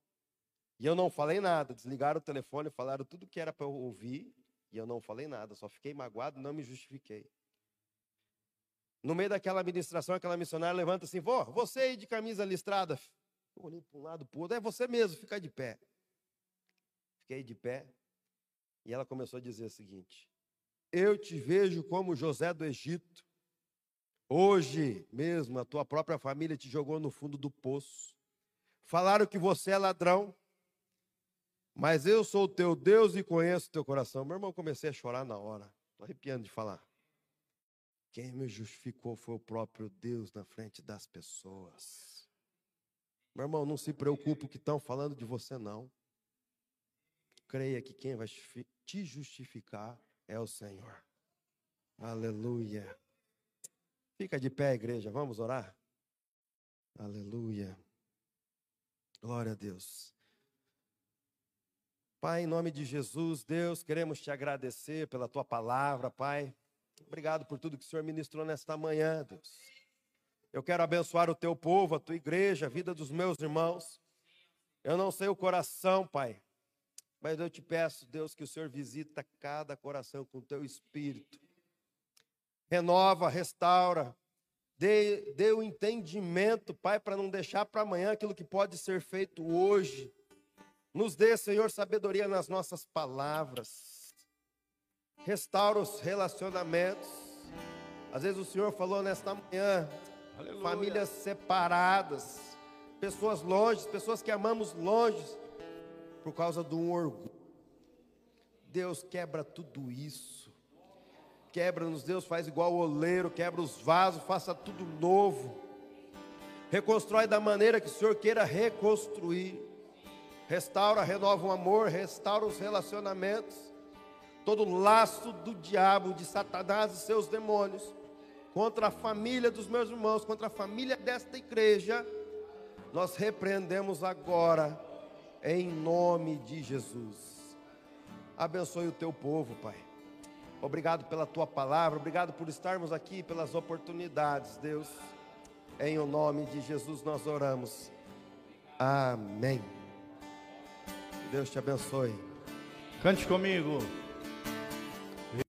E 0.81 0.85
eu 0.87 0.95
não 0.95 1.11
falei 1.11 1.39
nada. 1.39 1.75
Desligaram 1.75 2.17
o 2.17 2.23
telefone, 2.23 2.71
falaram 2.71 3.05
tudo 3.05 3.27
que 3.27 3.39
era 3.39 3.53
para 3.53 3.67
eu 3.67 3.71
ouvir. 3.71 4.35
E 4.71 4.77
eu 4.77 4.87
não 4.87 4.99
falei 4.99 5.27
nada. 5.27 5.53
Só 5.53 5.69
fiquei 5.69 5.93
magoado 5.93 6.41
não 6.41 6.51
me 6.51 6.63
justifiquei. 6.63 7.31
No 9.03 9.13
meio 9.13 9.29
daquela 9.29 9.63
ministração, 9.63 10.15
aquela 10.15 10.35
missionária 10.35 10.75
levanta 10.75 11.05
assim: 11.05 11.19
Vô, 11.19 11.45
você 11.45 11.81
aí 11.81 11.95
de 11.95 12.07
camisa 12.07 12.43
listrada. 12.43 12.99
Eu 13.55 13.63
olhei 13.63 13.81
para 13.81 13.99
um 13.99 14.01
lado, 14.01 14.25
para 14.25 14.39
outro. 14.39 14.57
É 14.57 14.59
você 14.59 14.87
mesmo, 14.87 15.17
fica 15.17 15.39
de 15.39 15.51
pé. 15.51 15.79
Fiquei 17.21 17.43
de 17.43 17.53
pé. 17.53 17.87
E 18.83 18.91
ela 18.91 19.05
começou 19.05 19.37
a 19.37 19.41
dizer 19.41 19.65
o 19.65 19.69
seguinte: 19.69 20.27
Eu 20.91 21.15
te 21.15 21.37
vejo 21.37 21.83
como 21.83 22.15
José 22.15 22.51
do 22.53 22.65
Egito 22.65 23.23
Hoje 24.33 25.05
mesmo 25.11 25.59
a 25.59 25.65
tua 25.65 25.83
própria 25.83 26.17
família 26.17 26.55
te 26.55 26.69
jogou 26.69 27.01
no 27.01 27.11
fundo 27.11 27.37
do 27.37 27.51
poço. 27.51 28.15
Falaram 28.85 29.25
que 29.25 29.37
você 29.37 29.71
é 29.71 29.77
ladrão, 29.77 30.33
mas 31.73 32.05
eu 32.05 32.23
sou 32.23 32.43
o 32.43 32.47
teu 32.47 32.75
Deus 32.75 33.15
e 33.15 33.23
conheço 33.23 33.69
o 33.69 33.71
teu 33.71 33.85
coração. 33.85 34.25
Meu 34.25 34.35
irmão, 34.35 34.53
comecei 34.53 34.89
a 34.89 34.93
chorar 34.93 35.25
na 35.25 35.37
hora. 35.37 35.71
Estou 35.91 36.03
arrepiando 36.03 36.43
de 36.43 36.49
falar. 36.49 36.83
Quem 38.11 38.31
me 38.31 38.47
justificou 38.47 39.15
foi 39.15 39.35
o 39.35 39.39
próprio 39.39 39.89
Deus 39.89 40.33
na 40.33 40.43
frente 40.43 40.81
das 40.81 41.07
pessoas. 41.07 42.29
Meu 43.33 43.45
irmão, 43.45 43.65
não 43.65 43.77
se 43.77 43.93
preocupe 43.93 44.47
que 44.47 44.57
estão 44.57 44.79
falando 44.79 45.15
de 45.15 45.23
você, 45.23 45.57
não. 45.57 45.89
Creia 47.47 47.81
que 47.81 47.93
quem 47.93 48.15
vai 48.15 48.27
te 48.85 49.05
justificar 49.05 49.97
é 50.27 50.37
o 50.37 50.47
Senhor. 50.47 51.03
Aleluia. 51.97 52.97
Fica 54.17 54.39
de 54.39 54.49
pé, 54.49 54.73
igreja, 54.73 55.09
vamos 55.09 55.39
orar? 55.39 55.75
Aleluia. 56.99 57.77
Glória 59.21 59.53
a 59.53 59.55
Deus. 59.55 60.13
Pai, 62.21 62.43
em 62.43 62.45
nome 62.45 62.69
de 62.69 62.85
Jesus, 62.85 63.43
Deus, 63.43 63.81
queremos 63.81 64.21
te 64.21 64.29
agradecer 64.29 65.07
pela 65.07 65.27
tua 65.27 65.43
palavra, 65.43 66.11
Pai. 66.11 66.53
Obrigado 67.07 67.47
por 67.47 67.57
tudo 67.57 67.79
que 67.79 67.83
o 67.83 67.87
Senhor 67.87 68.03
ministrou 68.03 68.45
nesta 68.45 68.77
manhã, 68.77 69.25
Deus. 69.27 69.57
Eu 70.53 70.61
quero 70.61 70.83
abençoar 70.83 71.31
o 71.31 71.35
teu 71.35 71.55
povo, 71.55 71.95
a 71.95 71.99
tua 71.99 72.15
igreja, 72.15 72.67
a 72.67 72.69
vida 72.69 72.93
dos 72.93 73.09
meus 73.09 73.39
irmãos. 73.39 73.99
Eu 74.83 74.97
não 74.97 75.09
sei 75.09 75.29
o 75.29 75.35
coração, 75.35 76.05
Pai, 76.05 76.39
mas 77.19 77.39
eu 77.39 77.49
te 77.49 77.59
peço, 77.59 78.05
Deus, 78.05 78.35
que 78.35 78.43
o 78.43 78.47
Senhor 78.47 78.69
visita 78.69 79.25
cada 79.39 79.75
coração 79.75 80.23
com 80.23 80.37
o 80.37 80.43
teu 80.43 80.63
espírito. 80.63 81.39
Renova, 82.69 83.29
restaura, 83.29 84.15
dê, 84.77 85.33
dê 85.33 85.51
o 85.53 85.63
entendimento, 85.63 86.71
Pai, 86.71 86.99
para 86.99 87.17
não 87.17 87.31
deixar 87.31 87.65
para 87.65 87.81
amanhã 87.81 88.11
aquilo 88.11 88.35
que 88.35 88.43
pode 88.43 88.77
ser 88.77 89.01
feito 89.01 89.43
hoje. 89.43 90.13
Nos 90.93 91.15
dê, 91.15 91.37
Senhor, 91.37 91.71
sabedoria 91.71 92.27
nas 92.27 92.47
nossas 92.49 92.85
palavras. 92.85 94.15
Restaura 95.25 95.79
os 95.79 95.99
relacionamentos. 95.99 97.09
Às 98.11 98.23
vezes 98.23 98.37
o 98.37 98.45
Senhor 98.45 98.71
falou 98.73 99.01
nesta 99.01 99.35
manhã, 99.35 99.89
Aleluia. 100.37 100.61
famílias 100.61 101.09
separadas 101.09 102.51
pessoas 103.01 103.41
longe, 103.41 103.87
pessoas 103.87 104.21
que 104.21 104.29
amamos 104.29 104.73
longe, 104.75 105.25
por 106.23 106.31
causa 106.33 106.63
de 106.63 106.75
um 106.75 106.91
orgulho. 106.91 107.31
Deus 108.67 109.01
quebra 109.01 109.43
tudo 109.43 109.91
isso. 109.91 110.53
Quebra-nos, 111.51 112.03
Deus 112.03 112.25
faz 112.25 112.47
igual 112.47 112.71
o 112.71 112.77
oleiro, 112.77 113.31
quebra 113.31 113.59
os 113.59 113.81
vasos, 113.81 114.23
faça 114.23 114.53
tudo 114.53 114.85
novo. 114.85 115.59
Reconstrói 116.69 117.25
da 117.25 117.39
maneira 117.39 117.81
que 117.81 117.87
o 117.87 117.89
Senhor 117.89 118.15
queira 118.15 118.43
reconstruir. 118.43 119.59
Restaura, 120.51 121.01
renova 121.01 121.47
o 121.47 121.51
amor, 121.51 121.87
restaura 121.87 122.45
os 122.45 122.59
relacionamentos. 122.59 123.55
Todo 124.43 124.69
laço 124.69 125.31
do 125.31 125.55
diabo, 125.55 126.13
de 126.13 126.25
Satanás 126.25 126.91
e 126.91 126.97
seus 126.97 127.25
demônios, 127.25 127.95
contra 128.53 128.87
a 128.87 128.91
família 128.91 129.49
dos 129.49 129.69
meus 129.69 129.89
irmãos, 129.89 130.25
contra 130.25 130.47
a 130.47 130.49
família 130.49 130.97
desta 130.97 131.37
igreja 131.37 132.05
nós 132.91 133.15
repreendemos 133.15 134.03
agora, 134.03 134.77
em 135.41 135.69
nome 135.69 136.35
de 136.39 136.61
Jesus. 136.61 137.55
Abençoe 138.37 138.89
o 138.89 138.91
teu 138.91 139.13
povo, 139.13 139.55
Pai. 139.55 139.77
Obrigado 140.61 141.05
pela 141.05 141.25
tua 141.25 141.47
palavra, 141.47 141.97
obrigado 141.97 142.33
por 142.33 142.49
estarmos 142.49 142.91
aqui, 142.91 143.23
pelas 143.23 143.55
oportunidades, 143.55 144.57
Deus. 144.57 144.89
Em 145.79 145.97
o 145.97 146.05
nome 146.05 146.43
de 146.47 146.59
Jesus 146.59 147.01
nós 147.03 147.25
oramos. 147.25 147.89
Amém. 148.77 149.80
Deus 151.31 151.49
te 151.49 151.59
abençoe. 151.59 152.13
Cante 153.01 153.25
comigo. 153.25 153.79